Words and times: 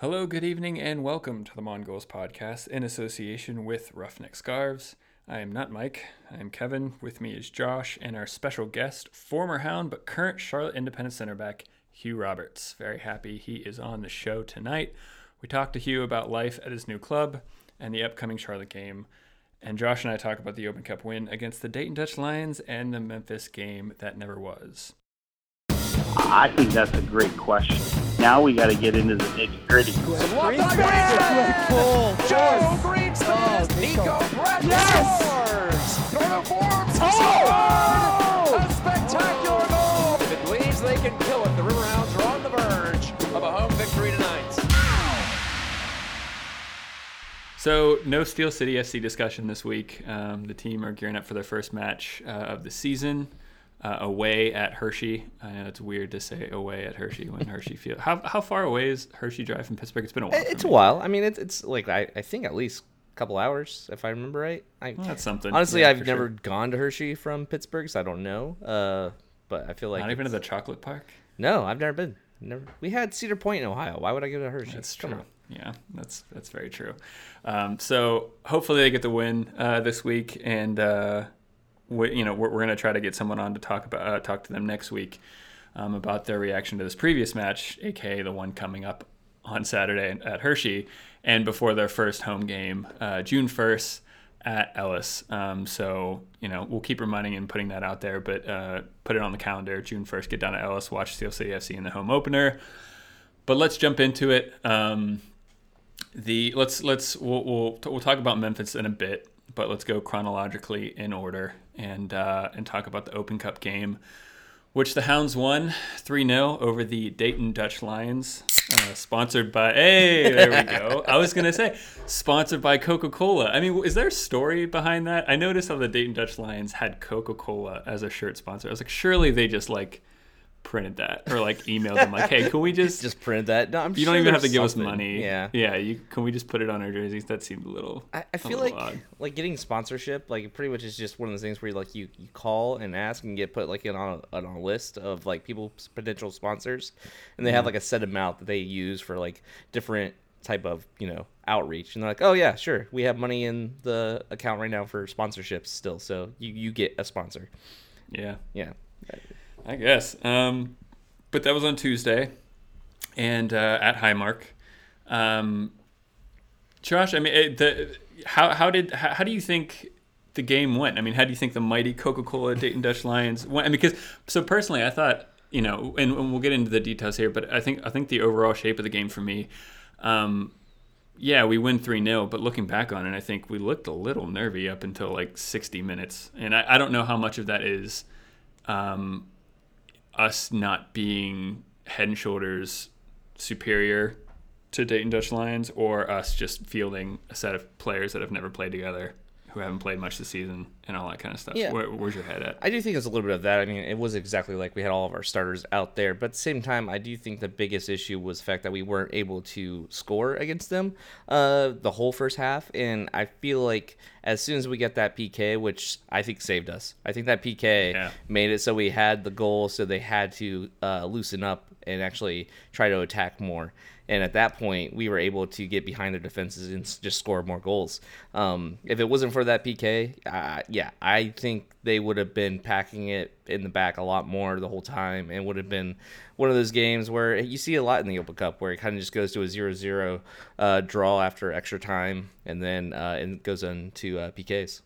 Hello, 0.00 0.26
good 0.26 0.44
evening, 0.44 0.78
and 0.78 1.02
welcome 1.02 1.42
to 1.42 1.56
the 1.56 1.62
Mongols 1.62 2.04
podcast 2.04 2.68
in 2.68 2.82
association 2.82 3.64
with 3.64 3.90
Roughneck 3.94 4.36
Scarves. 4.36 4.94
I 5.26 5.38
am 5.38 5.50
not 5.50 5.70
Mike, 5.70 6.04
I 6.30 6.36
am 6.36 6.50
Kevin. 6.50 6.92
With 7.00 7.22
me 7.22 7.32
is 7.32 7.48
Josh 7.48 7.98
and 8.02 8.14
our 8.14 8.26
special 8.26 8.66
guest, 8.66 9.08
former 9.16 9.60
Hound 9.60 9.88
but 9.88 10.04
current 10.04 10.38
Charlotte 10.38 10.74
Independent 10.74 11.14
center 11.14 11.34
back, 11.34 11.64
Hugh 11.90 12.16
Roberts. 12.16 12.74
Very 12.78 12.98
happy 12.98 13.38
he 13.38 13.54
is 13.54 13.80
on 13.80 14.02
the 14.02 14.10
show 14.10 14.42
tonight. 14.42 14.92
We 15.40 15.48
talked 15.48 15.72
to 15.72 15.78
Hugh 15.78 16.02
about 16.02 16.30
life 16.30 16.60
at 16.62 16.72
his 16.72 16.86
new 16.86 16.98
club 16.98 17.40
and 17.80 17.94
the 17.94 18.04
upcoming 18.04 18.36
Charlotte 18.36 18.68
game. 18.68 19.06
And 19.62 19.78
Josh 19.78 20.04
and 20.04 20.12
I 20.12 20.18
talk 20.18 20.38
about 20.38 20.56
the 20.56 20.68
Open 20.68 20.82
Cup 20.82 21.06
win 21.06 21.26
against 21.28 21.62
the 21.62 21.70
Dayton 21.70 21.94
Dutch 21.94 22.18
Lions 22.18 22.60
and 22.60 22.92
the 22.92 23.00
Memphis 23.00 23.48
game 23.48 23.94
that 24.00 24.18
never 24.18 24.38
was. 24.38 24.92
I 26.28 26.48
think 26.48 26.72
that's 26.72 26.92
a 26.92 27.02
great 27.02 27.36
question. 27.36 27.78
Now 28.18 28.42
we 28.42 28.52
got 28.52 28.66
to 28.66 28.74
get 28.74 28.96
into 28.96 29.14
the 29.14 29.24
nitty 29.24 29.68
gritty. 29.68 29.92
Joe 29.92 30.00
Greenspan, 32.82 33.80
Neco 33.80 34.18
Brett 34.34 34.62
scores! 35.20 35.98
Throw 36.10 36.20
to 36.20 36.42
Forbes, 36.48 36.98
oh! 37.00 38.56
A 38.58 38.72
spectacular 38.72 39.66
goal! 39.68 40.16
If 40.20 40.32
it 40.32 40.42
believes 40.44 40.82
they 40.82 40.96
can 40.96 41.16
kill 41.20 41.44
it, 41.44 41.56
the 41.56 41.62
Riverhounds 41.62 42.18
are 42.18 42.26
on 42.34 42.42
the 42.42 42.48
verge 42.48 43.12
of 43.32 43.42
a 43.44 43.52
home 43.52 43.70
victory 43.72 44.10
tonight. 44.10 44.52
So, 47.56 47.98
no 48.04 48.24
Steel 48.24 48.50
City 48.50 48.74
FC 48.74 49.00
discussion 49.00 49.46
this 49.46 49.64
week. 49.64 50.02
Um, 50.08 50.44
the 50.44 50.54
team 50.54 50.84
are 50.84 50.92
gearing 50.92 51.14
up 51.14 51.24
for 51.24 51.34
their 51.34 51.44
first 51.44 51.72
match 51.72 52.20
uh, 52.26 52.30
of 52.30 52.64
the 52.64 52.70
season 52.70 53.28
uh, 53.86 53.98
away 54.00 54.52
at 54.52 54.72
Hershey. 54.74 55.24
I 55.42 55.50
know 55.52 55.66
it's 55.66 55.80
weird 55.80 56.10
to 56.12 56.20
say 56.20 56.48
away 56.50 56.84
at 56.86 56.94
Hershey 56.96 57.28
when 57.28 57.46
Hershey 57.54 57.76
Field. 57.76 57.98
How, 58.00 58.20
how 58.24 58.40
far 58.40 58.64
away 58.64 58.88
is 58.88 59.08
Hershey 59.14 59.44
Drive 59.44 59.66
from 59.66 59.76
Pittsburgh? 59.76 60.04
It's 60.04 60.12
been 60.12 60.24
a 60.24 60.28
while. 60.28 60.44
It's 60.46 60.64
a 60.64 60.68
while. 60.68 61.00
I 61.02 61.08
mean, 61.08 61.22
it's 61.24 61.38
it's 61.38 61.62
like 61.64 61.88
I, 61.88 62.08
I 62.16 62.22
think 62.22 62.44
at 62.44 62.54
least 62.54 62.82
a 62.82 63.16
couple 63.16 63.38
hours 63.38 63.88
if 63.92 64.04
I 64.04 64.10
remember 64.10 64.38
right. 64.40 64.64
I, 64.82 64.94
Well, 64.96 65.06
that's 65.06 65.22
something. 65.22 65.54
honestly, 65.54 65.82
Yeah, 65.82 65.90
I've 65.90 66.06
never 66.06 66.28
sure. 66.28 66.36
gone 66.42 66.70
to 66.72 66.76
Hershey 66.76 67.14
from 67.14 67.46
Pittsburgh, 67.46 67.88
so 67.88 68.00
I 68.00 68.02
don't 68.02 68.22
know. 68.22 68.56
Uh, 68.64 69.10
but 69.48 69.70
I 69.70 69.74
feel 69.74 69.90
like 69.90 70.00
Not 70.00 70.10
even 70.10 70.24
to 70.24 70.30
the 70.32 70.40
chocolate 70.40 70.80
park. 70.80 71.06
no, 71.38 71.64
I've 71.64 71.78
never 71.78 71.92
been. 71.92 72.16
Never. 72.40 72.64
We 72.80 72.90
had 72.90 73.14
Cedar 73.14 73.36
Point 73.36 73.62
in 73.62 73.68
Ohio. 73.68 73.96
Why 73.98 74.12
would 74.12 74.22
I 74.24 74.28
go 74.28 74.38
to 74.40 74.50
Hershey? 74.50 74.72
That's 74.72 74.94
Come 74.96 75.10
true. 75.12 75.20
on. 75.20 75.26
Yeah, 75.48 75.72
that's 75.94 76.24
that's 76.32 76.48
very 76.48 76.68
true. 76.68 76.94
Um, 77.44 77.78
so 77.78 78.32
hopefully 78.44 78.80
they 78.82 78.90
get 78.90 79.02
the 79.02 79.10
win 79.10 79.48
uh, 79.56 79.78
this 79.80 80.02
week, 80.02 80.42
and 80.44 80.78
uh, 80.80 81.24
we, 81.88 82.14
you 82.14 82.24
know 82.24 82.34
we're, 82.34 82.50
we're 82.50 82.58
going 82.58 82.68
to 82.68 82.76
try 82.76 82.92
to 82.92 83.00
get 83.00 83.14
someone 83.14 83.38
on 83.38 83.54
to 83.54 83.60
talk 83.60 83.86
about 83.86 84.06
uh, 84.06 84.20
talk 84.20 84.44
to 84.44 84.52
them 84.52 84.66
next 84.66 84.90
week 84.90 85.20
um, 85.74 85.94
about 85.94 86.24
their 86.24 86.38
reaction 86.38 86.78
to 86.78 86.84
this 86.84 86.94
previous 86.94 87.34
match, 87.34 87.78
aka 87.82 88.22
the 88.22 88.32
one 88.32 88.52
coming 88.52 88.84
up 88.84 89.04
on 89.44 89.64
Saturday 89.64 90.18
at 90.24 90.40
Hershey, 90.40 90.88
and 91.22 91.44
before 91.44 91.74
their 91.74 91.88
first 91.88 92.22
home 92.22 92.46
game, 92.46 92.86
uh, 93.00 93.22
June 93.22 93.48
first 93.48 94.02
at 94.44 94.72
Ellis. 94.74 95.24
Um, 95.28 95.66
so 95.66 96.22
you 96.40 96.48
know 96.48 96.66
we'll 96.68 96.80
keep 96.80 97.00
reminding 97.00 97.34
and 97.34 97.48
putting 97.48 97.68
that 97.68 97.82
out 97.82 98.00
there, 98.00 98.20
but 98.20 98.48
uh, 98.48 98.82
put 99.04 99.16
it 99.16 99.22
on 99.22 99.32
the 99.32 99.38
calendar. 99.38 99.82
June 99.82 100.04
first, 100.04 100.30
get 100.30 100.40
down 100.40 100.52
to 100.54 100.60
Ellis, 100.60 100.90
watch 100.90 101.14
Steel 101.16 101.30
City 101.30 101.50
FC 101.50 101.76
in 101.76 101.84
the 101.84 101.90
home 101.90 102.10
opener. 102.10 102.58
But 103.44 103.56
let's 103.58 103.76
jump 103.76 104.00
into 104.00 104.30
it. 104.30 104.54
Um, 104.64 105.20
the 106.14 106.52
let's 106.56 106.82
let's 106.82 107.16
we'll, 107.16 107.44
we'll 107.44 107.78
we'll 107.84 108.00
talk 108.00 108.18
about 108.18 108.38
Memphis 108.38 108.74
in 108.74 108.86
a 108.86 108.90
bit, 108.90 109.28
but 109.56 109.68
let's 109.68 109.82
go 109.82 110.00
chronologically 110.00 110.94
in 110.96 111.12
order 111.12 111.54
and 111.74 112.14
uh, 112.14 112.50
and 112.54 112.64
talk 112.64 112.86
about 112.86 113.06
the 113.06 113.12
Open 113.12 113.38
Cup 113.38 113.58
game, 113.58 113.98
which 114.72 114.94
the 114.94 115.02
Hounds 115.02 115.34
won 115.34 115.74
three 115.96 116.24
0 116.24 116.58
over 116.60 116.84
the 116.84 117.10
Dayton 117.10 117.50
Dutch 117.50 117.82
Lions, 117.82 118.44
uh, 118.72 118.94
sponsored 118.94 119.50
by. 119.50 119.72
Hey, 119.74 120.30
there 120.30 120.50
we 120.50 120.62
go. 120.62 121.04
I 121.08 121.16
was 121.16 121.32
gonna 121.32 121.52
say 121.52 121.76
sponsored 122.06 122.62
by 122.62 122.78
Coca 122.78 123.08
Cola. 123.08 123.46
I 123.46 123.58
mean, 123.58 123.84
is 123.84 123.94
there 123.94 124.06
a 124.06 124.12
story 124.12 124.66
behind 124.66 125.08
that? 125.08 125.28
I 125.28 125.34
noticed 125.34 125.68
how 125.68 125.76
the 125.76 125.88
Dayton 125.88 126.12
Dutch 126.12 126.38
Lions 126.38 126.74
had 126.74 127.00
Coca 127.00 127.34
Cola 127.34 127.82
as 127.86 128.04
a 128.04 128.10
shirt 128.10 128.36
sponsor. 128.36 128.68
I 128.68 128.70
was 128.70 128.80
like, 128.80 128.88
surely 128.88 129.32
they 129.32 129.48
just 129.48 129.68
like 129.68 130.02
printed 130.66 130.96
that 130.96 131.22
or 131.30 131.40
like 131.40 131.58
emailed 131.64 131.94
them 131.94 132.10
like, 132.10 132.28
hey, 132.28 132.50
can 132.50 132.60
we 132.60 132.72
just 132.82 133.00
Just 133.00 133.20
print 133.20 133.46
that. 133.46 133.70
No, 133.70 133.80
I'm 133.80 133.92
you 133.92 134.04
sure 134.04 134.12
don't 134.12 134.20
even 134.20 134.34
have 134.34 134.42
to 134.42 134.48
give 134.48 134.62
us 134.62 134.74
money. 134.74 135.22
Yeah. 135.22 135.48
Yeah. 135.52 135.76
You 135.76 136.00
can 136.10 136.24
we 136.24 136.32
just 136.32 136.48
put 136.48 136.60
it 136.60 136.68
on 136.68 136.82
our 136.82 136.90
jerseys? 136.90 137.24
That 137.26 137.42
seemed 137.42 137.64
a 137.64 137.68
little. 137.68 138.04
I, 138.12 138.24
I 138.34 138.36
feel 138.36 138.58
little 138.58 138.76
like 138.76 138.94
odd. 138.94 139.00
like 139.18 139.34
getting 139.34 139.56
sponsorship 139.56 140.28
like 140.28 140.52
pretty 140.52 140.70
much 140.70 140.82
is 140.82 140.96
just 140.96 141.18
one 141.18 141.28
of 141.28 141.32
those 141.32 141.42
things 141.42 141.62
where 141.62 141.68
you 141.70 141.74
like 141.74 141.94
you, 141.94 142.08
you 142.18 142.28
call 142.32 142.76
and 142.78 142.96
ask 142.96 143.22
and 143.24 143.36
get 143.36 143.52
put 143.54 143.68
like 143.68 143.86
in 143.86 143.94
on 143.94 144.22
a, 144.32 144.36
on 144.36 144.44
a 144.44 144.60
list 144.60 144.98
of 144.98 145.24
like 145.24 145.44
people 145.44 145.72
potential 145.94 146.30
sponsors 146.30 146.92
and 147.38 147.46
they 147.46 147.52
have 147.52 147.60
mm-hmm. 147.60 147.66
like 147.66 147.74
a 147.76 147.80
set 147.80 148.02
amount 148.02 148.40
that 148.40 148.46
they 148.46 148.58
use 148.58 149.00
for 149.00 149.16
like 149.16 149.42
different 149.72 150.14
type 150.42 150.64
of 150.64 150.86
you 150.98 151.06
know 151.06 151.26
outreach 151.48 151.94
and 151.94 152.02
they're 152.02 152.10
like 152.10 152.22
oh 152.22 152.32
yeah 152.32 152.54
sure 152.54 152.86
we 152.92 153.02
have 153.02 153.18
money 153.18 153.44
in 153.44 153.74
the 153.82 154.24
account 154.30 154.60
right 154.60 154.70
now 154.70 154.84
for 154.84 155.06
sponsorships 155.06 155.68
still 155.68 155.98
so 155.98 156.30
you 156.38 156.52
you 156.52 156.70
get 156.70 156.94
a 156.98 157.04
sponsor 157.04 157.48
Yeah. 158.10 158.36
yeah 158.52 158.72
I 159.66 159.76
guess. 159.76 160.16
Um, 160.24 160.76
but 161.30 161.42
that 161.42 161.52
was 161.52 161.64
on 161.64 161.76
Tuesday, 161.76 162.30
and 163.16 163.52
uh, 163.52 163.78
at 163.80 163.96
Highmark. 163.96 164.42
Um, 165.08 165.72
Josh, 166.82 167.14
I 167.14 167.18
mean, 167.18 167.34
it, 167.34 167.58
the 167.58 167.96
how 168.24 168.54
how 168.54 168.70
did 168.70 168.92
how, 168.92 169.14
how 169.14 169.24
do 169.24 169.32
you 169.32 169.40
think 169.40 169.88
the 170.34 170.42
game 170.42 170.76
went? 170.76 170.98
I 170.98 171.00
mean, 171.00 171.14
how 171.14 171.24
do 171.24 171.30
you 171.30 171.36
think 171.36 171.52
the 171.52 171.60
mighty 171.60 171.92
Coca 171.92 172.22
Cola 172.22 172.54
Dayton 172.54 172.80
Dutch 172.80 173.04
Lions 173.04 173.46
went? 173.46 173.66
I 173.66 173.68
mean, 173.68 173.80
because 173.80 173.98
so 174.26 174.42
personally, 174.42 174.84
I 174.84 174.90
thought 174.90 175.28
you 175.50 175.62
know, 175.62 175.94
and, 175.98 176.12
and 176.12 176.30
we'll 176.30 176.40
get 176.40 176.52
into 176.52 176.70
the 176.70 176.80
details 176.80 177.16
here, 177.16 177.30
but 177.30 177.52
I 177.52 177.60
think 177.60 177.80
I 177.84 177.90
think 177.90 178.08
the 178.08 178.20
overall 178.20 178.54
shape 178.54 178.78
of 178.78 178.84
the 178.84 178.88
game 178.88 179.08
for 179.08 179.20
me. 179.20 179.48
Um, 179.98 180.52
yeah, 181.18 181.46
we 181.46 181.56
win 181.56 181.78
3 181.78 182.04
0, 182.04 182.26
but 182.26 182.40
looking 182.40 182.66
back 182.66 182.92
on 182.92 183.06
it, 183.06 183.16
I 183.16 183.20
think 183.20 183.48
we 183.48 183.58
looked 183.58 183.86
a 183.86 183.92
little 183.92 184.26
nervy 184.26 184.68
up 184.68 184.84
until 184.84 185.12
like 185.12 185.38
60 185.38 185.80
minutes. 185.80 186.30
And 186.36 186.54
I, 186.54 186.64
I 186.68 186.78
don't 186.78 186.92
know 186.92 187.04
how 187.04 187.16
much 187.16 187.38
of 187.38 187.46
that 187.46 187.62
is 187.62 188.04
um, 188.66 189.26
us 190.16 190.50
not 190.50 190.92
being 190.92 191.62
head 191.86 192.08
and 192.08 192.18
shoulders 192.18 192.90
superior 193.38 194.16
to 194.72 194.84
Dayton 194.84 195.10
Dutch 195.10 195.30
Lions 195.30 195.70
or 195.74 196.10
us 196.10 196.34
just 196.34 196.66
fielding 196.66 197.18
a 197.30 197.34
set 197.34 197.54
of 197.54 197.78
players 197.78 198.12
that 198.12 198.22
have 198.22 198.30
never 198.30 198.50
played 198.50 198.72
together 198.72 199.14
who 199.52 199.60
haven't 199.60 199.78
played 199.78 199.98
much 199.98 200.18
this 200.18 200.28
season 200.28 200.66
and 200.88 200.96
all 200.96 201.08
that 201.08 201.18
kind 201.18 201.34
of 201.34 201.40
stuff. 201.40 201.56
Yeah. 201.56 201.72
Where, 201.72 201.90
where's 201.90 202.14
your 202.14 202.24
head 202.24 202.42
at? 202.42 202.58
I 202.62 202.70
do 202.70 202.80
think 202.82 202.96
it's 202.96 203.06
a 203.06 203.08
little 203.08 203.26
bit 203.26 203.34
of 203.34 203.42
that. 203.42 203.60
I 203.60 203.64
mean, 203.64 203.78
it 203.84 203.98
was 203.98 204.14
exactly 204.14 204.54
like 204.54 204.74
we 204.74 204.82
had 204.82 204.90
all 204.90 205.06
of 205.06 205.12
our 205.14 205.22
starters 205.22 205.64
out 205.72 205.96
there, 205.96 206.14
but 206.14 206.26
at 206.26 206.32
the 206.32 206.38
same 206.38 206.62
time, 206.62 206.88
I 206.88 206.98
do 206.98 207.16
think 207.16 207.40
the 207.40 207.48
biggest 207.48 207.88
issue 207.88 208.18
was 208.18 208.38
the 208.38 208.44
fact 208.44 208.62
that 208.64 208.72
we 208.72 208.82
weren't 208.82 209.10
able 209.14 209.40
to 209.42 209.86
score 209.90 210.34
against 210.34 210.70
them 210.70 210.94
uh, 211.28 211.72
the 211.80 211.90
whole 211.90 212.12
first 212.12 212.36
half. 212.36 212.70
And 212.74 213.08
I 213.14 213.24
feel 213.26 213.60
like 213.64 213.98
as 214.24 214.40
soon 214.40 214.56
as 214.58 214.68
we 214.68 214.76
get 214.76 214.94
that 214.96 215.16
PK, 215.16 215.58
which 215.60 215.98
I 216.10 216.22
think 216.22 216.40
saved 216.40 216.68
us, 216.70 216.94
I 217.04 217.12
think 217.12 217.26
that 217.26 217.42
PK 217.42 217.92
Yeah. 217.92 218.10
made 218.28 218.50
it 218.50 218.60
so 218.60 218.74
we 218.74 218.90
had 218.90 219.24
the 219.24 219.30
goal, 219.30 219.68
so 219.68 219.84
they 219.84 219.98
had 220.00 220.32
to 220.32 220.70
uh, 220.82 221.04
loosen 221.06 221.42
up 221.42 221.66
and 221.86 222.02
actually 222.02 222.48
try 222.72 222.88
to 222.88 223.00
attack 223.00 223.40
more. 223.40 223.72
And 224.08 224.22
at 224.22 224.34
that 224.34 224.58
point, 224.58 224.94
we 224.94 225.08
were 225.08 225.18
able 225.18 225.48
to 225.48 225.66
get 225.66 225.84
behind 225.84 226.14
their 226.14 226.20
defenses 226.20 226.70
and 226.70 226.84
just 227.02 227.18
score 227.18 227.42
more 227.42 227.58
goals. 227.58 228.00
Um, 228.34 228.78
if 228.84 229.00
it 229.00 229.08
wasn't 229.08 229.32
for 229.32 229.42
that 229.44 229.64
PK, 229.64 230.14
uh, 230.26 230.62
yeah, 230.68 230.90
I 231.02 231.30
think 231.30 231.68
they 231.82 231.98
would 231.98 232.16
have 232.16 232.32
been 232.32 232.60
packing 232.60 233.08
it 233.08 233.36
in 233.46 233.62
the 233.62 233.68
back 233.68 233.98
a 233.98 234.02
lot 234.02 234.28
more 234.28 234.60
the 234.60 234.68
whole 234.68 234.82
time 234.82 235.30
and 235.30 235.44
would 235.46 235.56
have 235.56 235.68
been 235.68 235.96
one 236.36 236.48
of 236.48 236.54
those 236.54 236.70
games 236.70 237.10
where 237.10 237.36
you 237.36 237.58
see 237.58 237.74
a 237.74 237.82
lot 237.82 238.00
in 238.00 238.06
the 238.06 238.18
Open 238.18 238.34
Cup 238.34 238.60
where 238.60 238.70
it 238.70 238.76
kind 238.76 238.94
of 238.94 239.00
just 239.00 239.12
goes 239.12 239.32
to 239.32 239.42
a 239.42 239.48
0 239.48 239.72
0 239.72 240.20
uh, 240.58 240.80
draw 240.82 241.20
after 241.20 241.52
extra 241.52 241.80
time 241.80 242.30
and 242.44 242.62
then 242.62 242.92
uh, 242.92 243.16
and 243.20 243.42
goes 243.42 243.64
into 243.64 244.18
uh, 244.20 244.30
PKs. 244.30 244.82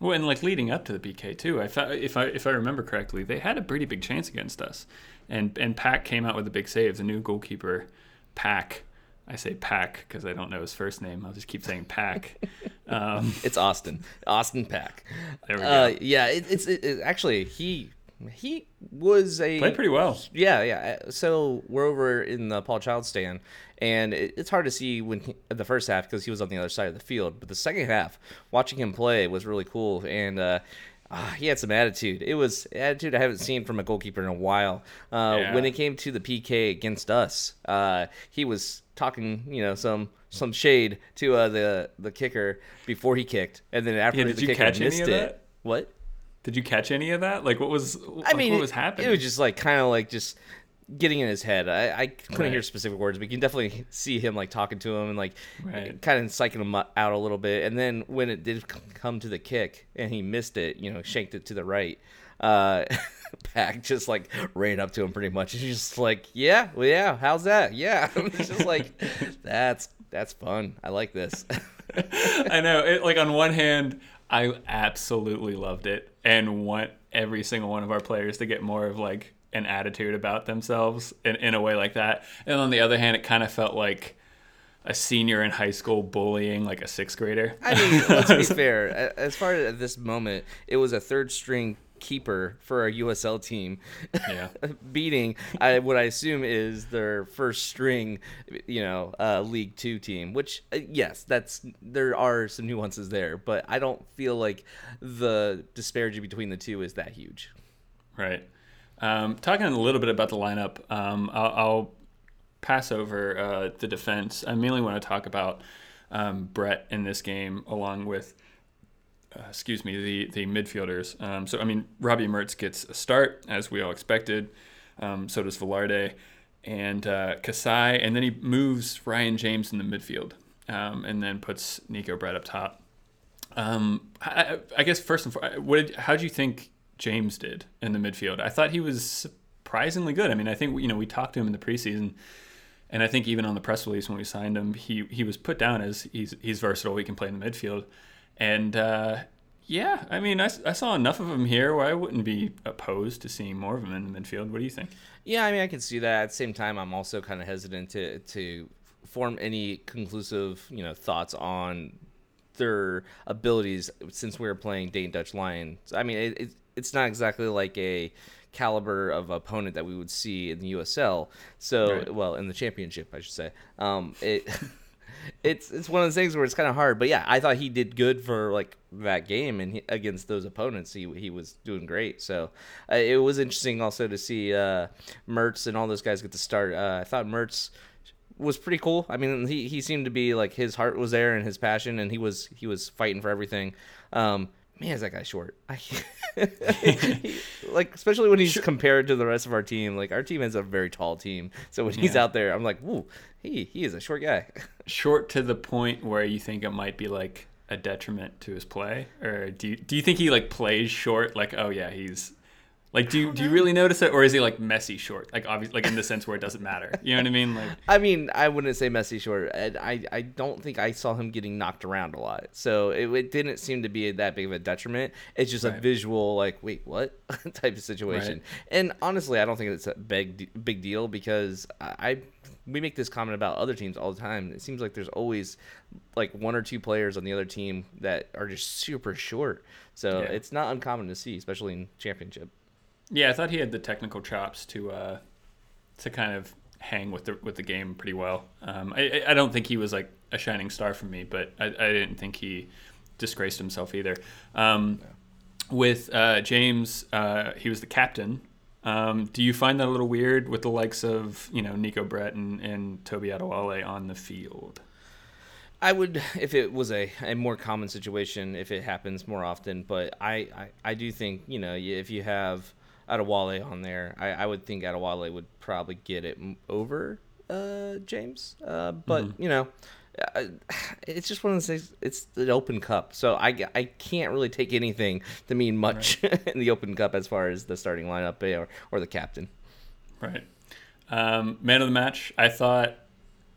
Well, 0.00 0.12
and 0.12 0.26
like 0.26 0.42
leading 0.42 0.70
up 0.70 0.84
to 0.86 0.96
the 0.96 1.00
PK 1.00 1.36
too, 1.36 1.60
I 1.60 1.64
if 1.64 2.16
I 2.16 2.24
if 2.24 2.46
I 2.46 2.50
remember 2.50 2.82
correctly, 2.82 3.24
they 3.24 3.40
had 3.40 3.58
a 3.58 3.62
pretty 3.62 3.84
big 3.84 4.00
chance 4.00 4.28
against 4.28 4.62
us, 4.62 4.86
and 5.28 5.56
and 5.58 5.76
Pack 5.76 6.04
came 6.04 6.24
out 6.24 6.34
with 6.36 6.46
a 6.46 6.50
big 6.50 6.68
save. 6.68 6.96
The 6.96 7.04
new 7.04 7.20
goalkeeper, 7.20 7.86
Pack. 8.34 8.82
I 9.30 9.36
say 9.36 9.52
Pack 9.54 10.06
because 10.08 10.24
I 10.24 10.32
don't 10.32 10.48
know 10.50 10.62
his 10.62 10.72
first 10.72 11.02
name. 11.02 11.24
I'll 11.26 11.32
just 11.34 11.48
keep 11.48 11.64
saying 11.64 11.84
Pack. 11.86 12.36
Um, 12.90 13.34
It's 13.44 13.58
Austin, 13.58 14.02
Austin 14.26 14.64
Pack. 14.64 15.04
There 15.46 15.58
we 15.58 15.62
Uh, 15.62 15.90
go. 15.90 15.98
yeah, 16.00 16.28
it, 16.28 16.46
it's 16.50 16.66
it, 16.66 16.82
it- 16.82 17.00
actually 17.02 17.44
he 17.44 17.90
he 18.32 18.66
was 18.90 19.42
a 19.42 19.58
Played 19.58 19.74
pretty 19.74 19.90
well. 19.90 20.18
Yeah, 20.32 20.62
yeah. 20.62 20.96
uh, 21.06 21.10
So 21.10 21.62
we're 21.68 21.84
over 21.84 22.22
in 22.22 22.48
the 22.48 22.62
Paul 22.62 22.80
Child 22.80 23.04
stand, 23.04 23.40
and 23.76 24.14
it, 24.14 24.32
it's 24.38 24.48
hard 24.48 24.64
to 24.64 24.70
see 24.70 25.02
when 25.02 25.20
he, 25.20 25.34
the 25.50 25.66
first 25.66 25.86
half 25.86 26.04
because 26.04 26.24
he 26.24 26.30
was 26.30 26.40
on 26.40 26.48
the 26.48 26.56
other 26.56 26.70
side 26.70 26.88
of 26.88 26.94
the 26.94 27.00
field. 27.00 27.34
But 27.40 27.50
the 27.50 27.54
second 27.54 27.88
half, 27.88 28.18
watching 28.50 28.78
him 28.78 28.94
play 28.94 29.28
was 29.28 29.44
really 29.44 29.64
cool, 29.64 30.02
and 30.06 30.38
uh, 30.38 30.60
ah, 31.10 31.34
he 31.38 31.46
had 31.46 31.58
some 31.58 31.70
attitude. 31.70 32.22
It 32.22 32.34
was 32.34 32.66
attitude 32.72 33.14
I 33.14 33.20
haven't 33.20 33.38
seen 33.38 33.64
from 33.64 33.78
a 33.80 33.82
goalkeeper 33.82 34.20
in 34.22 34.28
a 34.28 34.32
while. 34.32 34.82
Uh, 35.12 35.36
Yeah. 35.40 35.54
When 35.54 35.64
it 35.64 35.72
came 35.72 35.96
to 35.96 36.12
the 36.12 36.20
PK 36.20 36.70
against 36.70 37.10
us, 37.10 37.54
uh, 37.66 38.06
he 38.30 38.44
was 38.44 38.82
talking, 38.96 39.44
you 39.48 39.62
know, 39.62 39.74
some 39.74 40.10
some 40.30 40.52
shade 40.52 40.98
to 41.16 41.34
uh, 41.34 41.48
the 41.48 41.90
the 41.98 42.10
kicker 42.10 42.60
before 42.86 43.16
he 43.16 43.24
kicked, 43.24 43.62
and 43.72 43.86
then 43.86 43.94
after 43.96 44.24
did 44.24 44.36
the 44.36 44.40
you 44.42 44.46
kicker 44.48 44.64
catch 44.64 44.76
any 44.76 44.84
missed 44.86 45.02
of 45.02 45.08
it. 45.08 45.12
that? 45.12 45.42
What? 45.62 45.92
Did 46.42 46.56
you 46.56 46.62
catch 46.62 46.90
any 46.90 47.10
of 47.10 47.20
that? 47.22 47.44
Like, 47.44 47.60
what 47.60 47.68
was? 47.68 47.96
I 47.96 48.08
like, 48.08 48.36
mean, 48.36 48.52
what 48.52 48.60
was 48.60 48.70
happening? 48.70 49.08
It 49.08 49.10
was 49.10 49.20
just 49.20 49.38
like 49.38 49.56
kind 49.56 49.80
of 49.80 49.88
like 49.88 50.08
just 50.08 50.38
getting 50.96 51.20
in 51.20 51.28
his 51.28 51.42
head. 51.42 51.68
I, 51.68 52.00
I 52.02 52.06
couldn't 52.06 52.38
Right. 52.40 52.52
hear 52.52 52.62
specific 52.62 52.98
words, 52.98 53.18
but 53.18 53.24
you 53.24 53.30
can 53.30 53.40
definitely 53.40 53.84
see 53.90 54.18
him 54.18 54.34
like 54.34 54.50
talking 54.50 54.78
to 54.78 54.96
him 54.96 55.08
and 55.10 55.18
like 55.18 55.34
Right. 55.62 56.00
kind 56.00 56.24
of 56.24 56.30
psyching 56.30 56.60
him 56.62 56.74
out 56.74 57.12
a 57.12 57.18
little 57.18 57.38
bit. 57.38 57.64
And 57.64 57.78
then 57.78 58.04
when 58.06 58.30
it 58.30 58.42
did 58.42 58.64
come 58.94 59.20
to 59.20 59.28
the 59.28 59.38
kick 59.38 59.86
and 59.96 60.10
he 60.10 60.22
missed 60.22 60.56
it, 60.56 60.76
you 60.78 60.92
know, 60.92 61.02
shanked 61.02 61.34
it 61.34 61.46
to 61.46 61.54
the 61.54 61.64
right. 61.64 61.98
Uh, 62.40 62.84
Pack 63.52 63.82
just 63.82 64.08
like 64.08 64.30
ran 64.54 64.80
up 64.80 64.92
to 64.92 65.02
him 65.02 65.12
pretty 65.12 65.28
much. 65.28 65.52
And 65.52 65.62
he's 65.62 65.76
just 65.78 65.98
like, 65.98 66.26
yeah, 66.32 66.68
well, 66.74 66.86
yeah, 66.86 67.16
how's 67.16 67.44
that? 67.44 67.72
Yeah, 67.74 68.08
it's 68.16 68.48
just 68.48 68.64
like 68.64 68.92
that's 69.42 69.88
that's 70.10 70.32
fun. 70.32 70.76
I 70.82 70.88
like 70.88 71.12
this. 71.12 71.44
I 71.94 72.60
know. 72.62 72.80
It, 72.84 73.02
like 73.02 73.18
on 73.18 73.32
one 73.32 73.52
hand, 73.52 74.00
I 74.30 74.54
absolutely 74.66 75.54
loved 75.54 75.86
it 75.86 76.14
and 76.24 76.64
want 76.64 76.90
every 77.12 77.42
single 77.42 77.68
one 77.70 77.82
of 77.82 77.90
our 77.90 78.00
players 78.00 78.38
to 78.38 78.46
get 78.46 78.62
more 78.62 78.86
of 78.86 78.98
like 78.98 79.34
an 79.52 79.66
attitude 79.66 80.14
about 80.14 80.46
themselves 80.46 81.14
in, 81.24 81.36
in 81.36 81.54
a 81.54 81.60
way 81.60 81.74
like 81.74 81.94
that. 81.94 82.24
And 82.46 82.60
on 82.60 82.70
the 82.70 82.80
other 82.80 82.98
hand, 82.98 83.16
it 83.16 83.22
kind 83.22 83.42
of 83.42 83.50
felt 83.50 83.74
like 83.74 84.16
a 84.84 84.94
senior 84.94 85.42
in 85.42 85.50
high 85.50 85.70
school 85.70 86.02
bullying 86.02 86.64
like 86.64 86.82
a 86.82 86.88
sixth 86.88 87.18
grader. 87.18 87.56
I 87.62 87.74
mean, 87.74 88.02
let's 88.08 88.32
be 88.32 88.42
fair. 88.42 89.18
As 89.18 89.36
far 89.36 89.54
as 89.54 89.74
at 89.74 89.78
this 89.78 89.98
moment, 89.98 90.44
it 90.66 90.76
was 90.76 90.92
a 90.92 91.00
third 91.00 91.30
string 91.30 91.76
keeper 92.00 92.56
for 92.60 92.86
a 92.86 92.92
USL 92.92 93.42
team. 93.42 93.78
Yeah. 94.14 94.48
beating 94.92 95.36
I, 95.60 95.80
what 95.80 95.96
I 95.96 96.02
assume 96.02 96.44
is 96.44 96.86
their 96.86 97.26
first 97.26 97.66
string, 97.66 98.20
you 98.66 98.82
know, 98.82 99.14
uh, 99.18 99.42
League 99.42 99.76
Two 99.76 99.98
team. 99.98 100.32
Which 100.32 100.64
uh, 100.72 100.78
yes, 100.90 101.24
that's 101.24 101.64
there 101.82 102.16
are 102.16 102.48
some 102.48 102.66
nuances 102.66 103.08
there, 103.08 103.36
but 103.36 103.64
I 103.68 103.78
don't 103.78 104.02
feel 104.14 104.36
like 104.36 104.64
the 105.00 105.64
disparity 105.74 106.20
between 106.20 106.48
the 106.48 106.56
two 106.56 106.82
is 106.82 106.94
that 106.94 107.12
huge. 107.12 107.50
Right. 108.16 108.48
Um, 109.00 109.36
talking 109.36 109.66
a 109.66 109.78
little 109.78 110.00
bit 110.00 110.08
about 110.08 110.28
the 110.28 110.36
lineup, 110.36 110.78
um, 110.90 111.30
I'll, 111.32 111.52
I'll 111.54 111.94
pass 112.60 112.90
over 112.90 113.38
uh, 113.38 113.70
the 113.78 113.86
defense. 113.86 114.44
I 114.46 114.54
mainly 114.54 114.80
want 114.80 115.00
to 115.00 115.06
talk 115.06 115.26
about 115.26 115.60
um, 116.10 116.48
Brett 116.52 116.86
in 116.90 117.04
this 117.04 117.22
game, 117.22 117.64
along 117.66 118.06
with, 118.06 118.34
uh, 119.36 119.42
excuse 119.48 119.84
me, 119.84 120.02
the 120.02 120.30
the 120.32 120.46
midfielders. 120.46 121.20
Um, 121.22 121.46
so 121.46 121.58
I 121.60 121.64
mean, 121.64 121.84
Robbie 122.00 122.26
Mertz 122.26 122.56
gets 122.56 122.84
a 122.84 122.94
start 122.94 123.44
as 123.48 123.70
we 123.70 123.80
all 123.80 123.90
expected. 123.90 124.48
Um, 125.00 125.28
so 125.28 125.42
does 125.42 125.58
Velarde 125.58 126.14
and 126.64 127.06
uh, 127.06 127.36
Kasai, 127.42 128.00
and 128.00 128.16
then 128.16 128.22
he 128.22 128.30
moves 128.40 129.06
Ryan 129.06 129.36
James 129.36 129.72
in 129.72 129.78
the 129.78 129.84
midfield, 129.84 130.32
um, 130.68 131.04
and 131.04 131.22
then 131.22 131.38
puts 131.38 131.80
Neco 131.88 132.16
Brett 132.16 132.34
up 132.34 132.44
top. 132.44 132.82
I, 134.22 134.58
I 134.76 134.82
guess 134.82 135.00
first 135.00 135.24
and 135.24 135.32
foremost, 135.32 135.94
how 135.94 136.16
do 136.16 136.24
you 136.24 136.30
think 136.30 136.70
James 136.98 137.38
did 137.38 137.64
in 137.80 137.92
the 137.92 137.98
midfield? 137.98 138.40
I 138.40 138.48
thought 138.48 138.70
he 138.70 138.80
was 138.80 139.08
surprisingly 139.08 140.12
good. 140.12 140.30
I 140.30 140.34
mean, 140.34 140.48
I 140.48 140.54
think 140.54 140.80
you 140.80 140.88
know 140.88 140.96
we 140.96 141.06
talked 141.06 141.34
to 141.34 141.40
him 141.40 141.46
in 141.46 141.52
the 141.52 141.58
preseason, 141.58 142.14
and 142.90 143.02
I 143.02 143.06
think 143.06 143.26
even 143.26 143.44
on 143.44 143.54
the 143.54 143.60
press 143.60 143.86
release 143.86 144.08
when 144.08 144.18
we 144.18 144.24
signed 144.24 144.56
him, 144.56 144.74
he 144.74 145.04
he 145.10 145.24
was 145.24 145.36
put 145.36 145.58
down 145.58 145.80
as 145.80 146.02
he's 146.12 146.34
he's 146.40 146.60
versatile. 146.60 146.96
He 146.96 147.04
can 147.04 147.14
play 147.14 147.28
in 147.28 147.38
the 147.38 147.46
midfield, 147.46 147.84
and 148.36 148.76
uh, 148.76 149.18
yeah, 149.66 150.04
I 150.10 150.18
mean, 150.20 150.40
I, 150.40 150.48
I 150.64 150.72
saw 150.72 150.94
enough 150.94 151.20
of 151.20 151.28
him 151.28 151.44
here 151.44 151.74
where 151.74 151.86
I 151.86 151.92
wouldn't 151.92 152.24
be 152.24 152.52
opposed 152.64 153.20
to 153.22 153.28
seeing 153.28 153.58
more 153.58 153.76
of 153.76 153.84
him 153.84 153.94
in 153.94 154.10
the 154.10 154.18
midfield. 154.18 154.50
What 154.50 154.58
do 154.58 154.64
you 154.64 154.70
think? 154.70 154.90
Yeah, 155.24 155.44
I 155.44 155.52
mean, 155.52 155.60
I 155.60 155.66
can 155.66 155.80
see 155.80 155.98
that. 155.98 156.22
At 156.22 156.28
the 156.30 156.34
same 156.34 156.54
time, 156.54 156.78
I'm 156.78 156.94
also 156.94 157.20
kind 157.20 157.40
of 157.40 157.46
hesitant 157.46 157.90
to 157.90 158.18
to 158.18 158.68
form 159.06 159.38
any 159.40 159.78
conclusive, 159.78 160.66
you 160.70 160.82
know, 160.82 160.94
thoughts 160.94 161.34
on 161.34 161.92
their 162.56 163.04
abilities 163.26 163.90
since 164.10 164.38
we 164.38 164.48
were 164.48 164.54
playing 164.54 164.90
Dayton 164.90 165.10
Dutch 165.10 165.34
Lions. 165.34 165.92
I 165.92 166.02
mean, 166.02 166.16
it, 166.16 166.40
it, 166.40 166.50
it's 166.78 166.94
not 166.94 167.06
exactly 167.08 167.46
like 167.46 167.76
a 167.76 168.12
caliber 168.52 169.10
of 169.10 169.30
opponent 169.30 169.74
that 169.74 169.84
we 169.84 169.94
would 169.94 170.10
see 170.10 170.50
in 170.50 170.58
the 170.60 170.72
USL. 170.72 171.28
So, 171.58 171.92
Right. 171.98 172.14
well, 172.14 172.34
in 172.36 172.48
the 172.48 172.54
championship, 172.54 173.14
I 173.14 173.20
should 173.20 173.32
say. 173.34 173.50
Um, 173.78 174.14
it. 174.20 174.48
It's 175.44 175.70
it's 175.70 175.90
one 175.90 176.00
of 176.02 176.06
those 176.06 176.14
things 176.14 176.34
where 176.34 176.44
it's 176.44 176.54
kind 176.54 176.68
of 176.68 176.74
hard, 176.74 176.98
but 176.98 177.08
yeah, 177.08 177.22
I 177.26 177.38
thought 177.40 177.56
he 177.56 177.68
did 177.68 177.96
good 177.96 178.24
for 178.24 178.50
like 178.50 178.78
that 178.92 179.28
game 179.28 179.60
and 179.60 179.72
he, 179.74 179.82
against 179.88 180.26
those 180.26 180.46
opponents, 180.46 180.92
he 180.92 181.12
he 181.14 181.28
was 181.28 181.52
doing 181.64 181.84
great. 181.84 182.22
So 182.22 182.48
uh, 182.90 182.96
it 182.96 183.16
was 183.16 183.38
interesting 183.38 183.82
also 183.82 184.08
to 184.08 184.16
see 184.16 184.54
uh, 184.54 184.86
Mertz 185.28 185.66
and 185.66 185.76
all 185.76 185.86
those 185.86 186.00
guys 186.00 186.22
get 186.22 186.32
to 186.32 186.38
start. 186.38 186.72
Uh, 186.72 186.98
I 187.02 187.04
thought 187.04 187.26
Mertz 187.26 187.70
was 188.38 188.56
pretty 188.56 188.78
cool. 188.78 189.04
I 189.10 189.18
mean, 189.18 189.46
he, 189.46 189.68
he 189.68 189.82
seemed 189.82 190.06
to 190.06 190.10
be 190.10 190.34
like 190.34 190.54
his 190.54 190.76
heart 190.76 190.96
was 190.96 191.10
there 191.10 191.36
and 191.36 191.44
his 191.44 191.58
passion, 191.58 191.98
and 191.98 192.10
he 192.10 192.16
was 192.18 192.48
he 192.54 192.66
was 192.66 192.88
fighting 192.88 193.20
for 193.20 193.28
everything. 193.28 193.74
Um, 194.14 194.48
man, 194.80 194.92
is 194.92 195.00
that 195.02 195.12
guy 195.12 195.22
short? 195.22 195.56
He- 195.78 195.96
like 197.72 197.94
especially 197.94 198.28
when 198.28 198.38
he's 198.38 198.56
compared 198.58 199.08
to 199.08 199.16
the 199.16 199.26
rest 199.26 199.46
of 199.46 199.52
our 199.52 199.62
team. 199.62 199.96
Like 199.96 200.12
our 200.12 200.22
team 200.22 200.40
is 200.42 200.54
a 200.54 200.62
very 200.62 200.88
tall 200.90 201.16
team, 201.16 201.50
so 201.70 201.84
when 201.84 201.94
he's 201.94 202.14
Yeah. 202.14 202.24
out 202.24 202.32
there, 202.32 202.52
I'm 202.54 202.62
like, 202.62 202.78
woo, 202.80 203.06
he 203.42 203.64
he 203.64 203.84
is 203.84 203.94
a 203.94 204.00
short 204.00 204.22
guy. 204.22 204.46
Short 204.86 205.28
to 205.30 205.42
the 205.42 205.54
point 205.54 206.02
where 206.02 206.24
you 206.24 206.38
think 206.38 206.62
it 206.64 206.70
might 206.70 206.96
be 206.96 207.08
like 207.08 207.46
a 207.68 207.76
detriment 207.76 208.40
to 208.42 208.52
his 208.54 208.64
play, 208.64 209.06
or 209.22 209.50
do 209.50 209.68
you, 209.68 209.76
do 209.76 209.96
you 209.96 210.02
think 210.02 210.18
he 210.18 210.30
like 210.30 210.48
plays 210.48 210.90
short? 210.90 211.36
Like, 211.36 211.52
oh 211.58 211.68
yeah, 211.68 211.90
he's 211.90 212.32
like, 212.92 213.10
do 213.10 213.18
you, 213.18 213.32
do 213.32 213.42
you 213.44 213.50
really 213.50 213.72
notice 213.72 214.00
it, 214.02 214.12
or 214.12 214.24
is 214.24 214.32
he 214.32 214.40
like 214.40 214.58
messy 214.58 214.96
short? 214.96 215.30
Like, 215.32 215.46
obviously, 215.46 215.74
like 215.74 215.86
in 215.86 215.94
the 215.94 216.02
sense 216.02 216.26
where 216.26 216.36
it 216.36 216.40
doesn't 216.40 216.62
matter. 216.62 216.90
You 217.02 217.14
know 217.16 217.20
what 217.22 217.26
I 217.26 217.30
mean? 217.30 217.54
Like, 217.54 217.68
I 217.88 217.98
mean, 217.98 218.30
I 218.34 218.48
wouldn't 218.48 218.74
say 218.76 218.88
messy 218.88 219.18
short. 219.18 219.50
And 219.54 219.76
I, 219.76 220.04
I 220.10 220.22
don't 220.22 220.62
think 220.62 220.78
I 220.78 220.92
saw 220.92 221.14
him 221.14 221.30
getting 221.30 221.58
knocked 221.58 221.84
around 221.84 222.14
a 222.14 222.20
lot. 222.20 222.46
So 222.52 222.90
it, 222.90 223.10
it 223.12 223.30
didn't 223.30 223.58
seem 223.58 223.82
to 223.82 223.88
be 223.88 224.10
that 224.12 224.34
big 224.34 224.46
of 224.46 224.52
a 224.52 224.58
detriment. 224.58 225.12
It's 225.36 225.50
just 225.50 225.64
a 225.64 225.70
visual, 225.70 226.34
like, 226.36 226.58
wait, 226.62 226.82
what 226.86 227.18
type 227.54 227.76
of 227.76 227.82
situation. 227.82 228.34
Right. 228.34 228.42
And 228.70 228.92
honestly, 229.02 229.38
I 229.38 229.44
don't 229.44 229.56
think 229.56 229.70
it's 229.70 229.86
a 229.86 229.94
big 229.94 230.50
big 230.64 230.80
deal 230.80 231.08
because 231.08 231.66
I, 231.80 231.94
I 231.98 232.18
we 232.66 232.80
make 232.80 232.96
this 232.96 233.08
comment 233.08 233.34
about 233.34 233.56
other 233.58 233.74
teams 233.74 233.96
all 233.96 234.12
the 234.12 234.20
time. 234.20 234.52
It 234.52 234.60
seems 234.62 234.80
like 234.80 234.94
there's 234.94 235.08
always 235.08 235.56
like 236.16 236.32
one 236.32 236.54
or 236.54 236.62
two 236.62 236.80
players 236.80 237.16
on 237.16 237.24
the 237.24 237.32
other 237.32 237.44
team 237.46 237.84
that 238.00 238.28
are 238.34 238.46
just 238.46 238.78
super 238.78 239.14
short. 239.14 239.64
So 239.94 240.20
Yeah. 240.20 240.28
it's 240.28 240.52
not 240.52 240.70
uncommon 240.72 241.08
to 241.08 241.14
see, 241.14 241.36
especially 241.36 241.72
in 241.72 241.88
championship. 241.98 242.48
Yeah, 243.10 243.30
I 243.30 243.32
thought 243.32 243.50
he 243.50 243.58
had 243.58 243.72
the 243.72 243.78
technical 243.78 244.20
chops 244.20 244.66
to 244.66 244.90
uh, 244.90 245.18
to 245.98 246.10
kind 246.10 246.34
of 246.34 246.54
hang 246.78 247.10
with 247.10 247.24
the 247.24 247.38
with 247.42 247.56
the 247.56 247.62
game 247.62 247.94
pretty 247.94 248.12
well. 248.12 248.44
Um, 248.62 248.92
I, 248.96 249.22
I- 249.26 249.34
don't 249.34 249.52
think 249.52 249.66
he 249.66 249.76
was 249.76 249.92
like 249.92 250.10
a 250.30 250.38
shining 250.38 250.70
star 250.70 250.92
for 250.94 251.06
me, 251.06 251.24
but 251.24 251.52
I, 251.58 251.66
I 251.66 251.92
didn't 251.92 252.16
think 252.16 252.36
he 252.36 252.68
disgraced 253.16 253.58
himself 253.58 253.94
either. 253.94 254.14
Um, 254.54 255.00
With 255.70 256.14
uh, 256.14 256.40
James, 256.42 257.04
uh, 257.12 257.52
he 257.56 257.68
was 257.68 257.80
the 257.80 257.86
captain. 257.86 258.40
Um, 258.84 259.26
do 259.32 259.42
you 259.42 259.52
find 259.52 259.80
that 259.80 259.88
a 259.88 259.90
little 259.90 260.08
weird 260.08 260.48
with 260.48 260.62
the 260.62 260.70
likes 260.70 261.02
of 261.04 261.48
you 261.52 261.62
know 261.62 261.76
Neco 261.76 262.04
Brett 262.04 262.34
and, 262.34 262.60
and 262.60 263.02
Tobi 263.04 263.30
Adewole 263.36 263.84
on 263.86 264.06
the 264.06 264.14
field? 264.14 264.80
I 265.80 265.92
would 265.92 266.22
if 266.38 266.54
it 266.54 266.72
was 266.72 266.90
a, 266.92 267.10
a 267.22 267.34
more 267.34 267.56
common 267.56 267.88
situation 267.88 268.54
if 268.56 268.70
it 268.70 268.82
happens 268.84 269.26
more 269.28 269.44
often, 269.44 269.82
but 269.82 270.14
I, 270.20 270.34
I, 270.56 270.68
I 270.84 270.94
do 270.94 271.10
think 271.12 271.42
you 271.48 271.58
know 271.58 271.74
if 271.74 272.10
you 272.10 272.22
have 272.22 272.72
Adewole 273.08 273.64
on 273.64 273.82
there, 273.82 274.14
I, 274.18 274.28
I 274.28 274.46
would 274.46 274.64
think 274.64 274.82
Adewole 274.84 275.32
would 275.32 275.46
probably 275.60 275.96
get 276.04 276.24
it 276.24 276.38
over 276.68 277.20
uh, 277.50 277.96
James. 278.04 278.56
Uh, 278.64 278.92
but 278.92 279.38
you 279.38 279.48
know, 279.48 279.68
uh, 280.34 280.44
it's 281.06 281.28
just 281.28 281.44
one 281.44 281.52
of 281.52 281.56
those 281.56 281.66
things. 281.66 281.94
It's 282.00 282.24
the 282.34 282.50
Open 282.50 282.80
Cup, 282.80 283.14
so 283.14 283.34
I, 283.34 283.56
I 283.74 283.84
can't 283.84 284.32
really 284.32 284.48
take 284.48 284.72
anything 284.72 285.22
to 285.46 285.54
mean 285.54 285.76
much 285.76 286.22
in 286.46 286.58
the 286.58 286.70
Open 286.70 286.94
Cup 286.94 287.14
as 287.14 287.26
far 287.26 287.48
as 287.48 287.64
the 287.64 287.76
starting 287.76 288.06
lineup 288.06 288.42
or 288.42 288.68
or 288.90 289.00
the 289.00 289.06
captain. 289.06 289.48
Right. 290.20 290.44
Um, 291.10 291.58
man 291.62 291.80
of 291.80 291.88
the 291.88 291.92
match, 291.92 292.32
I 292.36 292.48
thought. 292.48 292.94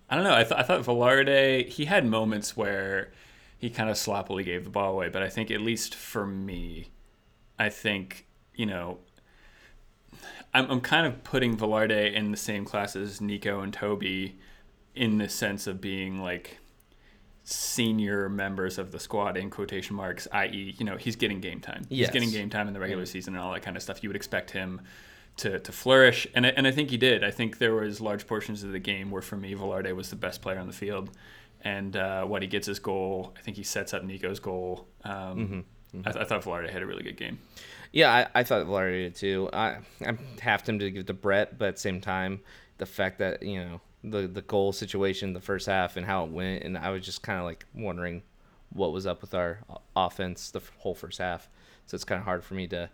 I 0.09 0.15
don't 0.15 0.25
know. 0.25 0.35
I, 0.35 0.43
th- 0.43 0.59
I 0.59 0.63
thought 0.63 0.81
Velarde. 0.81 1.69
He 1.69 1.85
had 1.85 2.05
moments 2.05 2.57
where 2.57 3.13
he 3.57 3.69
kind 3.69 3.89
of 3.89 3.97
sloppily 3.97 4.43
gave 4.43 4.65
the 4.65 4.69
ball 4.69 4.91
away, 4.91 5.07
but 5.07 5.23
I 5.23 5.29
think 5.29 5.49
at 5.49 5.61
least 5.61 5.95
for 5.95 6.25
me, 6.25 6.89
I 7.57 7.69
think 7.69 8.27
you 8.53 8.65
know. 8.65 8.99
I'm, 10.53 10.69
I'm 10.69 10.81
kind 10.81 11.07
of 11.07 11.23
putting 11.23 11.57
Velarde 11.57 12.13
in 12.13 12.31
the 12.31 12.37
same 12.37 12.65
class 12.65 12.95
as 12.95 13.21
Neco 13.21 13.61
and 13.61 13.73
Toby, 13.73 14.37
in 14.95 15.17
the 15.17 15.29
sense 15.29 15.67
of 15.67 15.79
being 15.79 16.21
like 16.21 16.57
senior 17.43 18.29
members 18.29 18.77
of 18.77 18.91
the 18.91 18.99
squad 18.99 19.37
in 19.37 19.49
quotation 19.49 19.95
marks, 19.95 20.27
i.e., 20.31 20.75
you 20.77 20.85
know, 20.85 20.97
he's 20.97 21.15
getting 21.15 21.39
game 21.39 21.59
time. 21.59 21.85
Yes. 21.89 22.07
He's 22.07 22.13
getting 22.13 22.31
game 22.31 22.49
time 22.49 22.67
in 22.67 22.73
the 22.73 22.79
regular 22.79 23.05
season 23.05 23.35
and 23.35 23.43
all 23.43 23.53
that 23.53 23.61
kind 23.61 23.75
of 23.75 23.83
stuff. 23.83 24.03
You 24.03 24.09
would 24.09 24.15
expect 24.15 24.51
him 24.51 24.81
to, 25.37 25.59
to 25.59 25.71
flourish, 25.71 26.27
and 26.35 26.45
I, 26.45 26.49
and 26.49 26.67
I 26.67 26.71
think 26.71 26.89
he 26.89 26.97
did. 26.97 27.23
I 27.23 27.31
think 27.31 27.57
there 27.57 27.73
was 27.73 28.01
large 28.01 28.27
portions 28.27 28.63
of 28.63 28.71
the 28.73 28.79
game 28.79 29.09
where, 29.09 29.21
for 29.21 29.37
me, 29.37 29.55
Velarde 29.55 29.95
was 29.95 30.09
the 30.09 30.15
best 30.15 30.41
player 30.41 30.59
on 30.59 30.67
the 30.67 30.73
field, 30.73 31.09
and 31.61 31.95
uh, 31.95 32.25
what 32.25 32.41
he 32.41 32.47
gets 32.47 32.67
his 32.67 32.79
goal. 32.79 33.33
I 33.37 33.41
think 33.41 33.57
he 33.57 33.63
sets 33.63 33.93
up 33.93 34.03
Neco's 34.03 34.39
goal. 34.39 34.87
Um, 35.03 35.63
I, 36.05 36.11
th- 36.11 36.23
I 36.23 36.25
thought 36.25 36.43
Velarde 36.43 36.69
had 36.69 36.81
a 36.81 36.85
really 36.85 37.03
good 37.03 37.17
game. 37.17 37.39
Yeah, 37.91 38.11
I, 38.11 38.39
I 38.39 38.43
thought 38.43 38.67
Larry 38.67 39.03
did 39.03 39.15
too. 39.15 39.49
I 39.51 39.77
I'm 40.05 40.17
half 40.39 40.63
tempted 40.63 40.85
to 40.85 40.91
give 40.91 41.01
it 41.01 41.07
to 41.07 41.13
Brett, 41.13 41.57
but 41.57 41.69
at 41.69 41.75
the 41.75 41.81
same 41.81 42.01
time, 42.01 42.41
the 42.77 42.85
fact 42.85 43.19
that 43.19 43.43
you 43.43 43.59
know 43.63 43.81
the 44.03 44.27
the 44.27 44.41
goal 44.41 44.71
situation, 44.71 45.33
the 45.33 45.41
first 45.41 45.67
half, 45.67 45.97
and 45.97 46.05
how 46.05 46.23
it 46.23 46.31
went, 46.31 46.63
and 46.63 46.77
I 46.77 46.91
was 46.91 47.05
just 47.05 47.21
kind 47.21 47.39
of 47.39 47.45
like 47.45 47.65
wondering 47.73 48.23
what 48.69 48.93
was 48.93 49.05
up 49.05 49.21
with 49.21 49.33
our 49.33 49.59
offense 49.95 50.51
the 50.51 50.61
whole 50.77 50.95
first 50.95 51.17
half. 51.17 51.49
So 51.85 51.95
it's 51.95 52.05
kind 52.05 52.19
of 52.19 52.25
hard 52.25 52.43
for 52.43 52.53
me 52.53 52.67
to 52.67 52.89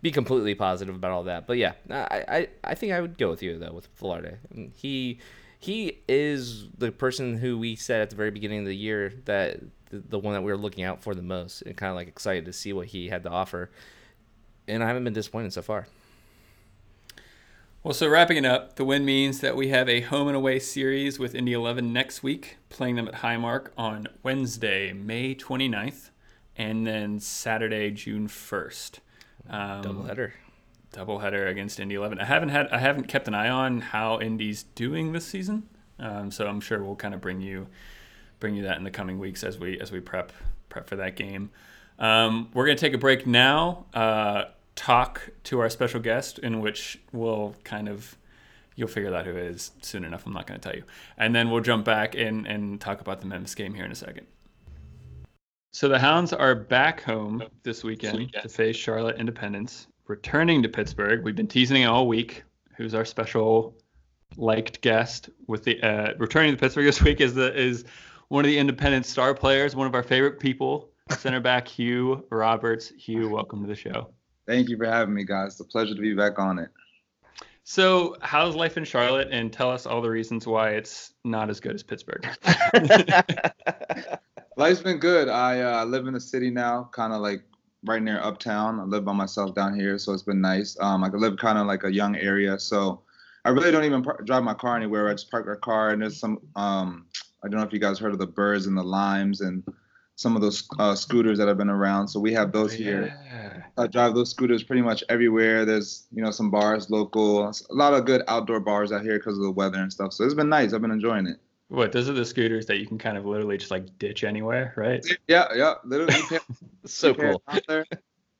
be 0.00 0.10
completely 0.12 0.54
positive 0.54 0.94
about 0.94 1.10
all 1.10 1.24
that. 1.24 1.46
But 1.46 1.58
yeah, 1.58 1.72
I, 1.90 2.24
I, 2.28 2.48
I 2.62 2.74
think 2.74 2.92
I 2.92 3.00
would 3.00 3.18
go 3.18 3.30
with 3.30 3.42
you 3.42 3.58
though 3.58 3.72
with 3.72 3.94
Velarde. 3.98 4.36
He 4.74 5.18
he 5.58 5.98
is 6.08 6.68
the 6.78 6.92
person 6.92 7.36
who 7.38 7.58
we 7.58 7.74
said 7.74 8.00
at 8.00 8.10
the 8.10 8.16
very 8.16 8.30
beginning 8.30 8.60
of 8.60 8.66
the 8.66 8.76
year 8.76 9.12
that 9.24 9.58
the, 9.90 9.98
the 9.98 10.18
one 10.18 10.34
that 10.34 10.42
we 10.42 10.52
were 10.52 10.56
looking 10.56 10.84
out 10.84 11.02
for 11.02 11.14
the 11.14 11.22
most 11.22 11.62
and 11.62 11.76
kind 11.76 11.90
of 11.90 11.96
like 11.96 12.06
excited 12.06 12.44
to 12.44 12.52
see 12.52 12.72
what 12.72 12.86
he 12.86 13.08
had 13.08 13.24
to 13.24 13.30
offer. 13.30 13.70
And 14.68 14.82
I 14.82 14.86
haven't 14.86 15.04
been 15.04 15.12
disappointed 15.12 15.52
so 15.52 15.62
far. 15.62 15.86
Well, 17.82 17.94
so 17.94 18.08
wrapping 18.08 18.36
it 18.36 18.44
up, 18.44 18.76
the 18.76 18.84
win 18.84 19.04
means 19.04 19.40
that 19.40 19.56
we 19.56 19.68
have 19.68 19.88
a 19.88 20.00
home 20.00 20.26
and 20.26 20.36
away 20.36 20.58
series 20.58 21.18
with 21.18 21.34
Indy 21.34 21.52
11 21.52 21.92
next 21.92 22.22
week, 22.22 22.58
playing 22.68 22.96
them 22.96 23.08
at 23.08 23.14
Highmark 23.14 23.68
on 23.78 24.08
Wednesday, 24.22 24.92
May 24.92 25.34
29th, 25.34 26.10
and 26.56 26.86
then 26.86 27.20
Saturday, 27.20 27.90
June 27.92 28.26
1st. 28.26 28.98
Um, 29.48 29.82
Double 30.92 31.20
header 31.20 31.46
against 31.46 31.78
Indy 31.78 31.94
11. 31.94 32.18
I 32.18 32.24
haven't 32.24 32.48
had 32.48 32.68
I 32.68 32.78
haven't 32.78 33.04
kept 33.04 33.28
an 33.28 33.34
eye 33.34 33.48
on 33.48 33.80
how 33.80 34.20
Indy's 34.20 34.64
doing 34.64 35.12
this 35.12 35.24
season, 35.26 35.68
um, 35.98 36.30
so 36.30 36.46
I'm 36.46 36.60
sure 36.60 36.82
we'll 36.82 36.96
kind 36.96 37.14
of 37.14 37.20
bring 37.20 37.40
you 37.40 37.68
bring 38.40 38.54
you 38.54 38.62
that 38.64 38.78
in 38.78 38.84
the 38.84 38.90
coming 38.90 39.18
weeks 39.18 39.44
as 39.44 39.58
we 39.58 39.78
as 39.80 39.92
we 39.92 40.00
prep 40.00 40.32
prep 40.68 40.88
for 40.88 40.96
that 40.96 41.14
game. 41.14 41.50
Um, 41.98 42.50
we're 42.54 42.66
gonna 42.66 42.78
take 42.78 42.94
a 42.94 42.98
break 42.98 43.26
now. 43.26 43.86
Uh, 43.94 44.44
talk 44.78 45.28
to 45.42 45.58
our 45.58 45.68
special 45.68 45.98
guest, 45.98 46.38
in 46.38 46.60
which 46.60 47.00
we'll 47.12 47.56
kind 47.64 47.88
of 47.88 48.16
you'll 48.76 48.86
figure 48.86 49.12
out 49.12 49.26
who 49.26 49.32
it 49.32 49.44
is 49.44 49.72
soon 49.82 50.04
enough. 50.04 50.24
I'm 50.24 50.32
not 50.32 50.46
going 50.46 50.60
to 50.60 50.68
tell 50.68 50.76
you, 50.76 50.84
and 51.16 51.34
then 51.34 51.50
we'll 51.50 51.62
jump 51.62 51.84
back 51.84 52.14
in 52.14 52.46
and 52.46 52.80
talk 52.80 53.00
about 53.00 53.20
the 53.20 53.26
Memphis 53.26 53.56
game 53.56 53.74
here 53.74 53.84
in 53.84 53.90
a 53.90 53.96
second. 53.96 54.26
So 55.72 55.88
the 55.88 55.98
Hounds 55.98 56.32
are 56.32 56.54
back 56.54 57.02
home 57.02 57.42
this 57.64 57.82
weekend, 57.82 58.14
this 58.14 58.18
weekend. 58.18 58.42
to 58.44 58.48
face 58.48 58.76
Charlotte 58.76 59.16
Independence, 59.18 59.88
returning 60.06 60.62
to 60.62 60.68
Pittsburgh. 60.68 61.24
We've 61.24 61.36
been 61.36 61.48
teasing 61.48 61.82
it 61.82 61.86
all 61.86 62.06
week. 62.06 62.44
Who's 62.76 62.94
our 62.94 63.04
special 63.04 63.76
liked 64.36 64.80
guest 64.80 65.28
with 65.48 65.64
the 65.64 65.82
uh, 65.82 66.14
returning 66.18 66.52
to 66.52 66.56
Pittsburgh 66.56 66.86
this 66.86 67.02
week 67.02 67.20
is 67.20 67.34
the 67.34 67.52
is 67.52 67.84
one 68.28 68.44
of 68.44 68.48
the 68.48 68.58
independent 68.58 69.06
star 69.06 69.34
players, 69.34 69.74
one 69.74 69.88
of 69.88 69.94
our 69.96 70.04
favorite 70.04 70.38
people, 70.38 70.90
center 71.18 71.40
back 71.40 71.66
Hugh 71.78 72.24
Roberts. 72.30 72.92
Hugh, 72.96 73.28
welcome 73.28 73.60
to 73.62 73.66
the 73.66 73.74
show. 73.74 74.12
Thank 74.48 74.70
you 74.70 74.78
for 74.78 74.86
having 74.86 75.12
me, 75.12 75.24
guys. 75.24 75.52
It's 75.52 75.60
a 75.60 75.64
pleasure 75.64 75.94
to 75.94 76.00
be 76.00 76.14
back 76.14 76.38
on 76.38 76.58
it. 76.58 76.70
So, 77.64 78.16
how's 78.22 78.54
life 78.54 78.78
in 78.78 78.84
Charlotte? 78.84 79.28
And 79.30 79.52
tell 79.52 79.70
us 79.70 79.84
all 79.84 80.00
the 80.00 80.08
reasons 80.08 80.46
why 80.46 80.70
it's 80.70 81.12
not 81.22 81.50
as 81.50 81.60
good 81.60 81.74
as 81.74 81.82
Pittsburgh. 81.82 82.26
Life's 84.56 84.80
been 84.80 84.96
good. 84.96 85.28
I 85.28 85.60
uh, 85.60 85.84
live 85.84 86.06
in 86.06 86.14
the 86.14 86.20
city 86.20 86.48
now, 86.48 86.88
kind 86.92 87.12
of 87.12 87.20
like 87.20 87.42
right 87.84 88.02
near 88.02 88.20
Uptown. 88.20 88.80
I 88.80 88.84
live 88.84 89.04
by 89.04 89.12
myself 89.12 89.54
down 89.54 89.78
here, 89.78 89.98
so 89.98 90.14
it's 90.14 90.22
been 90.22 90.40
nice. 90.40 90.78
Um, 90.80 91.04
I 91.04 91.08
live 91.08 91.36
kind 91.36 91.58
of 91.58 91.66
like 91.66 91.84
a 91.84 91.92
young 91.92 92.16
area, 92.16 92.58
so 92.58 93.02
I 93.44 93.50
really 93.50 93.70
don't 93.70 93.84
even 93.84 94.02
par- 94.02 94.22
drive 94.24 94.44
my 94.44 94.54
car 94.54 94.78
anywhere. 94.78 95.10
I 95.10 95.12
just 95.12 95.30
park 95.30 95.46
my 95.46 95.56
car, 95.56 95.90
and 95.90 96.00
there's 96.00 96.18
some. 96.18 96.38
Um, 96.56 97.04
I 97.44 97.48
don't 97.48 97.60
know 97.60 97.66
if 97.66 97.72
you 97.74 97.80
guys 97.80 97.98
heard 97.98 98.12
of 98.12 98.18
the 98.18 98.26
birds 98.26 98.66
and 98.66 98.78
the 98.78 98.82
limes 98.82 99.42
and 99.42 99.62
some 100.16 100.34
of 100.34 100.42
those 100.42 100.66
uh, 100.78 100.94
scooters 100.94 101.36
that 101.36 101.46
have 101.46 101.58
been 101.58 101.68
around. 101.68 102.08
So 102.08 102.18
we 102.18 102.32
have 102.32 102.50
those 102.50 102.72
oh, 102.72 102.78
yeah. 102.78 102.84
here. 102.84 103.37
I 103.78 103.86
drive 103.86 104.14
those 104.14 104.30
scooters 104.30 104.62
pretty 104.62 104.82
much 104.82 105.04
everywhere. 105.08 105.64
There's 105.64 106.06
you 106.12 106.22
know 106.22 106.30
some 106.30 106.50
bars 106.50 106.90
local, 106.90 107.46
a 107.46 107.52
lot 107.70 107.94
of 107.94 108.04
good 108.04 108.22
outdoor 108.28 108.60
bars 108.60 108.92
out 108.92 109.02
here 109.02 109.18
because 109.18 109.38
of 109.38 109.44
the 109.44 109.50
weather 109.50 109.78
and 109.78 109.92
stuff. 109.92 110.12
So 110.12 110.24
it's 110.24 110.34
been 110.34 110.48
nice. 110.48 110.72
I've 110.72 110.82
been 110.82 110.90
enjoying 110.90 111.26
it. 111.26 111.38
What 111.68 111.92
those 111.92 112.08
are 112.08 112.14
the 112.14 112.24
scooters 112.24 112.66
that 112.66 112.78
you 112.78 112.86
can 112.86 112.98
kind 112.98 113.16
of 113.16 113.26
literally 113.26 113.58
just 113.58 113.70
like 113.70 113.98
ditch 113.98 114.24
anywhere, 114.24 114.72
right? 114.76 115.04
Yeah, 115.26 115.46
yeah, 115.54 115.74
literally. 115.84 116.14
so 116.86 117.14
cool. 117.14 117.42
There, 117.68 117.84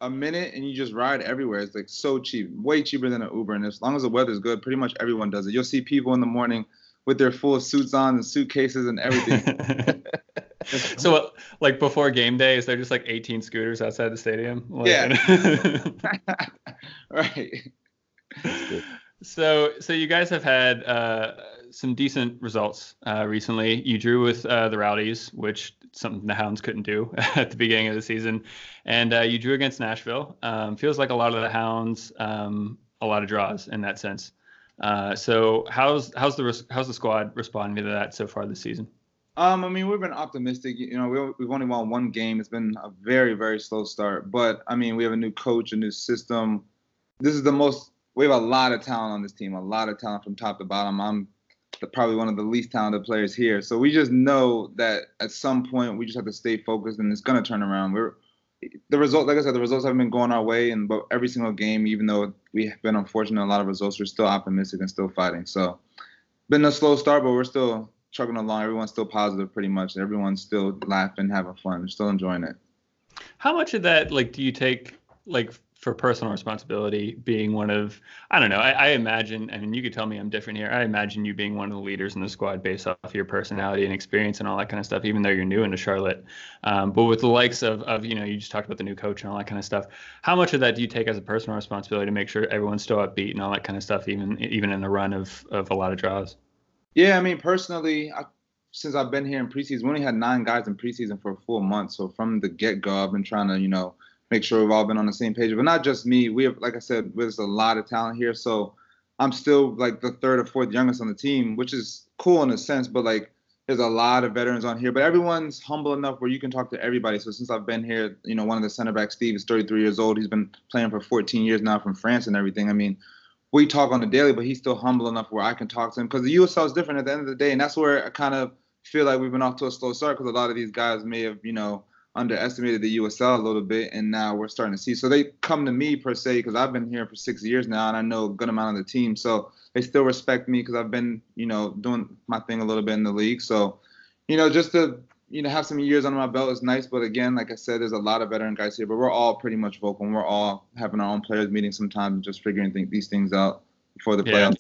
a 0.01 0.09
minute 0.09 0.55
and 0.55 0.69
you 0.69 0.75
just 0.75 0.93
ride 0.93 1.23
everywhere. 1.23 1.61
It's 1.61 1.75
like 1.75 1.89
so 1.89 2.19
cheap, 2.19 2.51
way 2.55 2.83
cheaper 2.83 3.09
than 3.09 3.23
an 3.23 3.31
Uber. 3.35 3.55
And 3.55 3.67
as 3.67 3.83
long 3.83 3.97
as 3.97 4.03
the 4.03 4.09
weather's 4.09 4.39
good, 4.39 4.63
pretty 4.63 4.77
much 4.77 4.95
everyone 5.01 5.31
does 5.31 5.47
it. 5.47 5.53
You'll 5.53 5.65
see 5.65 5.81
people 5.81 6.15
in 6.15 6.21
the 6.21 6.27
morning 6.27 6.65
with 7.05 7.19
their 7.19 7.33
full 7.33 7.61
suits 7.61 7.95
on 7.95 8.17
and 8.17 8.25
suitcases 8.25 8.87
and 8.87 9.01
everything. 9.01 10.05
so, 10.67 11.33
like 11.61 11.79
before 11.79 12.11
game 12.11 12.37
day, 12.37 12.57
is 12.57 12.67
there 12.67 12.77
just 12.77 12.91
like 12.91 13.05
18 13.07 13.43
scooters 13.43 13.81
outside 13.81 14.11
the 14.11 14.17
stadium? 14.17 14.65
Like, 14.69 14.89
yeah. 14.89 15.85
right. 17.11 17.73
So, 19.23 19.73
so 19.81 19.93
you 19.93 20.07
guys 20.07 20.31
have 20.31 20.45
had 20.45 20.85
uh, 20.85 21.35
some 21.71 21.95
decent 21.95 22.41
results 22.41 22.97
uh, 23.07 23.25
recently. 23.27 23.83
You 23.83 23.99
drew 23.99 24.23
with 24.23 24.47
uh, 24.47 24.69
the 24.69 24.79
Rowdies, 24.79 25.33
which 25.33 25.77
something 25.93 26.27
the 26.27 26.35
Hounds 26.35 26.61
couldn't 26.61 26.83
do 26.83 27.13
at 27.17 27.51
the 27.51 27.57
beginning 27.57 27.89
of 27.89 27.95
the 27.95 28.03
season, 28.03 28.45
and 28.85 29.15
uh, 29.15 29.21
you 29.21 29.39
drew 29.39 29.55
against 29.55 29.81
Nashville. 29.81 30.37
Um, 30.43 30.77
feels 30.77 30.99
like 30.99 31.11
a 31.11 31.15
lot 31.15 31.35
of 31.35 31.41
the 31.41 31.51
Hounds, 31.51 32.13
um, 32.19 32.79
a 33.01 33.07
lot 33.07 33.23
of 33.23 33.29
draws 33.29 33.69
in 33.69 33.81
that 33.83 33.99
sense. 33.99 34.33
Uh, 34.81 35.15
so, 35.15 35.67
how's 35.71 36.13
how's 36.17 36.37
the 36.37 36.65
how's 36.71 36.87
the 36.87 36.95
squad 36.95 37.33
responding 37.35 37.85
to 37.85 37.91
that 37.91 38.15
so 38.15 38.27
far 38.27 38.47
this 38.47 38.61
season? 38.61 38.87
Um, 39.39 39.65
I 39.65 39.69
mean, 39.69 39.89
we've 39.89 40.01
been 40.01 40.13
optimistic. 40.13 40.81
You 40.81 40.99
know, 40.99 41.07
we, 41.07 41.21
we've 41.39 41.51
only 41.53 41.65
won 41.65 41.89
one 41.89 42.11
game. 42.11 42.41
It's 42.41 42.49
been 42.49 42.75
a 42.83 42.91
very, 42.91 43.35
very 43.35 43.61
slow 43.61 43.85
start. 43.85 44.33
But 44.33 44.65
I 44.67 44.75
mean, 44.75 44.97
we 44.97 45.05
have 45.05 45.13
a 45.13 45.17
new 45.17 45.31
coach, 45.31 45.73
a 45.73 45.77
new 45.77 45.93
system. 45.93 46.65
This 47.21 47.35
is 47.35 47.45
the 47.45 47.53
most. 47.53 47.93
We 48.17 48.25
have 48.25 48.35
a 48.35 48.45
lot 48.45 48.73
of 48.73 48.83
talent 48.83 49.13
on 49.13 49.23
this 49.23 49.31
team. 49.31 49.55
A 49.55 49.65
lot 49.65 49.89
of 49.89 49.97
talent 49.97 50.25
from 50.25 50.35
top 50.35 50.59
to 50.59 50.65
bottom. 50.65 51.01
I'm 51.01 51.29
the, 51.81 51.87
probably 51.87 52.17
one 52.17 52.27
of 52.27 52.35
the 52.35 52.43
least 52.43 52.73
talented 52.73 53.05
players 53.05 53.33
here. 53.33 53.63
So 53.63 53.79
we 53.79 53.93
just 53.93 54.11
know 54.11 54.73
that 54.75 55.05
at 55.21 55.31
some 55.31 55.65
point 55.65 55.97
we 55.97 56.05
just 56.05 56.19
have 56.19 56.27
to 56.27 56.33
stay 56.33 56.57
focused, 56.57 56.99
and 56.99 57.13
it's 57.13 57.21
gonna 57.21 57.41
turn 57.41 57.63
around. 57.63 57.93
We're 57.93 58.15
the 58.91 58.99
result, 58.99 59.29
like 59.29 59.39
I 59.39 59.43
said, 59.43 59.55
the 59.55 59.61
results 59.61 59.85
haven't 59.85 59.99
been 59.99 60.11
going 60.11 60.33
our 60.33 60.43
way, 60.43 60.73
and 60.73 60.89
but 60.89 61.07
every 61.13 61.29
single 61.29 61.53
game, 61.53 61.87
even 61.87 62.07
though 62.07 62.35
we 62.53 62.67
have 62.67 62.83
been 62.83 62.97
unfortunate, 62.97 63.45
a 63.45 63.47
lot 63.47 63.61
of 63.61 63.69
results, 63.69 64.01
we're 64.01 64.07
still 64.07 64.27
optimistic 64.27 64.81
and 64.81 64.91
still 64.91 65.09
fighting. 65.09 65.47
So, 65.47 65.79
been 66.49 66.65
a 66.65 66.73
slow 66.73 66.97
start, 66.97 67.23
but 67.23 67.31
we're 67.31 67.45
still 67.45 67.89
chugging 68.11 68.37
along. 68.37 68.63
Everyone's 68.63 68.91
still 68.91 69.07
positive, 69.07 69.53
pretty 69.53 69.69
much. 69.69 69.97
Everyone's 69.97 70.43
still 70.43 70.79
laughing, 70.87 71.29
having 71.29 71.55
fun. 71.55 71.89
Still 71.89 72.09
enjoying 72.09 72.45
it. 72.45 72.57
How 73.39 73.55
much 73.55 73.75
of 73.75 73.83
that, 73.83 74.11
like, 74.11 74.33
do 74.33 74.43
you 74.43 74.53
take, 74.53 74.97
like, 75.27 75.53
for 75.79 75.95
personal 75.95 76.33
responsibility 76.33 77.15
being 77.25 77.53
one 77.53 77.71
of 77.71 78.01
I 78.33 78.41
don't 78.41 78.51
know 78.51 78.59
I, 78.59 78.71
I, 78.71 78.89
imagine 78.89 79.49
I 79.53 79.59
mean 79.59 79.73
you 79.73 79.81
could 79.81 79.93
tell 79.93 80.07
me 80.07 80.17
I'm 80.17 80.29
different 80.29 80.59
here 80.59 80.69
I 80.73 80.83
imagine 80.83 81.25
you 81.25 81.35
being 81.35 81.55
one 81.55 81.71
of 81.71 81.77
the 81.77 81.83
leaders 81.83 82.17
in 82.17 82.21
the 82.21 82.29
squad 82.29 82.65
based 82.65 82.89
off 82.89 83.15
your 83.15 83.25
personality 83.25 83.85
and 83.85 83.95
experience 83.95 84.41
and 84.41 84.49
all 84.49 84.59
that 84.59 84.69
kind 84.69 84.81
of 84.81 84.87
stuff 84.87 85.05
even 85.05 85.23
though 85.23 85.31
you're 85.31 85.45
new 85.45 85.63
into 85.63 85.77
Charlotte 85.77 86.25
um, 86.65 86.91
but 86.91 87.05
with 87.05 87.21
the 87.21 87.29
likes 87.29 87.63
of 87.63 87.83
of 87.83 88.05
you 88.05 88.17
know 88.17 88.25
you 88.25 88.39
just 88.39 88.51
talked 88.51 88.67
about 88.67 88.77
the 88.77 88.85
new 88.85 88.97
coach 88.97 89.23
and 89.23 89.31
all 89.31 89.39
that 89.39 89.47
kind 89.47 89.59
of 89.59 89.65
stuff 89.65 89.87
how 90.23 90.35
much 90.35 90.53
of 90.53 90.59
that 90.59 90.75
do 90.75 90.83
you 90.83 90.89
take 90.89 91.07
as 91.07 91.17
a 91.17 91.23
personal 91.23 91.55
responsibility 91.55 92.07
to 92.07 92.13
make 92.13 92.29
sure 92.29 92.47
everyone's 92.49 92.83
still 92.83 92.99
upbeat 92.99 93.31
and 93.31 93.41
all 93.41 93.53
that 93.53 93.63
kind 93.63 93.77
of 93.77 93.83
stuff 93.83 94.09
even 94.09 94.39
even 94.43 94.73
in 94.73 94.81
the 94.81 94.91
run 94.91 95.13
of 95.13 95.47
of 95.53 95.71
a 95.71 95.75
lot 95.75 95.93
of 95.93 95.99
draws 95.99 96.37
yeah 96.99 97.19
I 97.19 97.21
mean 97.21 97.39
personally 97.39 98.13
I, 98.13 98.23
since 98.73 98.95
I've 98.95 99.11
been 99.11 99.25
here 99.25 99.41
in 99.41 99.49
preseason 99.49 99.83
we 99.83 99.89
only 99.91 100.03
had 100.03 100.15
nine 100.15 100.45
guys 100.45 100.67
in 100.67 100.77
preseason 100.77 101.21
for 101.21 101.33
a 101.33 101.37
full 101.37 101.61
month 101.61 101.93
so 101.93 102.09
from 102.09 102.41
the 102.41 102.49
get 102.49 102.81
go 102.81 103.05
I've 103.05 103.13
been 103.13 103.25
trying 103.25 103.49
to 103.49 103.59
you 103.59 103.69
know 103.69 103.95
make 104.31 104.45
sure 104.45 104.63
we've 104.63 104.71
all 104.71 104.85
been 104.85 104.99
on 104.99 105.07
the 105.07 105.13
same 105.13 105.35
page. 105.35 105.55
But 105.55 105.65
not 105.65 105.85
just 105.85 106.07
me. 106.07 106.29
We 106.29 106.45
have, 106.45 106.59
like 106.59 106.77
I 106.77 106.81
said, 106.81 107.13
there's 107.15 107.39
a 107.39 107.45
lot 107.45 107.79
of 107.79 107.87
talent 107.87 108.17
here. 108.17 108.35
So 108.35 108.75
I'm 109.19 109.33
still 109.33 109.75
like 109.75 110.01
the 110.01 110.13
third 110.13 110.41
or 110.41 110.45
fourth 110.45 110.71
youngest 110.71 111.01
on 111.01 111.09
the 111.09 111.15
team, 111.15 111.57
which 111.57 111.73
is 111.73 112.07
cool 112.19 112.43
in 112.43 112.51
a 112.51 112.59
sense. 112.59 112.89
But 112.89 113.05
like, 113.05 113.33
there's 113.67 113.81
a 113.81 113.87
lot 113.87 114.25
of 114.25 114.33
veterans 114.33 114.65
on 114.65 114.79
here. 114.79 114.93
But 114.93 115.03
everyone's 115.03 115.61
humble 115.61 115.93
enough 115.93 116.21
where 116.21 116.31
you 116.31 116.41
can 116.41 116.51
talk 116.51 116.71
to 116.71 116.83
everybody. 116.83 117.19
So 117.19 117.31
since 117.31 117.51
I've 117.51 117.67
been 117.67 117.85
here, 117.85 118.17
you 118.25 118.35
know, 118.35 118.45
one 118.45 118.57
of 118.57 118.63
the 118.63 118.71
center 118.71 118.93
backs, 118.93 119.15
Steve, 119.15 119.35
is 119.35 119.45
33 119.45 119.83
years 119.83 119.99
old. 119.99 120.17
He's 120.17 120.29
been 120.29 120.51
playing 120.71 120.91
for 120.91 121.01
14 121.01 121.45
years 121.45 121.61
now 121.61 121.79
from 121.79 121.95
France 121.95 122.27
and 122.27 122.37
everything. 122.37 122.71
I 122.71 122.73
mean, 122.73 122.97
we 123.53 123.67
talk 123.67 123.93
on 123.93 124.01
the 124.01 124.07
daily, 124.07 124.33
but 124.33 124.45
he's 124.45 124.59
still 124.59 124.77
humble 124.77 125.09
enough 125.09 125.29
where 125.31 125.45
I 125.45 125.55
can 125.55 125.69
talk 125.69 125.95
to 125.95 126.01
him 126.01 126.07
because 126.07 126.23
the 126.23 126.37
USL 126.37 126.67
is 126.67 126.73
different 126.73 127.01
at 127.01 127.07
the 127.07 127.13
end 127.13 127.23
of 127.23 127.27
the 127.27 127.35
day, 127.35 127.53
and 127.53 127.61
that's 127.61 127.77
where 127.77 128.05
I 128.05 128.11
kind 128.11 128.35
of 128.35 128.53
feel 128.85 129.05
like 129.05 129.21
we've 129.21 129.33
been 129.33 129.43
off 129.43 129.57
to 129.57 129.67
a 129.67 129.71
slow 129.71 129.93
start 129.93 130.17
because 130.17 130.31
a 130.31 130.35
lot 130.35 130.51
of 130.51 130.57
these 130.57 130.71
guys 130.71 131.05
may 131.05 131.23
have, 131.23 131.39
you 131.43 131.53
know 131.53 131.85
underestimated 132.19 132.83
the 132.83 132.99
USL 132.99 133.39
a 133.39 133.43
little 133.43 133.63
bit, 133.63 133.93
and 133.93 134.11
now 134.11 134.35
we're 134.35 134.49
starting 134.49 134.75
to 134.75 134.83
see. 134.83 134.95
So 134.95 135.09
they 135.09 135.25
come 135.41 135.65
to 135.65 135.73
me 135.73 135.97
per 135.97 136.15
se 136.15 136.39
because 136.39 136.55
I've 136.55 136.73
been 136.73 136.91
here 136.91 137.07
for 137.07 137.15
six 137.15 137.45
years 137.45 137.69
now, 137.69 137.89
and 137.89 137.97
I 137.97 138.03
know 138.03 138.27
a 138.27 138.31
good 138.31 138.49
amount 138.49 138.77
of 138.77 138.85
the 138.85 138.91
team. 138.91 139.17
So 139.17 139.53
they 139.73 139.81
still 139.81 140.03
respect 140.03 140.49
me 140.49 140.61
because 140.61 140.75
I've 140.75 140.91
been, 140.91 141.23
you 141.37 141.47
know, 141.47 141.71
doing 141.81 142.09
my 142.27 142.41
thing 142.41 142.61
a 142.61 142.65
little 142.65 142.83
bit 142.83 142.95
in 142.95 143.05
the 143.05 143.13
league. 143.13 143.41
So, 143.41 143.79
you 144.27 144.37
know, 144.37 144.51
just 144.51 144.73
to 144.73 145.01
you 145.31 145.43
know 145.43 145.49
have 145.49 145.67
some 145.67 145.79
years 145.79 146.05
under 146.05 146.19
my 146.19 146.27
belt 146.27 146.51
is 146.51 146.63
nice. 146.63 146.87
But 146.87 147.03
again, 147.03 147.35
like 147.35 147.51
I 147.51 147.55
said, 147.55 147.81
there's 147.81 147.93
a 147.93 147.99
lot 147.99 148.23
of 148.23 148.31
veteran 148.31 148.55
guys 148.55 148.77
here, 148.77 148.87
but 148.87 148.97
we're 148.97 149.11
all 149.11 149.37
pretty 149.37 149.57
much 149.57 149.81
vocal. 149.81 150.07
And 150.07 150.15
we're 150.15 150.25
all 150.25 150.69
having 150.77 151.01
our 151.01 151.13
own 151.13 151.21
players 151.21 151.51
meetings 151.51 151.77
sometimes, 151.77 152.15
and 152.15 152.23
just 152.23 152.43
figuring 152.43 152.73
th- 152.73 152.91
these 152.91 153.09
things 153.09 153.33
out 153.33 153.63
before 153.97 154.17
the 154.17 154.25
yeah. 154.25 154.33
playoffs. 154.33 154.57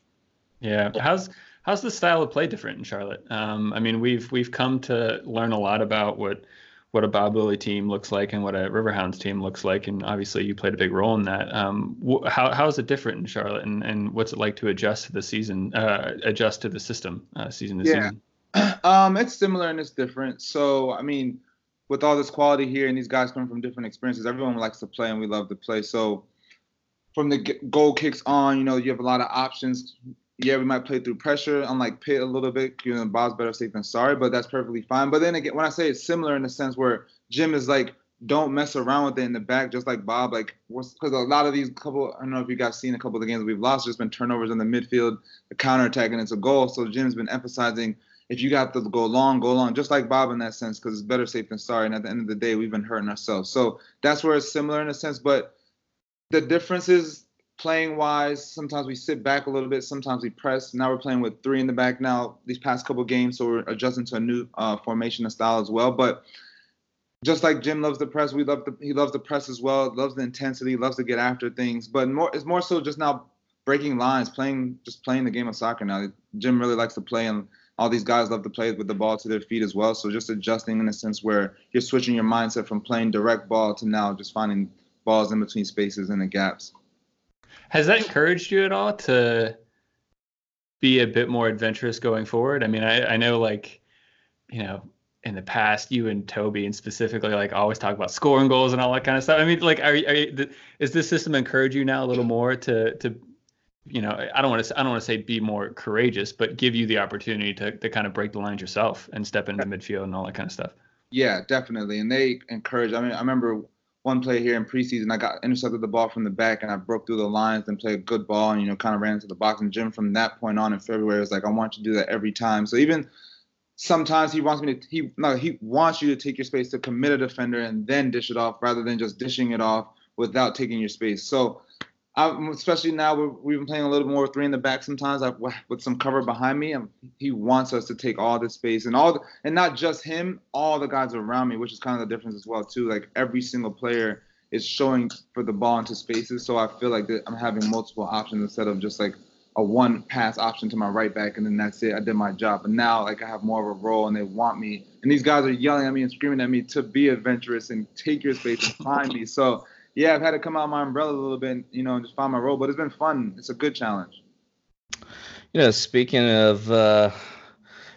Yeah. 0.60 0.90
How's 1.00 1.30
how's 1.62 1.82
the 1.82 1.90
style 1.90 2.22
of 2.22 2.30
play 2.30 2.46
different 2.46 2.78
in 2.78 2.84
Charlotte? 2.84 3.24
Um, 3.30 3.72
I 3.72 3.80
mean, 3.80 4.00
we've 4.00 4.30
we've 4.32 4.50
come 4.50 4.80
to 4.80 5.20
learn 5.24 5.52
a 5.52 5.58
lot 5.58 5.82
about 5.82 6.18
what 6.18 6.44
what 6.90 7.04
a 7.04 7.08
Bob 7.08 7.36
Lilley 7.36 7.58
team 7.58 7.88
looks 7.88 8.10
like 8.10 8.32
and 8.32 8.42
what 8.42 8.54
a 8.54 8.70
Riverhounds 8.70 9.18
team 9.18 9.42
looks 9.42 9.62
like, 9.62 9.88
and 9.88 10.02
obviously 10.02 10.44
you 10.44 10.54
played 10.54 10.74
a 10.74 10.78
big 10.78 10.92
role 10.92 11.14
in 11.14 11.22
that. 11.24 11.54
Um, 11.54 11.96
wh- 12.06 12.26
how 12.26 12.52
how 12.52 12.66
is 12.66 12.78
it 12.78 12.86
different 12.86 13.18
in 13.18 13.26
Charlotte, 13.26 13.64
and, 13.64 13.84
and 13.84 14.10
what's 14.12 14.32
it 14.32 14.38
like 14.38 14.56
to 14.56 14.68
adjust 14.68 15.06
to 15.06 15.12
the 15.12 15.22
season, 15.22 15.74
uh, 15.74 16.14
adjust 16.24 16.62
to 16.62 16.68
the 16.68 16.80
system, 16.80 17.26
uh, 17.36 17.50
season 17.50 17.78
to 17.78 17.84
yeah. 17.84 17.94
season? 17.94 18.22
Um, 18.84 19.16
it's 19.16 19.34
similar 19.34 19.68
and 19.68 19.78
it's 19.78 19.90
different. 19.90 20.40
So 20.40 20.92
I 20.92 21.02
mean, 21.02 21.40
with 21.88 22.04
all 22.04 22.16
this 22.16 22.30
quality 22.30 22.66
here 22.66 22.88
and 22.88 22.96
these 22.96 23.08
guys 23.08 23.32
coming 23.32 23.48
from 23.48 23.60
different 23.60 23.86
experiences, 23.86 24.26
everyone 24.26 24.56
likes 24.56 24.78
to 24.80 24.86
play 24.86 25.10
and 25.10 25.20
we 25.20 25.26
love 25.26 25.48
to 25.48 25.56
play. 25.56 25.82
So 25.82 26.24
from 27.14 27.28
the 27.28 27.38
goal 27.70 27.94
kicks 27.94 28.22
on, 28.26 28.58
you 28.58 28.64
know, 28.64 28.76
you 28.76 28.90
have 28.90 29.00
a 29.00 29.04
lot 29.04 29.20
of 29.20 29.28
options. 29.30 29.96
Yeah, 30.38 30.56
we 30.56 30.64
might 30.64 30.84
play 30.84 31.00
through 31.00 31.16
pressure, 31.16 31.62
unlike 31.62 32.00
Pitt 32.00 32.20
a 32.20 32.24
little 32.24 32.52
bit. 32.52 32.76
You 32.84 32.94
know, 32.94 33.04
Bob's 33.06 33.34
better 33.34 33.52
safe 33.52 33.72
than 33.72 33.82
sorry, 33.82 34.14
but 34.14 34.30
that's 34.30 34.46
perfectly 34.46 34.82
fine. 34.82 35.10
But 35.10 35.20
then 35.20 35.34
again, 35.34 35.56
when 35.56 35.66
I 35.66 35.70
say 35.70 35.88
it's 35.88 36.04
similar 36.04 36.36
in 36.36 36.42
the 36.42 36.48
sense 36.48 36.76
where 36.76 37.06
Jim 37.30 37.54
is 37.54 37.68
like, 37.68 37.94
don't 38.26 38.52
mess 38.52 38.76
around 38.76 39.06
with 39.06 39.18
it 39.18 39.22
in 39.22 39.32
the 39.32 39.40
back, 39.40 39.70
just 39.70 39.86
like 39.86 40.04
Bob. 40.04 40.32
Like, 40.32 40.56
because 40.68 41.12
a 41.12 41.18
lot 41.18 41.46
of 41.46 41.54
these 41.54 41.70
couple, 41.70 42.14
I 42.16 42.20
don't 42.20 42.30
know 42.30 42.40
if 42.40 42.48
you 42.48 42.56
guys 42.56 42.78
seen 42.78 42.94
a 42.94 42.98
couple 42.98 43.16
of 43.16 43.20
the 43.20 43.26
games 43.26 43.44
we've 43.44 43.58
lost, 43.58 43.86
just 43.86 43.98
been 43.98 44.10
turnovers 44.10 44.50
in 44.50 44.58
the 44.58 44.64
midfield, 44.64 45.18
the 45.48 45.54
counter 45.54 45.86
attack, 45.86 46.10
and 46.10 46.20
it's 46.20 46.32
a 46.32 46.36
goal. 46.36 46.68
So 46.68 46.86
Jim's 46.88 47.14
been 47.14 47.28
emphasizing 47.28 47.96
if 48.28 48.40
you 48.42 48.50
got 48.50 48.72
to 48.74 48.82
go 48.82 49.06
long, 49.06 49.40
go 49.40 49.52
long, 49.52 49.74
just 49.74 49.90
like 49.90 50.08
Bob 50.08 50.30
in 50.30 50.38
that 50.38 50.54
sense, 50.54 50.78
because 50.78 50.98
it's 50.98 51.06
better 51.06 51.26
safe 51.26 51.48
than 51.48 51.58
sorry. 51.58 51.86
And 51.86 51.94
at 51.94 52.02
the 52.02 52.10
end 52.10 52.20
of 52.20 52.26
the 52.26 52.34
day, 52.34 52.54
we've 52.56 52.70
been 52.70 52.84
hurting 52.84 53.08
ourselves. 53.08 53.48
So 53.50 53.80
that's 54.02 54.22
where 54.22 54.36
it's 54.36 54.52
similar 54.52 54.82
in 54.82 54.88
a 54.88 54.94
sense. 54.94 55.18
But 55.18 55.56
the 56.30 56.40
difference 56.40 56.88
is 56.88 57.24
playing 57.58 57.96
wise. 57.96 58.44
Sometimes 58.50 58.86
we 58.86 58.94
sit 58.94 59.22
back 59.22 59.46
a 59.46 59.50
little 59.50 59.68
bit. 59.68 59.82
Sometimes 59.82 60.22
we 60.22 60.30
press. 60.30 60.74
Now 60.74 60.90
we're 60.90 60.98
playing 60.98 61.20
with 61.20 61.42
three 61.42 61.60
in 61.60 61.66
the 61.66 61.72
back 61.72 62.00
now 62.00 62.38
these 62.44 62.58
past 62.58 62.86
couple 62.86 63.02
games. 63.04 63.38
So 63.38 63.46
we're 63.46 63.58
adjusting 63.60 64.04
to 64.06 64.16
a 64.16 64.20
new 64.20 64.46
uh, 64.54 64.76
formation 64.76 65.24
and 65.24 65.32
style 65.32 65.60
as 65.60 65.70
well. 65.70 65.90
But 65.90 66.24
just 67.24 67.42
like 67.42 67.62
Jim 67.62 67.80
loves 67.80 67.98
the 67.98 68.06
press, 68.06 68.32
we 68.32 68.44
love 68.44 68.64
the 68.64 68.76
he 68.80 68.92
loves 68.92 69.12
the 69.12 69.18
press 69.18 69.48
as 69.48 69.60
well. 69.60 69.92
Loves 69.94 70.14
the 70.14 70.22
intensity, 70.22 70.76
loves 70.76 70.96
to 70.96 71.04
get 71.04 71.18
after 71.18 71.48
things. 71.48 71.88
But 71.88 72.08
more 72.08 72.30
it's 72.34 72.44
more 72.44 72.60
so 72.60 72.80
just 72.80 72.98
now 72.98 73.24
breaking 73.64 73.96
lines, 73.96 74.28
playing 74.28 74.78
just 74.84 75.02
playing 75.02 75.24
the 75.24 75.30
game 75.30 75.48
of 75.48 75.56
soccer 75.56 75.84
now. 75.84 76.06
Jim 76.36 76.60
really 76.60 76.76
likes 76.76 76.94
to 76.94 77.00
play 77.00 77.26
and 77.26 77.48
all 77.78 77.88
these 77.88 78.04
guys 78.04 78.30
love 78.30 78.42
to 78.42 78.50
play 78.50 78.72
with 78.72 78.88
the 78.88 78.94
ball 78.94 79.16
to 79.16 79.28
their 79.28 79.40
feet 79.40 79.62
as 79.62 79.74
well. 79.74 79.94
So 79.94 80.10
just 80.10 80.30
adjusting 80.30 80.80
in 80.80 80.88
a 80.88 80.92
sense 80.92 81.22
where 81.22 81.56
you're 81.72 81.80
switching 81.80 82.14
your 82.14 82.24
mindset 82.24 82.66
from 82.66 82.80
playing 82.80 83.12
direct 83.12 83.48
ball 83.48 83.74
to 83.74 83.88
now 83.88 84.12
just 84.12 84.32
finding 84.32 84.70
balls 85.04 85.30
in 85.32 85.40
between 85.40 85.64
spaces 85.64 86.10
and 86.10 86.20
the 86.20 86.26
gaps. 86.26 86.72
Has 87.68 87.86
that 87.86 87.98
encouraged 87.98 88.50
you 88.50 88.64
at 88.64 88.72
all 88.72 88.94
to 88.94 89.56
be 90.80 91.00
a 91.00 91.06
bit 91.06 91.28
more 91.28 91.46
adventurous 91.46 91.98
going 91.98 92.24
forward? 92.24 92.64
I 92.64 92.66
mean, 92.66 92.82
I, 92.82 93.14
I 93.14 93.16
know 93.16 93.38
like, 93.38 93.80
you 94.50 94.62
know, 94.62 94.82
in 95.24 95.34
the 95.34 95.42
past, 95.42 95.92
you 95.92 96.08
and 96.08 96.26
Toby 96.26 96.64
and 96.64 96.74
specifically 96.74 97.30
like 97.30 97.52
always 97.52 97.78
talk 97.78 97.94
about 97.94 98.10
scoring 98.10 98.48
goals 98.48 98.72
and 98.72 98.80
all 98.80 98.92
that 98.94 99.04
kind 99.04 99.16
of 99.16 99.22
stuff. 99.22 99.38
I 99.38 99.44
mean, 99.44 99.60
like, 99.60 99.80
are, 99.80 99.92
are 99.92 100.46
is 100.78 100.92
this 100.92 101.08
system 101.08 101.34
encourage 101.34 101.74
you 101.74 101.84
now 101.84 102.04
a 102.04 102.06
little 102.06 102.24
more 102.24 102.56
to 102.56 102.94
to 102.96 103.20
you 103.90 104.02
know, 104.02 104.28
I 104.34 104.42
don't 104.42 104.50
want 104.50 104.64
to 104.64 104.78
I 104.78 104.82
don't 104.82 104.92
want 104.92 105.02
to 105.02 105.06
say 105.06 105.16
be 105.18 105.40
more 105.40 105.70
courageous, 105.70 106.32
but 106.32 106.56
give 106.56 106.74
you 106.74 106.86
the 106.86 106.98
opportunity 106.98 107.54
to 107.54 107.72
to 107.72 107.90
kind 107.90 108.06
of 108.06 108.12
break 108.12 108.32
the 108.32 108.38
lines 108.38 108.60
yourself 108.60 109.08
and 109.12 109.26
step 109.26 109.48
into 109.48 109.64
midfield 109.64 110.04
and 110.04 110.14
all 110.14 110.26
that 110.26 110.34
kind 110.34 110.46
of 110.46 110.52
stuff. 110.52 110.72
Yeah, 111.10 111.40
definitely. 111.46 112.00
And 112.00 112.10
they 112.10 112.40
encourage. 112.48 112.92
I 112.92 113.00
mean, 113.00 113.12
I 113.12 113.20
remember 113.20 113.62
one 114.02 114.20
play 114.20 114.40
here 114.40 114.56
in 114.56 114.64
preseason. 114.64 115.12
I 115.12 115.16
got 115.16 115.42
intercepted 115.42 115.80
the 115.80 115.88
ball 115.88 116.08
from 116.08 116.24
the 116.24 116.30
back 116.30 116.62
and 116.62 116.70
I 116.70 116.76
broke 116.76 117.06
through 117.06 117.16
the 117.16 117.28
lines 117.28 117.68
and 117.68 117.78
played 117.78 117.94
a 117.94 118.02
good 118.02 118.26
ball 118.26 118.52
and 118.52 118.60
you 118.60 118.66
know 118.66 118.76
kind 118.76 118.94
of 118.94 119.00
ran 119.00 119.14
into 119.14 119.26
the 119.26 119.34
box. 119.34 119.60
And 119.60 119.72
Jim 119.72 119.90
from 119.90 120.12
that 120.14 120.38
point 120.40 120.58
on 120.58 120.72
in 120.72 120.80
February 120.80 121.20
was 121.20 121.30
like, 121.30 121.44
I 121.44 121.50
want 121.50 121.76
you 121.76 121.84
to 121.84 121.90
do 121.90 121.96
that 121.96 122.08
every 122.08 122.32
time. 122.32 122.66
So 122.66 122.76
even 122.76 123.08
sometimes 123.76 124.32
he 124.32 124.40
wants 124.40 124.62
me 124.62 124.74
to 124.74 124.88
he 124.88 125.10
no 125.16 125.36
he 125.36 125.58
wants 125.60 126.02
you 126.02 126.08
to 126.14 126.16
take 126.16 126.36
your 126.36 126.44
space 126.44 126.68
to 126.70 126.78
commit 126.78 127.12
a 127.12 127.18
defender 127.18 127.60
and 127.60 127.86
then 127.86 128.10
dish 128.10 128.30
it 128.30 128.36
off 128.36 128.56
rather 128.60 128.82
than 128.82 128.98
just 128.98 129.18
dishing 129.18 129.52
it 129.52 129.60
off 129.60 129.88
without 130.16 130.54
taking 130.54 130.78
your 130.78 130.88
space. 130.88 131.22
So 131.22 131.62
I'm, 132.18 132.48
especially 132.48 132.90
now 132.90 133.14
we 133.14 133.54
have 133.54 133.60
been 133.60 133.66
playing 133.66 133.84
a 133.84 133.88
little 133.88 134.08
more 134.08 134.26
three 134.26 134.44
in 134.44 134.50
the 134.50 134.58
back 134.58 134.82
sometimes 134.82 135.22
I, 135.22 135.32
with 135.68 135.80
some 135.80 135.96
cover 135.96 136.20
behind 136.20 136.58
me. 136.58 136.72
And 136.72 136.88
he 137.18 137.30
wants 137.30 137.72
us 137.72 137.84
to 137.86 137.94
take 137.94 138.18
all 138.18 138.40
the 138.40 138.50
space 138.50 138.86
and 138.86 138.96
all, 138.96 139.12
the, 139.12 139.20
and 139.44 139.54
not 139.54 139.76
just 139.76 140.02
him, 140.02 140.40
all 140.52 140.80
the 140.80 140.88
guys 140.88 141.14
around 141.14 141.46
me, 141.46 141.56
which 141.56 141.72
is 141.72 141.78
kind 141.78 142.02
of 142.02 142.08
the 142.08 142.14
difference 142.14 142.34
as 142.34 142.44
well 142.44 142.64
too. 142.64 142.90
Like 142.90 143.08
every 143.14 143.40
single 143.40 143.70
player 143.70 144.24
is 144.50 144.66
showing 144.66 145.08
for 145.32 145.44
the 145.44 145.52
ball 145.52 145.78
into 145.78 145.94
spaces, 145.94 146.44
so 146.44 146.56
I 146.56 146.66
feel 146.80 146.88
like 146.88 147.08
I'm 147.26 147.36
having 147.36 147.70
multiple 147.70 148.08
options 148.10 148.42
instead 148.42 148.66
of 148.66 148.80
just 148.80 148.98
like 148.98 149.14
a 149.56 149.62
one 149.62 150.02
pass 150.02 150.38
option 150.38 150.68
to 150.70 150.76
my 150.76 150.88
right 150.88 151.14
back 151.14 151.36
and 151.36 151.46
then 151.46 151.56
that's 151.56 151.82
it. 151.84 151.94
I 151.94 152.00
did 152.00 152.14
my 152.14 152.32
job. 152.32 152.62
But 152.62 152.72
now 152.72 153.04
like 153.04 153.22
I 153.22 153.28
have 153.28 153.44
more 153.44 153.70
of 153.70 153.76
a 153.76 153.80
role 153.80 154.08
and 154.08 154.16
they 154.16 154.22
want 154.22 154.58
me. 154.58 154.84
And 155.04 155.12
these 155.12 155.22
guys 155.22 155.44
are 155.44 155.52
yelling 155.52 155.86
at 155.86 155.92
me 155.92 156.02
and 156.02 156.10
screaming 156.10 156.40
at 156.40 156.50
me 156.50 156.62
to 156.62 156.82
be 156.82 157.10
adventurous 157.10 157.70
and 157.70 157.86
take 157.94 158.24
your 158.24 158.34
space 158.34 158.64
and 158.64 158.74
find 158.76 159.12
me. 159.12 159.24
So 159.24 159.64
yeah, 159.98 160.14
I've 160.14 160.22
had 160.22 160.30
to 160.30 160.38
come 160.38 160.56
out 160.56 160.68
my 160.68 160.82
umbrella 160.82 161.10
a 161.10 161.20
little 161.20 161.38
bit, 161.38 161.64
you 161.72 161.82
know, 161.82 161.96
and 161.96 162.04
just 162.04 162.14
find 162.14 162.30
my 162.30 162.38
role. 162.38 162.56
But 162.56 162.68
it's 162.68 162.76
been 162.76 162.88
fun. 162.88 163.34
It's 163.36 163.50
a 163.50 163.54
good 163.54 163.74
challenge. 163.74 164.22
You 165.52 165.60
know, 165.60 165.72
speaking 165.72 166.30
of 166.30 166.70
uh, 166.70 167.10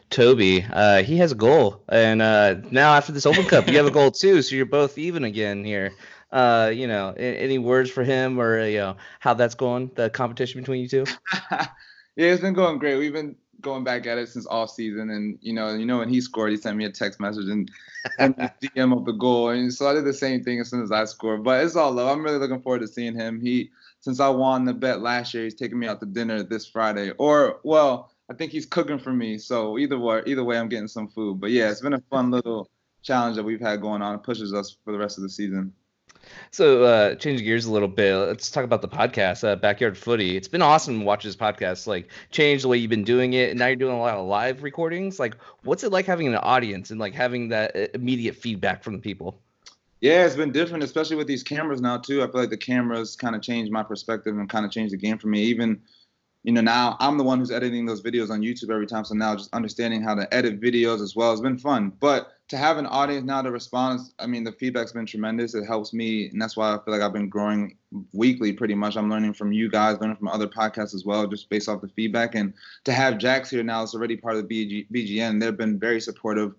Toby, 0.10 0.66
uh, 0.68 1.04
he 1.04 1.18
has 1.18 1.32
a 1.32 1.36
goal, 1.36 1.84
and 1.88 2.20
uh, 2.20 2.56
now 2.72 2.96
after 2.96 3.12
this 3.12 3.28
Open 3.28 3.46
Cup, 3.46 3.68
you 3.68 3.78
have 3.78 3.86
a 3.86 3.92
goal 3.92 4.10
too. 4.10 4.42
So 4.42 4.56
you're 4.56 4.66
both 4.66 4.98
even 4.98 5.24
again 5.26 5.64
here. 5.64 5.92
Uh, 6.32 6.72
you 6.74 6.88
know, 6.88 7.12
any 7.12 7.60
words 7.60 7.92
for 7.92 8.04
him 8.04 8.40
or 8.40 8.66
you 8.66 8.80
know 8.80 8.98
how 9.20 9.36
that's 9.36 9.54
going? 9.54 9.92
The 9.94 10.10
competition 10.10 10.60
between 10.60 10.82
you 10.82 10.88
two. 10.88 11.06
yeah, 11.52 11.68
it's 12.16 12.42
been 12.42 12.56
going 12.56 12.80
great. 12.80 12.98
We've 12.98 13.14
been 13.14 13.36
going 13.62 13.84
back 13.84 14.06
at 14.08 14.18
it 14.18 14.30
since 14.30 14.48
off 14.48 14.72
season, 14.72 15.10
and 15.10 15.38
you 15.42 15.54
know, 15.54 15.74
you 15.74 15.86
know 15.86 16.00
when 16.00 16.10
he 16.10 16.22
scored, 16.22 16.52
he 16.52 16.58
sent 16.58 16.78
me 16.78 16.86
a 16.86 16.92
text 16.92 17.20
message 17.20 17.48
and, 17.48 17.72
and 18.18 18.36
DM 18.62 18.98
of 18.98 19.06
the 19.06 19.14
goal, 19.14 19.50
and 19.50 19.74
so 19.74 19.88
I 19.88 19.94
did 19.94 20.06
the 20.06 20.14
same 20.14 20.44
thing 20.44 20.60
as 20.60 20.70
soon 20.70 20.82
as 20.82 20.92
I 20.92 21.06
scored. 21.06 21.44
But 21.44 21.64
it's 21.64 21.76
all 21.76 21.92
love. 21.92 22.10
I'm 22.10 22.24
really 22.24 22.40
looking 22.40 22.62
forward 22.62 22.82
to 22.82 22.88
seeing 22.88 23.16
him. 23.16 23.40
He 23.40 23.72
since 24.00 24.20
I 24.20 24.30
won 24.30 24.66
the 24.66 24.74
bet 24.74 25.02
last 25.02 25.34
year, 25.34 25.44
he's 25.44 25.56
taking 25.56 25.80
me 25.80 25.88
out 25.88 26.00
to 26.00 26.06
dinner 26.06 26.44
this 26.44 26.66
Friday, 26.66 27.12
or 27.18 27.60
well, 27.64 28.12
I 28.30 28.34
think 28.34 28.52
he's 28.52 28.66
cooking 28.66 29.00
for 29.00 29.14
me. 29.14 29.38
So 29.38 29.78
either 29.78 30.00
way, 30.00 30.22
either 30.26 30.44
way, 30.44 30.58
I'm 30.58 30.70
getting 30.70 30.88
some 30.88 31.08
food. 31.08 31.40
But 31.40 31.52
yeah, 31.52 31.70
it's 31.70 31.82
been 31.82 31.94
a 31.94 32.04
fun 32.10 32.32
little 32.32 32.70
challenge 33.04 33.36
that 33.36 33.44
we've 33.44 33.60
had 33.60 33.82
going 33.82 34.02
on. 34.02 34.16
It 34.16 34.24
pushes 34.24 34.54
us 34.54 34.76
for 34.84 34.92
the 34.92 34.98
rest 34.98 35.18
of 35.18 35.24
the 35.24 35.30
season. 35.30 35.74
So, 36.52 36.84
uh, 36.84 37.16
changing 37.16 37.46
gears 37.46 37.66
a 37.66 37.72
little 37.72 37.88
bit, 37.88 38.16
let's 38.16 38.52
talk 38.52 38.64
about 38.64 38.82
the 38.82 38.88
podcast, 38.88 39.48
uh, 39.48 39.56
Backyard 39.56 39.98
Footy. 39.98 40.36
It's 40.36 40.48
been 40.48 40.62
awesome 40.62 41.00
to 41.00 41.06
watch 41.06 41.24
this 41.24 41.36
podcast, 41.36 41.88
like 41.88 42.10
change 42.32 42.62
the 42.62 42.68
way 42.68 42.78
you've 42.78 42.90
been 42.90 43.04
doing 43.04 43.34
it, 43.34 43.52
and 43.52 43.60
now 43.60 43.68
you're 43.68 43.76
doing 43.76 43.96
a 43.96 44.00
lot 44.00 44.16
of 44.16 44.28
live 44.28 44.64
recordings. 44.64 45.20
Like, 45.20 45.38
what's 45.64 45.84
it 45.84 45.92
like 45.92 46.06
having 46.06 46.28
an 46.28 46.36
audience 46.36 46.92
and 46.92 47.00
like 47.00 47.14
having 47.14 47.50
that 47.50 47.76
uh, 47.76 47.88
immediate 47.94 48.36
feedback 48.36 48.84
from 48.84 48.94
the 48.94 49.00
people? 49.00 49.40
Yeah, 50.02 50.26
it's 50.26 50.36
been 50.36 50.52
different, 50.52 50.84
especially 50.84 51.16
with 51.16 51.28
these 51.28 51.44
cameras 51.44 51.80
now 51.80 51.98
too. 51.98 52.24
I 52.24 52.26
feel 52.26 52.42
like 52.42 52.50
the 52.50 52.58
cameras 52.58 53.16
kind 53.16 53.36
of 53.36 53.44
changed 53.44 53.72
my 53.72 53.84
perspective 53.84 54.36
and 54.36 54.50
kind 54.50 54.66
of 54.66 54.72
changed 54.72 54.94
the 54.94 54.98
game 54.98 55.20
for 55.20 55.28
me. 55.28 55.44
Even 55.44 55.80
you 56.44 56.52
know, 56.52 56.62
now 56.62 56.98
I'm 57.00 57.18
the 57.18 57.24
one 57.24 57.40
who's 57.40 57.52
editing 57.52 57.86
those 57.86 58.02
videos 58.02 58.32
on 58.32 58.42
YouTube 58.42 58.72
every 58.72 58.88
time. 58.88 59.06
So 59.06 59.14
now 59.14 59.36
just 59.36 59.54
understanding 59.54 60.02
how 60.02 60.16
to 60.16 60.32
edit 60.34 60.60
videos 60.60 61.02
as 61.02 61.16
well 61.16 61.32
has 61.32 61.42
been 61.42 61.58
fun. 61.58 61.92
But 62.00 62.32
to 62.48 62.58
have 62.58 62.78
an 62.78 62.88
audience 62.88 63.26
now 63.26 63.44
to 63.44 63.52
respond, 63.52 64.00
I 64.18 64.26
mean, 64.26 64.44
the 64.44 64.52
feedback's 64.52 64.92
been 64.92 65.06
tremendous. 65.06 65.54
It 65.54 65.66
helps 65.66 65.94
me. 65.94 66.30
And 66.30 66.42
that's 66.42 66.58
why 66.58 66.74
I 66.74 66.80
feel 66.84 66.94
like 66.94 67.02
I've 67.02 67.14
been 67.14 67.30
growing 67.30 67.78
weekly 68.12 68.54
pretty 68.54 68.74
much. 68.74 68.98
I'm 68.98 69.10
learning 69.10 69.34
from 69.34 69.54
you 69.54 69.70
guys, 69.70 70.00
learning 70.02 70.18
from 70.18 70.30
other 70.30 70.48
podcasts 70.48 70.96
as 70.96 71.06
well, 71.06 71.28
just 71.28 71.50
based 71.50 71.70
off 71.70 71.82
the 71.82 71.90
feedback. 71.90 72.34
And 72.34 72.54
to 72.86 72.92
have 72.92 73.20
Jax 73.20 73.52
here 73.52 73.64
now, 73.64 73.84
it's 73.84 73.94
already 73.94 74.18
part 74.18 74.36
of 74.36 74.48
the 74.48 74.88
BG, 74.88 74.88
BGN. 74.92 75.40
They've 75.40 75.56
been 75.56 75.80
very 75.80 76.02
supportive 76.02 76.56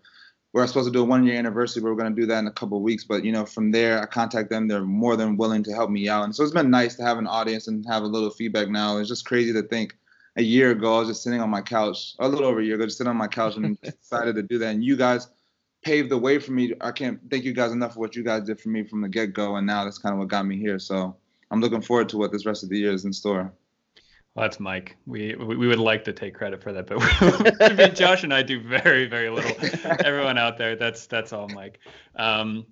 we're 0.53 0.67
supposed 0.67 0.87
to 0.87 0.93
do 0.93 1.03
a 1.03 1.05
one 1.05 1.25
year 1.25 1.39
anniversary. 1.39 1.83
but 1.83 1.89
We're 1.89 1.97
going 1.97 2.15
to 2.15 2.21
do 2.21 2.27
that 2.27 2.39
in 2.39 2.47
a 2.47 2.53
couple 2.53 2.77
of 2.77 2.83
weeks. 2.83 3.05
But 3.05 3.25
you 3.25 3.33
know, 3.33 3.47
from 3.47 3.71
there, 3.71 4.03
I 4.03 4.07
contact 4.07 4.51
them. 4.51 4.69
They're 4.69 4.85
more 4.85 5.17
than 5.17 5.37
willing 5.37 5.63
to 5.65 5.73
help 5.73 5.91
me 5.91 6.09
out. 6.09 6.25
And 6.25 6.35
so 6.35 6.43
it's 6.43 6.53
been 6.53 6.71
nice 6.71 6.95
to 6.97 7.03
have 7.03 7.19
an 7.19 7.27
audience 7.27 7.69
and 7.69 7.85
have 7.87 8.03
a 8.03 8.07
little 8.07 8.31
feedback 8.31 8.69
now. 8.69 8.99
It's 8.99 9.09
just 9.09 9.25
crazy 9.25 9.53
to 9.53 9.63
think 9.63 9.97
a 10.37 10.43
year 10.43 10.71
ago, 10.71 10.97
I 10.97 10.99
was 11.01 11.09
just 11.09 11.23
sitting 11.23 11.41
on 11.41 11.51
my 11.51 11.61
couch, 11.61 12.15
a 12.19 12.29
little 12.29 12.47
over 12.47 12.61
a 12.61 12.65
year 12.65 12.77
ago, 12.77 12.87
just 12.87 12.99
sitting 12.99 13.11
on 13.11 13.17
my 13.17 13.29
couch 13.29 13.57
and 13.57 13.79
decided 14.01 14.35
to 14.37 14.43
do 14.43 14.59
that. 14.59 14.75
And 14.75 14.85
you 14.85 14.97
guys 14.97 15.29
paved 15.85 16.11
the 16.11 16.19
way 16.19 16.39
for 16.39 16.53
me. 16.53 16.73
I 16.81 16.93
can't 16.93 17.21
thank 17.31 17.45
you 17.45 17.53
guys 17.53 17.73
enough 17.73 17.95
for 17.95 18.01
what 18.01 18.17
you 18.17 18.23
guys 18.23 18.45
did 18.45 18.61
for 18.61 18.69
me 18.69 18.85
from 18.85 19.01
the 19.01 19.09
get 19.09 19.33
go. 19.33 19.57
And 19.57 19.67
now 19.67 19.85
that's 19.85 19.99
kind 19.99 20.13
of 20.13 20.19
what 20.19 20.29
got 20.29 20.47
me 20.47 20.57
here. 20.57 20.79
So 20.79 21.17
I'm 21.51 21.61
looking 21.61 21.83
forward 21.83 22.09
to 22.11 22.19
what 22.19 22.33
this 22.33 22.47
rest 22.47 22.63
of 22.63 22.71
the 22.71 22.79
year 22.79 22.93
is 22.93 23.05
in 23.05 23.13
store. 23.13 23.53
Well, 24.35 24.45
that's 24.45 24.59
Mike. 24.59 24.97
We, 25.07 25.35
we 25.35 25.67
would 25.67 25.79
like 25.79 26.05
to 26.05 26.13
take 26.13 26.35
credit 26.35 26.63
for 26.63 26.73
that, 26.73 26.87
but 26.87 26.99
I 27.81 27.89
Josh 27.89 28.25
and 28.25 28.33
I 28.33 28.43
do 28.43 28.61
very 28.61 29.07
very 29.07 29.29
little. 29.29 29.55
Everyone 30.05 30.39
out 30.39 30.57
there, 30.57 30.75
that's 30.75 31.07
that's 31.07 31.33
all 31.35 31.49
Mike. 31.49 31.81
Um, 32.17 32.67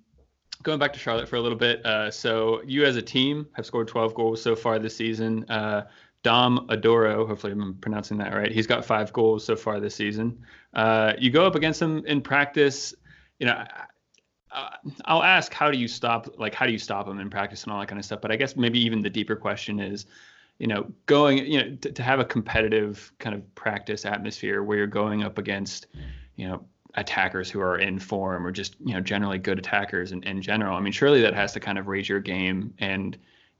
going 0.63 0.79
back 0.79 0.93
to 0.93 0.99
Charlotte 0.99 1.29
for 1.29 1.35
a 1.35 1.41
little 1.41 1.57
bit. 1.57 1.85
Uh, 1.85 2.09
so 2.09 2.61
you 2.65 2.83
as 2.85 2.95
a 2.95 3.01
team 3.01 3.47
have 3.53 3.65
scored 3.65 3.87
12 3.87 4.13
goals 4.13 4.41
so 4.41 4.55
far 4.55 4.79
this 4.79 4.95
season. 4.95 5.45
Uh, 5.49 5.83
Dom 6.23 6.67
Adoro, 6.69 7.27
hopefully 7.27 7.53
I'm 7.53 7.75
pronouncing 7.75 8.17
that 8.17 8.33
right. 8.33 8.51
He's 8.51 8.67
got 8.67 8.85
five 8.85 9.11
goals 9.11 9.43
so 9.43 9.55
far 9.55 9.79
this 9.79 9.95
season. 9.95 10.39
Uh, 10.73 11.13
you 11.17 11.31
go 11.31 11.45
up 11.45 11.55
against 11.55 11.81
him 11.81 12.05
in 12.05 12.21
practice. 12.21 12.93
You 13.39 13.47
know, 13.47 13.65
I'll 15.05 15.23
ask 15.23 15.53
how 15.53 15.71
do 15.71 15.77
you 15.77 15.87
stop 15.87 16.27
like 16.37 16.53
how 16.53 16.65
do 16.65 16.71
you 16.71 16.77
stop 16.77 17.07
him 17.07 17.19
in 17.19 17.29
practice 17.29 17.63
and 17.63 17.71
all 17.71 17.79
that 17.79 17.87
kind 17.87 17.97
of 17.97 18.05
stuff. 18.05 18.21
But 18.21 18.31
I 18.31 18.35
guess 18.35 18.55
maybe 18.55 18.79
even 18.79 19.01
the 19.01 19.09
deeper 19.09 19.35
question 19.35 19.79
is, 19.79 20.05
you 20.61 20.67
know, 20.67 20.85
going 21.07 21.39
you 21.39 21.59
know 21.59 21.75
to, 21.77 21.91
to 21.91 22.03
have 22.03 22.19
a 22.19 22.25
competitive 22.25 23.11
kind 23.17 23.35
of 23.35 23.55
practice 23.55 24.05
atmosphere 24.05 24.61
where 24.61 24.77
you're 24.77 24.85
going 24.85 25.23
up 25.23 25.39
against, 25.39 25.87
you 26.35 26.47
know, 26.47 26.63
attackers 26.93 27.49
who 27.49 27.59
are 27.59 27.79
in 27.79 27.97
form 27.97 28.45
or 28.45 28.51
just 28.51 28.75
you 28.79 28.93
know 28.93 29.01
generally 29.01 29.39
good 29.39 29.57
attackers 29.57 30.11
in, 30.11 30.21
in 30.21 30.39
general. 30.39 30.77
I 30.77 30.79
mean, 30.79 30.93
surely 30.93 31.19
that 31.21 31.33
has 31.33 31.53
to 31.53 31.59
kind 31.59 31.79
of 31.79 31.87
raise 31.87 32.07
your 32.07 32.19
game 32.19 32.75
and 32.77 33.17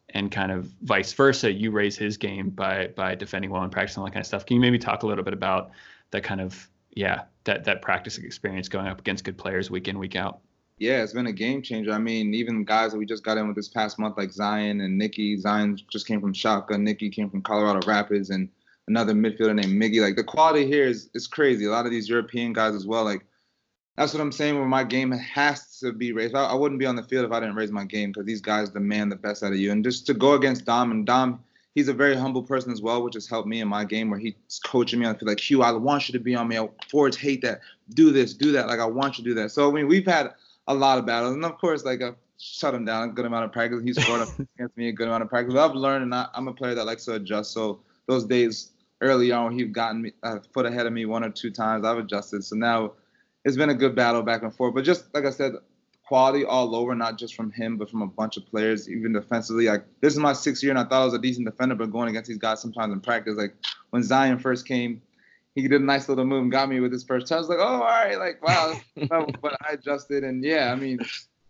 and 0.10 0.32
kind 0.32 0.52
of 0.52 0.66
vice 0.84 1.12
versa, 1.14 1.52
you 1.52 1.72
raise 1.72 1.98
his 1.98 2.18
game 2.18 2.52
by 2.52 2.90
by 2.96 3.16
defending 3.16 3.50
well 3.50 3.64
and 3.64 3.72
practicing 3.72 4.02
all 4.02 4.06
that 4.06 4.14
kind 4.14 4.22
of 4.22 4.28
stuff. 4.28 4.46
Can 4.46 4.54
you 4.54 4.62
maybe 4.62 4.78
talk 4.78 5.02
a 5.02 5.08
little 5.08 5.24
bit 5.24 5.34
about 5.34 5.72
that 6.12 6.22
kind 6.22 6.40
of 6.40 6.70
yeah 6.92 7.24
that 7.46 7.64
that 7.64 7.82
practice 7.82 8.20
experience 8.20 8.70
going 8.70 8.86
up 8.86 9.00
against 9.00 9.24
good 9.24 9.40
players 9.40 9.72
week 9.72 9.88
in 9.88 9.98
week 9.98 10.16
out? 10.16 10.42
Yeah, 10.82 11.04
it's 11.04 11.14
been 11.14 11.28
a 11.28 11.32
game 11.32 11.62
changer. 11.62 11.92
I 11.92 12.00
mean, 12.00 12.34
even 12.34 12.66
guys 12.66 12.92
that 12.92 12.98
we 12.98 13.06
just 13.06 13.24
got 13.24 13.38
in 13.38 13.46
with 13.46 13.56
this 13.56 13.68
past 13.68 14.00
month, 14.00 14.18
like 14.18 14.32
Zion 14.32 14.82
and 14.82 14.98
Nikki. 14.98 15.38
Zion 15.38 15.80
just 15.92 16.08
came 16.08 16.20
from 16.20 16.34
Shaka. 16.34 16.76
Nikki 16.76 17.12
came 17.12 17.30
from 17.30 17.44
Colorado 17.44 17.86
Rapids, 17.86 18.32
and 18.32 18.50
another 18.88 19.14
midfielder 19.14 19.54
named 19.54 19.80
Miggy. 19.80 20.02
Like 20.02 20.16
the 20.16 20.24
quality 20.24 20.66
here 20.66 20.86
is 20.86 21.12
is 21.14 21.28
crazy. 21.28 21.66
A 21.66 21.70
lot 21.70 21.86
of 21.86 21.92
these 21.92 22.10
European 22.10 22.52
guys 22.52 22.74
as 22.74 22.88
well. 22.88 23.04
Like 23.04 23.24
that's 23.96 24.12
what 24.12 24.22
I'm 24.22 24.32
saying. 24.32 24.56
Where 24.56 24.66
my 24.66 24.84
game 24.84 25.12
has 25.12 25.78
to 25.82 25.94
be 25.94 26.14
raised. 26.14 26.34
I, 26.34 26.46
I 26.46 26.56
wouldn't 26.56 26.80
be 26.80 26.88
on 26.88 26.96
the 26.96 27.04
field 27.04 27.26
if 27.26 27.32
I 27.32 27.40
didn't 27.40 27.56
raise 27.56 27.72
my 27.72 27.86
game 27.86 28.12
because 28.12 28.26
these 28.26 28.42
guys 28.42 28.72
demand 28.72 29.12
the 29.12 29.18
best 29.18 29.44
out 29.44 29.52
of 29.52 29.60
you. 29.60 29.72
And 29.72 29.84
just 29.84 30.08
to 30.08 30.16
go 30.16 30.34
against 30.34 30.66
Dom 30.66 30.90
and 30.90 31.06
Dom, 31.06 31.44
he's 31.76 31.90
a 31.90 31.94
very 31.94 32.16
humble 32.16 32.42
person 32.42 32.72
as 32.72 32.82
well, 32.82 33.04
which 33.04 33.14
has 33.14 33.28
helped 33.28 33.48
me 33.48 33.62
in 33.62 33.68
my 33.68 33.86
game 33.86 34.10
where 34.10 34.20
he's 34.20 34.34
coaching 34.66 35.00
me. 35.00 35.06
I 35.06 35.14
feel 35.14 35.28
like 35.28 35.40
Hugh, 35.40 35.62
I 35.62 35.74
want 35.74 36.10
you 36.10 36.14
to 36.14 36.20
be 36.20 36.34
on 36.34 36.48
me. 36.48 36.58
I 36.58 36.68
Forwards 36.90 37.18
hate 37.18 37.44
that. 37.44 37.62
Do 37.94 38.12
this, 38.12 38.34
do 38.34 38.52
that. 38.54 38.66
Like 38.66 38.80
I 38.80 38.86
want 38.86 39.20
you 39.20 39.24
to 39.24 39.30
do 39.30 39.36
that. 39.36 39.52
So 39.52 39.70
I 39.70 39.74
mean, 39.74 39.88
we've 39.88 40.08
had 40.08 40.32
a 40.68 40.74
lot 40.74 40.98
of 40.98 41.06
battles, 41.06 41.34
and 41.34 41.46
of 41.46 41.58
course, 41.58 41.84
like 41.84 42.02
I 42.02 42.12
shut 42.38 42.74
him 42.74 42.86
down 42.86 43.10
a 43.10 43.12
good 43.12 43.26
amount 43.26 43.46
of 43.46 43.52
practice. 43.52 43.82
He 43.84 43.94
scored 43.94 44.28
against 44.56 44.76
me 44.78 44.90
a 44.90 44.92
good 44.92 45.08
amount 45.08 45.24
of 45.24 45.30
practice. 45.30 45.54
But 45.54 45.70
I've 45.70 45.76
learned, 45.76 46.04
and 46.04 46.16
I, 46.16 46.28
I'm 46.34 46.48
a 46.48 46.54
player 46.54 46.76
that 46.76 46.86
likes 46.86 47.06
to 47.06 47.14
adjust. 47.14 47.52
So 47.52 47.80
those 48.08 48.26
days 48.26 48.72
early 49.02 49.32
on, 49.32 49.58
he'd 49.58 49.74
gotten 49.74 50.04
me 50.04 50.14
a 50.24 50.42
foot 50.42 50.66
ahead 50.66 50.86
of 50.86 50.94
me 50.94 51.06
one 51.06 51.24
or 51.24 51.30
two 51.30 51.52
times. 51.52 51.86
I've 51.86 51.98
adjusted. 51.98 52.44
So 52.44 52.56
now 52.56 52.94
it's 53.46 53.58
been 53.58 53.70
a 53.70 53.76
good 53.76 53.96
battle 53.96 54.22
back 54.22 54.44
and 54.44 54.54
forth. 54.54 54.74
But 54.74 54.84
just 54.84 55.14
like 55.14 55.26
I 55.26 55.32
said, 55.32 55.54
quality 56.04 56.44
all 56.44 56.76
over, 56.76 56.94
not 56.94 57.18
just 57.18 57.36
from 57.36 57.52
him, 57.52 57.78
but 57.78 57.90
from 57.90 58.02
a 58.02 58.08
bunch 58.08 58.38
of 58.38 58.46
players, 58.46 58.90
even 58.90 59.14
defensively. 59.14 59.68
Like 59.68 59.86
this 60.02 60.14
is 60.14 60.20
my 60.20 60.34
sixth 60.34 60.64
year, 60.64 60.72
and 60.72 60.80
I 60.80 60.84
thought 60.84 61.02
I 61.02 61.06
was 61.06 61.14
a 61.14 61.20
decent 61.20 61.46
defender, 61.46 61.76
but 61.76 61.92
going 61.92 62.10
against 62.10 62.28
these 62.28 62.38
guys 62.38 62.62
sometimes 62.62 62.92
in 62.92 63.00
practice, 63.00 63.36
like 63.38 63.56
when 63.92 64.04
Zion 64.04 64.38
first 64.38 64.68
came, 64.68 65.02
he 65.56 65.68
did 65.68 65.82
a 65.82 65.84
nice 65.84 66.08
little 66.08 66.26
move 66.26 66.44
and 66.44 66.52
got 66.52 66.70
me 66.70 66.80
with 66.80 66.92
his 66.92 67.04
first 67.04 67.28
touch. 67.28 67.38
I 67.38 67.40
was 67.40 67.50
like, 67.50 67.60
oh, 67.60 67.64
all 67.64 67.82
right, 67.82 68.18
like 68.18 68.42
wow. 68.42 68.80
but 69.42 69.56
I 69.68 69.74
adjusted, 69.74 70.24
and 70.24 70.44
yeah, 70.44 70.72
I 70.72 70.76
mean, 70.76 71.00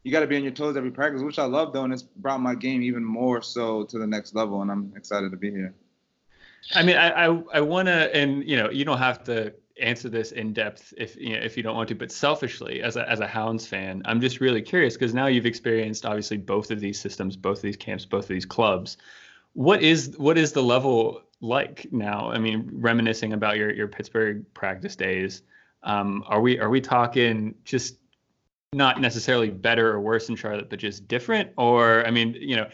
you 0.03 0.11
got 0.11 0.21
to 0.21 0.27
be 0.27 0.35
on 0.35 0.43
your 0.43 0.51
toes 0.51 0.75
every 0.75 0.91
practice, 0.91 1.21
which 1.21 1.39
I 1.39 1.45
love 1.45 1.73
though, 1.73 1.83
and 1.83 1.93
it's 1.93 2.03
brought 2.03 2.39
my 2.39 2.55
game 2.55 2.81
even 2.81 3.03
more 3.03 3.41
so 3.41 3.83
to 3.85 3.99
the 3.99 4.07
next 4.07 4.33
level, 4.35 4.61
and 4.61 4.71
I'm 4.71 4.93
excited 4.95 5.31
to 5.31 5.37
be 5.37 5.51
here. 5.51 5.73
I 6.73 6.83
mean, 6.83 6.97
I 6.97 7.25
I, 7.25 7.43
I 7.53 7.61
want 7.61 7.87
to, 7.87 8.15
and 8.15 8.47
you 8.47 8.57
know, 8.57 8.69
you 8.69 8.85
don't 8.85 8.97
have 8.97 9.23
to 9.25 9.53
answer 9.81 10.09
this 10.09 10.31
in 10.31 10.53
depth 10.53 10.93
if 10.97 11.15
you 11.15 11.35
know, 11.35 11.43
if 11.43 11.57
you 11.57 11.63
don't 11.63 11.75
want 11.75 11.89
to, 11.89 11.95
but 11.95 12.11
selfishly, 12.11 12.81
as 12.81 12.95
a 12.95 13.09
as 13.09 13.19
a 13.19 13.27
Hounds 13.27 13.67
fan, 13.67 14.01
I'm 14.05 14.21
just 14.21 14.39
really 14.39 14.61
curious 14.61 14.95
because 14.95 15.13
now 15.13 15.27
you've 15.27 15.45
experienced 15.45 16.05
obviously 16.05 16.37
both 16.37 16.71
of 16.71 16.79
these 16.79 16.99
systems, 16.99 17.35
both 17.35 17.57
of 17.57 17.63
these 17.63 17.77
camps, 17.77 18.05
both 18.05 18.23
of 18.23 18.29
these 18.29 18.45
clubs. 18.45 18.97
What 19.53 19.81
is 19.81 20.15
what 20.17 20.37
is 20.37 20.53
the 20.53 20.63
level 20.63 21.23
like 21.41 21.87
now? 21.91 22.31
I 22.31 22.37
mean, 22.37 22.69
reminiscing 22.73 23.33
about 23.33 23.57
your 23.57 23.71
your 23.71 23.87
Pittsburgh 23.87 24.45
practice 24.53 24.95
days, 24.95 25.41
um, 25.83 26.23
are 26.27 26.41
we 26.41 26.59
are 26.59 26.69
we 26.69 26.81
talking 26.81 27.55
just 27.65 27.97
not 28.73 29.01
necessarily 29.01 29.49
better 29.49 29.91
or 29.91 29.99
worse 29.99 30.29
in 30.29 30.35
Charlotte, 30.35 30.69
but 30.69 30.79
just 30.79 31.07
different? 31.07 31.51
Or 31.57 32.05
I 32.05 32.11
mean, 32.11 32.35
you 32.39 32.55
know, 32.55 32.69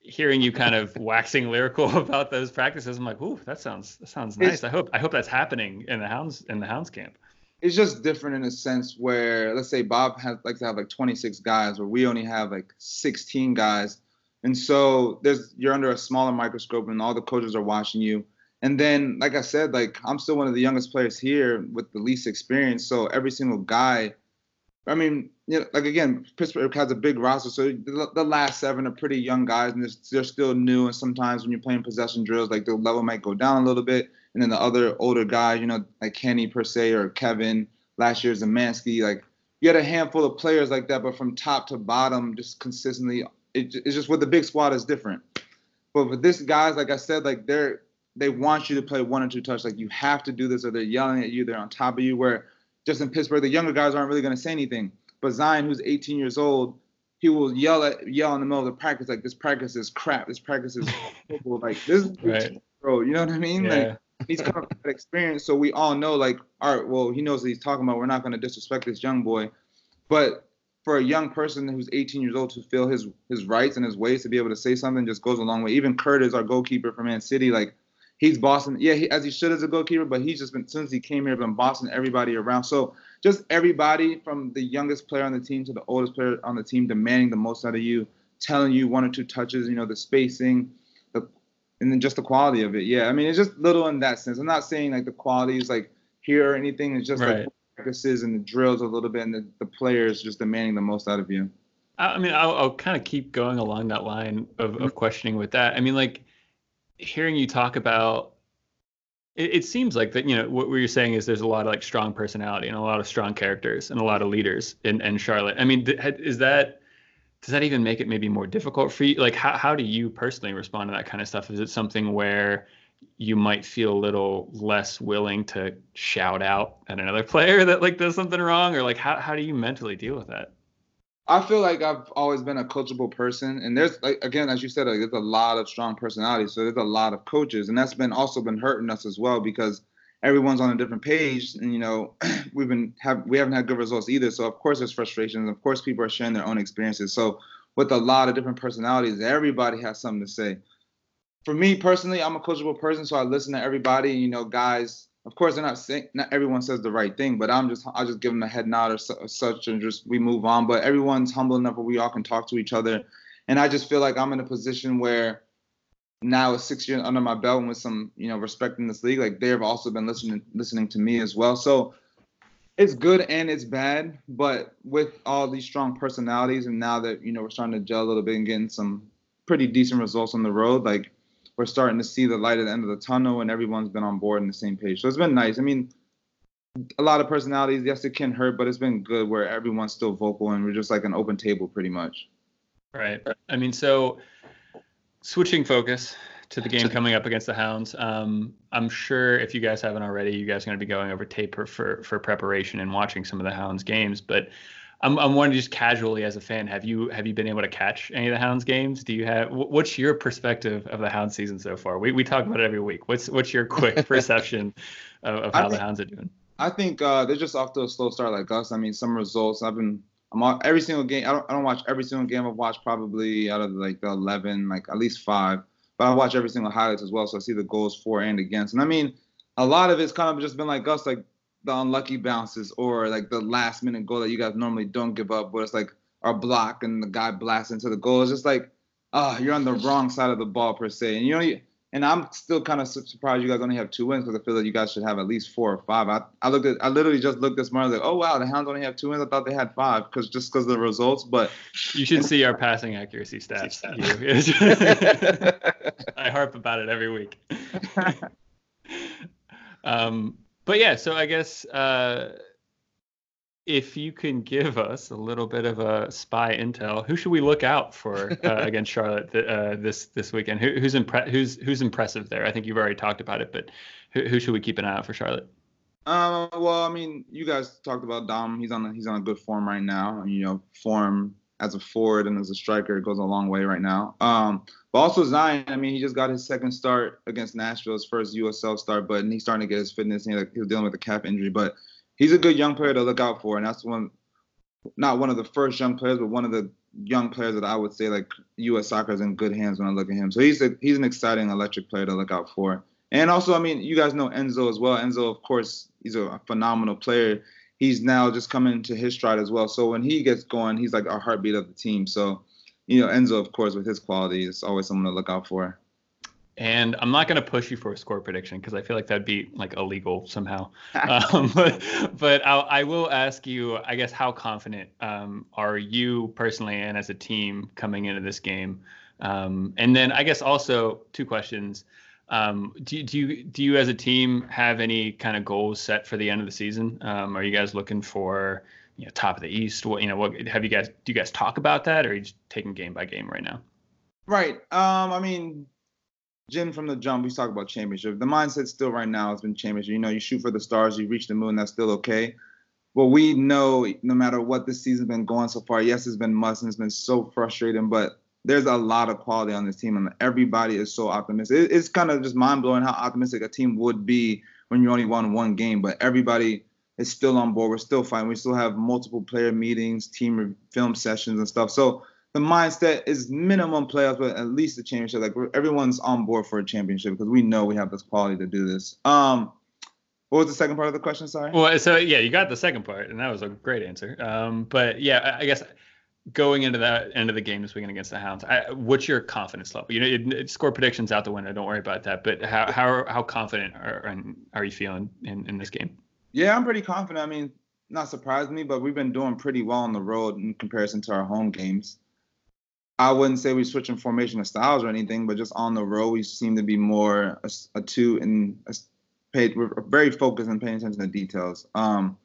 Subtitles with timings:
[0.00, 4.08] hearing you kind of waxing lyrical about those practices, I'm like, ooh, that sounds that
[4.08, 4.54] sounds nice.
[4.54, 7.18] It's, I hope I hope that's happening in the hounds in the hounds camp.
[7.62, 10.88] It's just different in a sense where let's say Bob has like to have like
[10.88, 13.98] 26 guys, where we only have like 16 guys,
[14.42, 18.24] and so there's you're under a smaller microscope, and all the coaches are watching you.
[18.62, 21.92] And then, like I said, like I'm still one of the youngest players here with
[21.92, 24.14] the least experience, so every single guy
[24.86, 28.86] I mean, you know, like again, Pittsburgh has a big roster, so the, last seven
[28.86, 30.86] are pretty young guys, and they're, they're, still new.
[30.86, 33.82] And sometimes when you're playing possession drills, like the level might go down a little
[33.82, 37.66] bit, and then the other older guys, you know, like Kenny per se or Kevin,
[37.98, 39.24] last year's Zemansky, like
[39.60, 43.24] you had a handful of players like that, but from top to bottom, just consistently,
[43.56, 45.22] it, it's just with the big squad is different.
[45.94, 47.82] But with this guys, like I said, like they're
[48.14, 50.64] they want you to play one or two touch, like you have to do this,
[50.64, 52.46] or they're yelling at you, they're on top of you, where
[52.86, 54.92] just in Pittsburgh, the younger guys aren't really going to say anything.
[55.20, 56.78] But Zion, who's 18 years old,
[57.18, 59.90] he will yell at yell in the middle of the practice like this practice is
[59.90, 60.28] crap.
[60.28, 60.88] This practice is
[61.44, 62.62] like this is right.
[62.80, 63.00] bro.
[63.00, 63.64] You know what I mean?
[63.64, 63.70] Yeah.
[63.70, 67.22] Like he's coming from that experience, so we all know like all right, well he
[67.22, 67.96] knows what he's talking about.
[67.96, 69.50] We're not going to disrespect this young boy,
[70.08, 70.45] but
[70.86, 73.96] for a young person who's 18 years old to feel his his rights and his
[73.96, 75.72] ways to be able to say something just goes a long way.
[75.72, 77.74] Even Curtis, our goalkeeper for Man City, like
[78.18, 78.76] he's bossing.
[78.78, 81.26] Yeah, he, as he should as a goalkeeper, but he's just been since he came
[81.26, 82.62] here been bossing everybody around.
[82.62, 86.54] So just everybody from the youngest player on the team to the oldest player on
[86.54, 88.06] the team demanding the most out of you,
[88.38, 90.70] telling you one or two touches, you know, the spacing,
[91.14, 91.26] the
[91.80, 92.84] and then just the quality of it.
[92.84, 94.38] Yeah, I mean it's just little in that sense.
[94.38, 96.94] I'm not saying like the quality is like here or anything.
[96.94, 97.40] It's just right.
[97.40, 100.80] like practices and the drills a little bit, and the, the players just demanding the
[100.80, 101.50] most out of you.
[101.98, 104.88] I mean, I'll, I'll kind of keep going along that line of, of mm-hmm.
[104.88, 105.76] questioning with that.
[105.76, 106.24] I mean, like
[106.98, 108.34] hearing you talk about
[109.34, 111.72] it, it, seems like that you know what you're saying is there's a lot of
[111.72, 115.00] like strong personality and a lot of strong characters and a lot of leaders in,
[115.02, 115.56] in Charlotte.
[115.58, 116.80] I mean, is that
[117.42, 119.16] does that even make it maybe more difficult for you?
[119.16, 121.50] Like, how how do you personally respond to that kind of stuff?
[121.50, 122.66] Is it something where
[123.18, 127.98] you might feel a little less willing to shout out at another player that like
[127.98, 130.52] does something wrong, or like how how do you mentally deal with that?
[131.28, 134.68] I feel like I've always been a coachable person, and there's like again, as you
[134.68, 136.52] said, like, there's a lot of strong personalities.
[136.52, 139.40] So there's a lot of coaches, and that's been also been hurting us as well
[139.40, 139.82] because
[140.22, 142.14] everyone's on a different page, and you know,
[142.54, 144.30] we've been have we haven't had good results either.
[144.30, 145.48] So of course there's frustrations.
[145.48, 147.12] Of course people are sharing their own experiences.
[147.12, 147.40] So
[147.76, 150.58] with a lot of different personalities, everybody has something to say.
[151.46, 154.12] For me personally, I'm a coachable person, so I listen to everybody.
[154.12, 157.50] You know, guys of course they're not saying not everyone says the right thing but
[157.50, 160.06] i'm just i just give them a head nod or, su- or, such and just
[160.06, 163.02] we move on but everyone's humble enough where we all can talk to each other
[163.48, 165.42] and i just feel like i'm in a position where
[166.22, 169.02] now with six years under my belt and with some you know respect in this
[169.02, 171.92] league like they've also been listening listening to me as well so
[172.78, 177.32] it's good and it's bad but with all these strong personalities and now that you
[177.32, 179.02] know we're starting to gel a little bit and getting some
[179.46, 181.10] pretty decent results on the road like
[181.56, 184.02] we're starting to see the light at the end of the tunnel and everyone's been
[184.02, 185.00] on board on the same page.
[185.00, 185.58] So it's been nice.
[185.58, 185.90] I mean,
[186.98, 190.12] a lot of personalities, yes, it can hurt, but it's been good where everyone's still
[190.12, 192.28] vocal and we're just like an open table pretty much.
[192.94, 193.26] Right.
[193.48, 194.18] I mean, so
[195.22, 196.14] switching focus
[196.50, 197.94] to the game coming up against the Hounds.
[197.98, 201.10] Um, I'm sure if you guys haven't already, you guys are going to be going
[201.10, 204.20] over tape for, for, for preparation and watching some of the Hounds games.
[204.20, 204.50] But
[205.00, 207.68] I'm I'm wondering just casually as a fan, have you have you been able to
[207.68, 209.04] catch any of the Hounds games?
[209.04, 211.98] Do you have what's your perspective of the Hounds season so far?
[211.98, 213.08] We we talk about it every week.
[213.08, 214.74] What's what's your quick perception
[215.22, 216.30] of, of how think, the Hounds are doing?
[216.58, 218.72] I think uh, they're just off to a slow start like us.
[218.72, 221.28] I mean, some results I've been I'm on every single game.
[221.28, 222.46] I don't I don't watch every single game.
[222.46, 225.60] I've watched probably out of like the 11, like at least five.
[225.98, 228.38] But I watch every single highlights as well, so I see the goals for and
[228.38, 228.74] against.
[228.74, 229.14] And I mean,
[229.56, 231.24] a lot of it's kind of just been like us, like
[231.66, 235.30] the unlucky bounces or like the last minute goal that you guys normally don't give
[235.30, 238.22] up, but it's like our block and the guy blasts into the goal.
[238.22, 238.70] It's just like,
[239.12, 241.18] ah, oh, you're on the wrong side of the ball per se.
[241.18, 241.56] And you know,
[241.92, 244.54] and I'm still kind of surprised you guys only have two wins because I feel
[244.54, 246.08] like you guys should have at least four or five.
[246.08, 248.68] I, I looked at, I literally just looked this morning like, oh wow, the Hounds
[248.68, 249.22] only have two wins.
[249.22, 251.24] I thought they had five because just because of the results.
[251.24, 251.50] But
[251.94, 253.82] you should see our passing accuracy stats.
[256.16, 257.38] I harp about it every week.
[259.84, 262.36] um, but yeah, so I guess uh,
[263.66, 267.40] if you can give us a little bit of a spy intel, who should we
[267.40, 270.60] look out for uh, against Charlotte th- uh, this this weekend?
[270.60, 272.44] Who, who's impre- who's who's impressive there?
[272.44, 273.70] I think you've already talked about it, but
[274.12, 275.48] who, who should we keep an eye out for Charlotte?
[276.06, 278.60] Um, well, I mean, you guys talked about Dom.
[278.60, 280.24] He's on a, he's on a good form right now.
[280.24, 283.80] You know, form as a forward and as a striker goes a long way right
[283.80, 284.14] now.
[284.20, 284.62] Um,
[284.96, 288.34] but also Zion, I mean, he just got his second start against Nashville, his first
[288.34, 290.24] USL start, but he's starting to get his fitness.
[290.24, 291.74] And he was dealing with a calf injury, but
[292.16, 294.08] he's a good young player to look out for, and that's one,
[294.96, 296.70] not one of the first young players, but one of the
[297.04, 298.88] young players that I would say like U.S.
[298.88, 300.32] soccer is in good hands when I look at him.
[300.32, 302.82] So he's a, he's an exciting electric player to look out for.
[303.12, 304.96] And also, I mean, you guys know Enzo as well.
[304.96, 307.42] Enzo, of course, he's a phenomenal player
[307.78, 309.68] he's now just coming to his stride as well.
[309.68, 312.06] So when he gets going, he's like a heartbeat of the team.
[312.06, 312.42] So,
[312.86, 315.78] you know, Enzo, of course, with his quality, is always someone to look out for.
[316.58, 319.06] And I'm not going to push you for a score prediction because I feel like
[319.06, 320.70] that'd be like illegal somehow.
[321.08, 321.82] um, but
[322.16, 326.96] but I'll, I will ask you, I guess, how confident um, are you personally and
[326.96, 328.80] as a team coming into this game?
[329.20, 331.84] Um, and then I guess also two questions.
[332.28, 336.06] Um, do, do you do you as a team have any kind of goals set
[336.06, 336.98] for the end of the season?
[337.02, 338.64] Um, are you guys looking for
[338.96, 339.86] you know top of the East?
[339.86, 340.16] What you know?
[340.16, 342.74] What have you guys do you guys talk about that, or are you just taking
[342.74, 343.60] game by game right now?
[344.26, 344.56] Right.
[344.72, 345.12] Um.
[345.12, 345.66] I mean,
[346.50, 348.18] Jim from the jump, we talk about championship.
[348.18, 349.92] The mindset still right now has been championship.
[349.92, 352.36] You know, you shoot for the stars, you reach the moon, that's still okay.
[352.94, 356.32] But we know no matter what this season's been going so far, yes, it's been
[356.32, 359.96] must and it's been so frustrating, but there's a lot of quality on this team,
[359.96, 361.68] and everybody is so optimistic.
[361.70, 365.04] it's kind of just mind blowing how optimistic a team would be when you only
[365.04, 366.64] won one game, but everybody
[366.98, 367.70] is still on board.
[367.70, 368.28] We're still fighting.
[368.28, 371.70] We still have multiple player meetings, team film sessions, and stuff.
[371.70, 375.20] So the mindset is minimum playoffs, but at least a championship.
[375.20, 378.46] Like everyone's on board for a championship because we know we have this quality to
[378.46, 378.96] do this.
[379.04, 379.52] Um,
[380.30, 381.28] what was the second part of the question?
[381.28, 381.50] Sorry.
[381.52, 384.16] Well, so yeah, you got the second part, and that was a great answer.
[384.20, 385.62] Um, but yeah, I guess
[386.32, 389.20] going into that end of the game this weekend against the Hounds, I, what's your
[389.20, 389.92] confidence level?
[389.92, 391.52] You know, it, it, score predictions out the window.
[391.52, 392.24] Don't worry about that.
[392.24, 394.14] But how how how confident are
[394.52, 395.96] are you feeling in, in this game?
[396.36, 397.24] Yeah, I'm pretty confident.
[397.24, 397.50] I mean,
[397.88, 401.12] not surprised me, but we've been doing pretty well on the road in comparison to
[401.14, 401.98] our home games.
[402.98, 406.10] I wouldn't say we're switching formation of styles or anything, but just on the road,
[406.10, 408.74] we seem to be more a, a two and a,
[409.32, 409.56] paid.
[409.56, 411.66] We're very focused and paying attention to details.
[411.74, 412.18] Um,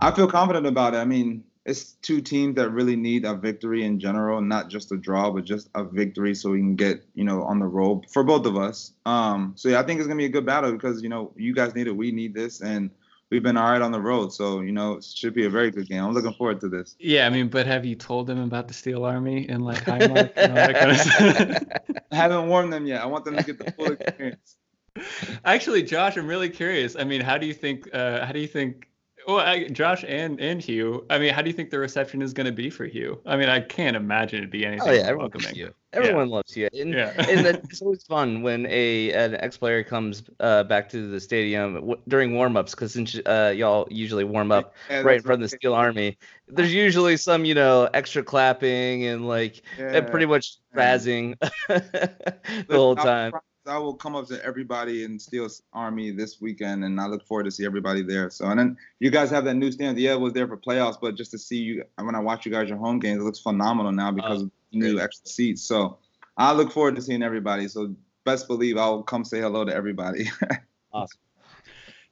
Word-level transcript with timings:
I 0.00 0.10
feel 0.10 0.26
confident 0.26 0.66
about 0.66 0.94
it. 0.94 0.98
I 0.98 1.04
mean, 1.04 1.44
it's 1.64 1.92
two 2.02 2.20
teams 2.20 2.56
that 2.56 2.70
really 2.70 2.96
need 2.96 3.24
a 3.24 3.34
victory 3.34 3.84
in 3.84 4.00
general, 4.00 4.40
not 4.40 4.70
just 4.70 4.90
a 4.90 4.96
draw, 4.96 5.30
but 5.30 5.44
just 5.44 5.70
a 5.76 5.84
victory 5.84 6.34
so 6.34 6.50
we 6.50 6.58
can 6.58 6.74
get, 6.74 7.04
you 7.14 7.22
know, 7.22 7.44
on 7.44 7.60
the 7.60 7.66
road 7.66 8.10
for 8.10 8.24
both 8.24 8.44
of 8.44 8.56
us. 8.56 8.92
Um, 9.06 9.52
so 9.54 9.68
yeah, 9.68 9.78
I 9.78 9.84
think 9.84 10.00
it's 10.00 10.08
gonna 10.08 10.18
be 10.18 10.24
a 10.24 10.30
good 10.30 10.46
battle 10.46 10.72
because, 10.72 11.00
you 11.00 11.08
know, 11.08 11.30
you 11.36 11.54
guys 11.54 11.76
need 11.76 11.86
it, 11.86 11.96
we 11.96 12.10
need 12.10 12.34
this, 12.34 12.60
and 12.60 12.90
we've 13.30 13.42
been 13.42 13.56
all 13.56 13.70
right 13.70 13.82
on 13.82 13.92
the 13.92 14.00
road. 14.00 14.32
So, 14.32 14.60
you 14.60 14.72
know, 14.72 14.94
it 14.94 15.04
should 15.04 15.34
be 15.34 15.46
a 15.46 15.50
very 15.50 15.70
good 15.70 15.88
game. 15.88 16.04
I'm 16.04 16.12
looking 16.12 16.32
forward 16.34 16.60
to 16.60 16.68
this. 16.68 16.96
Yeah, 16.98 17.26
I 17.26 17.30
mean, 17.30 17.48
but 17.48 17.66
have 17.66 17.84
you 17.84 17.94
told 17.94 18.26
them 18.26 18.40
about 18.40 18.68
the 18.68 18.74
Steel 18.74 19.04
Army 19.04 19.48
and 19.48 19.64
like 19.64 19.78
Highmark 19.84 20.32
and 20.36 20.50
all 20.50 20.56
that 20.56 20.76
kind 20.76 20.90
of 20.90 20.96
stuff? 20.98 22.02
I 22.10 22.16
haven't 22.16 22.48
warned 22.48 22.72
them 22.72 22.86
yet. 22.86 23.00
I 23.02 23.06
want 23.06 23.24
them 23.24 23.36
to 23.36 23.42
get 23.42 23.58
the 23.58 23.70
full 23.72 23.92
experience. 23.92 24.56
Actually, 25.44 25.82
Josh, 25.82 26.16
I'm 26.16 26.26
really 26.26 26.50
curious. 26.50 26.96
I 26.96 27.04
mean, 27.04 27.20
how 27.20 27.38
do 27.38 27.46
you 27.46 27.54
think 27.54 27.88
uh, 27.94 28.26
how 28.26 28.32
do 28.32 28.40
you 28.40 28.48
think 28.48 28.88
well, 29.26 29.38
I, 29.38 29.68
Josh 29.68 30.04
and 30.06 30.40
and 30.40 30.60
Hugh. 30.60 31.04
I 31.10 31.18
mean, 31.18 31.32
how 31.32 31.42
do 31.42 31.48
you 31.48 31.54
think 31.54 31.70
the 31.70 31.78
reception 31.78 32.22
is 32.22 32.32
going 32.32 32.46
to 32.46 32.52
be 32.52 32.70
for 32.70 32.84
Hugh? 32.84 33.20
I 33.26 33.36
mean, 33.36 33.48
I 33.48 33.60
can't 33.60 33.96
imagine 33.96 34.38
it'd 34.38 34.50
be 34.50 34.64
anything. 34.64 34.88
Oh 34.88 34.92
yeah, 34.92 35.02
everyone 35.02 35.30
welcoming. 35.30 35.46
loves 35.46 35.56
you. 35.56 35.74
Everyone 35.92 36.28
yeah. 36.28 36.34
loves 36.34 36.56
you, 36.56 36.68
and, 36.72 36.92
yeah. 36.92 37.12
and 37.28 37.46
it's 37.70 37.82
always 37.82 38.02
fun 38.04 38.42
when 38.42 38.66
a 38.66 39.12
an 39.12 39.34
ex 39.36 39.56
player 39.56 39.82
comes 39.82 40.22
uh, 40.38 40.64
back 40.64 40.88
to 40.90 41.08
the 41.08 41.20
stadium 41.20 41.74
w- 41.74 42.00
during 42.06 42.34
warm 42.34 42.56
ups 42.56 42.74
because 42.74 42.96
uh, 43.26 43.52
y'all 43.56 43.88
usually 43.90 44.24
warm 44.24 44.52
up 44.52 44.74
yeah, 44.88 45.00
right 45.00 45.16
in 45.16 45.22
front 45.22 45.42
of 45.42 45.50
the 45.50 45.56
Steel 45.56 45.74
Army. 45.74 46.16
There's 46.48 46.72
usually 46.72 47.16
some 47.16 47.44
you 47.44 47.54
know 47.54 47.88
extra 47.92 48.22
clapping 48.22 49.04
and 49.04 49.26
like 49.26 49.62
yeah. 49.78 50.00
pretty 50.00 50.26
much 50.26 50.58
razzing 50.74 51.38
the 51.68 52.64
whole 52.70 52.96
time. 52.96 53.32
I 53.70 53.78
will 53.78 53.94
come 53.94 54.16
up 54.16 54.26
to 54.28 54.44
everybody 54.44 55.04
in 55.04 55.18
Steel's 55.18 55.62
Army 55.72 56.10
this 56.10 56.40
weekend, 56.40 56.84
and 56.84 57.00
I 57.00 57.06
look 57.06 57.24
forward 57.24 57.44
to 57.44 57.50
see 57.50 57.64
everybody 57.64 58.02
there. 58.02 58.28
So, 58.28 58.46
and 58.46 58.58
then 58.58 58.76
you 58.98 59.10
guys 59.10 59.30
have 59.30 59.44
that 59.44 59.54
new 59.54 59.70
stand. 59.70 59.98
Yeah, 59.98 60.12
it 60.12 60.20
was 60.20 60.32
there 60.32 60.48
for 60.48 60.56
playoffs, 60.56 60.96
but 61.00 61.14
just 61.14 61.30
to 61.30 61.38
see 61.38 61.58
you 61.58 61.84
when 61.96 62.14
I 62.14 62.18
watch 62.18 62.44
you 62.44 62.52
guys 62.52 62.68
your 62.68 62.78
home 62.78 62.98
games, 62.98 63.20
it 63.20 63.24
looks 63.24 63.38
phenomenal 63.38 63.92
now 63.92 64.10
because 64.10 64.42
oh, 64.42 64.44
of 64.46 64.50
new 64.72 64.98
extra 64.98 65.28
seats. 65.28 65.62
So, 65.62 65.98
I 66.36 66.52
look 66.52 66.72
forward 66.72 66.96
to 66.96 67.02
seeing 67.02 67.22
everybody. 67.22 67.68
So, 67.68 67.94
best 68.24 68.48
believe 68.48 68.76
I'll 68.76 69.02
come 69.02 69.24
say 69.24 69.40
hello 69.40 69.64
to 69.64 69.74
everybody. 69.74 70.28
awesome. 70.92 71.18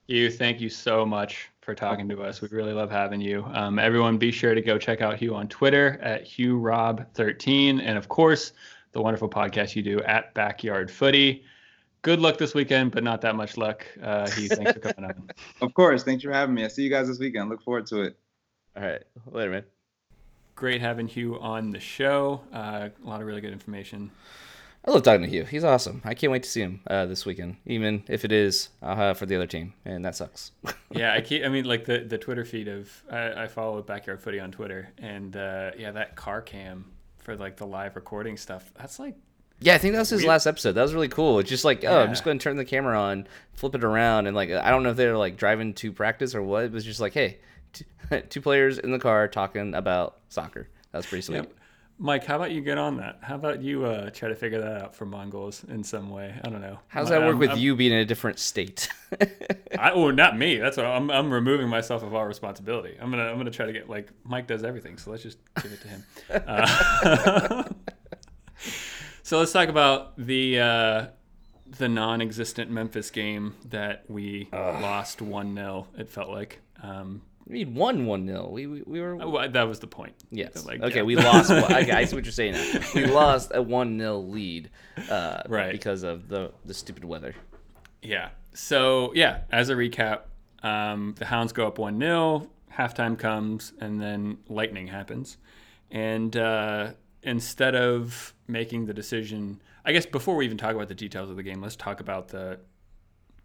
Hugh, 0.07 0.31
thank 0.31 0.61
you 0.61 0.71
so 0.71 1.05
much 1.05 1.51
for 1.61 1.75
talking 1.75 2.09
to 2.09 2.23
us. 2.23 2.41
We 2.41 2.49
really 2.49 2.73
love 2.73 2.91
having 2.91 3.21
you. 3.21 3.45
Um, 3.53 3.79
everyone, 3.79 4.17
be 4.17 4.31
sure 4.31 4.55
to 4.55 4.63
go 4.63 4.79
check 4.79 5.03
out 5.03 5.17
Hugh 5.17 5.35
on 5.35 5.49
Twitter 5.49 5.99
at 6.01 6.25
HughRob13, 6.25 7.83
and 7.83 7.99
of 7.99 8.09
course 8.09 8.53
the 8.99 9.03
wonderful 9.03 9.29
podcast 9.29 9.77
you 9.77 9.83
do 9.83 10.03
at 10.03 10.35
Backyard 10.35 10.91
Footy. 10.91 11.45
Good 12.03 12.19
luck 12.19 12.37
this 12.37 12.53
weekend, 12.53 12.91
but 12.91 13.05
not 13.05 13.21
that 13.21 13.37
much 13.37 13.57
luck. 13.57 13.87
Uh, 14.03 14.29
he 14.31 14.49
thanks 14.49 14.73
for 14.73 14.81
coming 14.81 15.09
on. 15.09 15.31
Of 15.61 15.73
course. 15.73 16.03
Thanks 16.03 16.25
for 16.25 16.33
having 16.33 16.53
me. 16.57 16.65
I 16.65 16.69
see 16.69 16.83
you 16.83 16.91
guys 16.91 17.07
this 17.07 17.21
weekend. 17.21 17.49
Look 17.49 17.63
forward 17.63 17.87
to 17.87 18.03
it. 18.03 18.19
All 18.77 18.83
right, 18.83 19.05
later, 19.31 19.53
man. 19.53 19.65
Great 20.57 20.81
having 20.81 21.07
Hugh 21.07 21.39
on 21.39 21.71
the 21.71 21.79
show. 21.79 22.41
Uh, 22.53 22.89
a 23.05 23.09
lot 23.09 23.21
of 23.21 23.27
really 23.29 23.41
good 23.41 23.53
information. 23.53 24.11
I 24.85 24.91
love 24.91 25.05
talking 25.05 25.23
to 25.23 25.29
Hugh. 25.29 25.45
He's 25.45 25.63
awesome. 25.63 26.03
I 26.05 26.15
can't 26.15 26.33
wait 26.33 26.43
to 26.43 26.49
see 26.49 26.63
him 26.63 26.81
uh, 26.89 27.07
this 27.07 27.25
weekend, 27.25 27.59
even 27.67 28.03
if 28.09 28.25
it 28.25 28.33
is 28.33 28.71
uh, 28.83 29.15
for 29.15 29.27
the 29.27 29.37
other 29.37 29.47
team, 29.47 29.75
and 29.85 30.05
that 30.05 30.17
sucks. 30.17 30.51
yeah, 30.91 31.15
I 31.15 31.21
keep. 31.21 31.45
I 31.45 31.49
mean, 31.49 31.67
like 31.67 31.85
the 31.85 32.01
the 32.01 32.19
Twitter 32.19 32.45
feed 32.45 32.67
of 32.67 32.91
I, 33.09 33.45
I 33.45 33.47
follow 33.47 33.81
Backyard 33.81 34.21
Footy 34.21 34.41
on 34.41 34.51
Twitter, 34.51 34.89
and 34.99 35.37
uh, 35.37 35.71
yeah, 35.79 35.93
that 35.93 36.17
car 36.17 36.41
cam 36.43 36.87
for 37.29 37.37
like 37.37 37.59
the 37.59 37.67
live 37.67 37.95
recording 37.95 38.39
stuff. 38.39 38.73
That's 38.79 38.99
like 38.99 39.15
Yeah, 39.61 39.75
I 39.75 39.79
think 39.79 39.93
that 39.93 39.99
was 39.99 40.09
his 40.09 40.25
last 40.25 40.47
episode. 40.47 40.73
That 40.73 40.83
was 40.83 40.95
really 40.95 41.09
cool. 41.09 41.41
It's 41.41 41.51
just 41.51 41.65
like, 41.65 41.85
oh, 41.85 42.01
I'm 42.01 42.09
just 42.09 42.25
going 42.25 42.39
to 42.39 42.43
turn 42.43 42.57
the 42.57 42.65
camera 42.65 42.99
on, 42.99 43.27
flip 43.53 43.75
it 43.75 43.85
around, 43.85 44.27
and 44.27 44.35
like, 44.35 44.51
I 44.51 44.71
don't 44.71 44.83
know 44.83 44.91
if 44.91 44.97
they 44.97 45.07
were 45.07 45.19
like 45.19 45.37
driving 45.37 45.75
to 45.75 45.93
practice 45.93 46.35
or 46.35 46.43
what. 46.43 46.65
It 46.65 46.73
was 46.73 46.87
just 46.87 47.01
like, 47.01 47.13
hey, 47.13 47.37
two, 47.75 47.85
two 48.31 48.41
players 48.41 48.79
in 48.79 48.93
the 48.93 48.99
car 48.99 49.29
talking 49.29 49.75
about 49.75 50.21
soccer. 50.31 50.69
That 50.93 50.99
was 50.99 51.07
pretty 51.07 51.23
sweet. 51.23 51.45
Mike, 52.01 52.25
how 52.25 52.37
about 52.37 52.53
you 52.53 52.61
get 52.61 52.79
on 52.79 52.97
that? 52.99 53.19
How 53.23 53.35
about 53.35 53.61
you 53.61 53.85
uh, 53.85 54.11
try 54.11 54.29
to 54.29 54.37
figure 54.37 54.61
that 54.61 54.83
out 54.83 54.95
for 54.95 55.05
Mongols 55.05 55.65
in 55.69 55.83
some 55.83 56.11
way? 56.11 56.33
I 56.45 56.49
don't 56.49 56.61
know. 56.61 56.79
How 56.87 57.01
does 57.01 57.09
that 57.09 57.21
work 57.23 57.31
I'm- 57.31 57.39
with 57.41 57.51
I'm- 57.51 57.59
you 57.59 57.75
being 57.75 57.93
in 57.93 57.99
a 57.99 58.05
different 58.05 58.39
state? 58.39 58.89
I, 59.77 59.91
oh, 59.91 60.13
not 60.13 60.39
me. 60.39 60.59
That's 60.59 60.77
what 60.77 60.87
I'm. 60.87 61.11
I'm 61.11 61.33
removing 61.33 61.69
myself 61.69 62.03
of 62.05 62.15
all 62.15 62.25
responsibility. 62.25 62.97
I'm 63.01 63.11
gonna. 63.11 63.25
I'm 63.25 63.37
gonna 63.37 63.51
try 63.51 63.67
to 63.67 63.73
get 63.73 63.89
like 63.89 64.11
Mike 64.25 64.47
does 64.47 64.63
everything, 64.63 64.97
so 64.97 65.11
let's 65.11 65.23
just 65.25 65.39
give 65.61 65.73
it 65.73 65.81
to 65.81 65.89
him. 65.89 66.05
Uh, 66.47 67.65
so 69.25 69.39
let's 69.41 69.53
talk 69.53 69.69
about 69.69 70.17
the 70.19 70.61
uh, 70.61 71.07
the 71.79 71.89
non-existent 71.89 72.71
Memphis 72.71 73.11
game 73.11 73.55
that 73.71 74.05
we 74.09 74.49
lost 74.53 75.21
one 75.21 75.55
0 75.55 75.87
It 75.97 76.09
felt 76.09 76.29
like. 76.31 76.61
Um, 76.83 77.23
we 77.49 77.65
won 77.65 78.07
one 78.07 78.27
0 78.27 78.49
We, 78.51 78.67
we 78.67 78.83
we 78.87 79.01
were 79.01 79.17
well, 79.17 79.49
that 79.49 79.63
was 79.69 79.79
the 79.81 79.87
point. 79.87 80.15
yes. 80.31 80.65
Like, 80.67 80.81
okay, 80.83 80.97
yeah. 80.97 81.03
we 81.03 81.17
lost. 81.17 81.51
one- 81.51 81.65
okay, 81.65 81.93
I 81.93 82.05
see 82.05 82.15
what 82.17 82.25
you're 82.25 82.33
saying. 82.33 82.53
Now. 82.53 82.81
We 82.95 83.07
lost 83.07 83.53
a 83.55 83.63
one 83.63 83.99
0 83.99 84.19
lead, 84.19 84.71
uh, 85.11 85.43
Right. 85.49 85.73
Because 85.73 86.03
of 86.03 86.29
the 86.29 86.53
the 86.65 86.75
stupid 86.75 87.05
weather. 87.05 87.35
Yeah. 88.03 88.31
So 88.55 89.13
yeah, 89.15 89.41
as 89.51 89.71
a 89.71 89.75
recap, 89.75 90.21
um, 90.63 91.15
the 91.19 91.25
Hounds 91.27 91.53
go 91.53 91.67
up 91.67 91.79
one 91.79 91.99
0 91.99 92.49
Halftime 92.73 93.19
comes, 93.19 93.73
and 93.81 94.01
then 94.01 94.39
lightning 94.49 94.87
happens, 94.87 95.37
and 95.91 96.37
uh, 96.37 96.91
instead 97.25 97.75
of 97.75 98.33
making 98.47 98.87
the 98.87 98.95
decision, 98.95 99.61
I 99.85 99.91
guess 99.93 100.07
before 100.07 100.37
we 100.37 100.45
even 100.45 100.59
talk 100.59 100.75
about 100.77 100.87
the 100.89 100.95
details 100.95 101.29
of 101.29 101.37
the 101.37 101.43
game, 101.43 101.61
let's 101.61 101.75
talk 101.75 101.99
about 102.01 102.29
the 102.29 102.61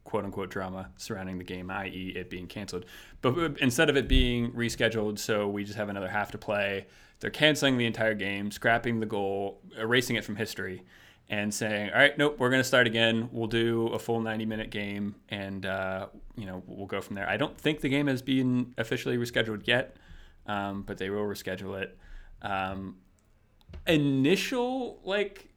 quote 0.03 0.25
unquote 0.25 0.49
drama 0.49 0.89
surrounding 0.97 1.37
the 1.37 1.43
game, 1.43 1.71
i.e., 1.71 2.13
it 2.15 2.29
being 2.29 2.47
canceled. 2.47 2.85
But 3.21 3.37
uh, 3.37 3.49
instead 3.61 3.89
of 3.89 3.97
it 3.97 4.07
being 4.07 4.51
rescheduled, 4.51 5.19
so 5.19 5.47
we 5.47 5.63
just 5.63 5.77
have 5.77 5.89
another 5.89 6.09
half 6.09 6.31
to 6.31 6.37
play, 6.37 6.87
they're 7.19 7.29
canceling 7.29 7.77
the 7.77 7.85
entire 7.85 8.13
game, 8.13 8.51
scrapping 8.51 8.99
the 8.99 9.05
goal, 9.05 9.61
erasing 9.77 10.15
it 10.15 10.25
from 10.25 10.35
history, 10.35 10.83
and 11.29 11.53
saying, 11.53 11.89
"All 11.91 11.99
right, 11.99 12.17
nope, 12.17 12.35
we're 12.37 12.49
going 12.49 12.59
to 12.59 12.67
start 12.67 12.85
again. 12.85 13.29
We'll 13.31 13.47
do 13.47 13.87
a 13.87 13.99
full 13.99 14.19
90 14.19 14.45
minute 14.45 14.69
game, 14.71 15.15
and 15.29 15.65
uh, 15.65 16.07
you 16.35 16.45
know 16.45 16.63
we'll 16.67 16.87
go 16.87 16.99
from 17.01 17.15
there." 17.15 17.27
I 17.27 17.37
don't 17.37 17.57
think 17.57 17.79
the 17.79 17.89
game 17.89 18.07
has 18.07 18.21
been 18.21 18.73
officially 18.77 19.17
rescheduled 19.17 19.67
yet, 19.67 19.95
um, 20.47 20.83
but 20.83 20.97
they 20.97 21.09
will 21.09 21.23
reschedule 21.23 21.81
it. 21.81 21.97
Um, 22.41 22.97
initial 23.87 24.99
like 25.03 25.49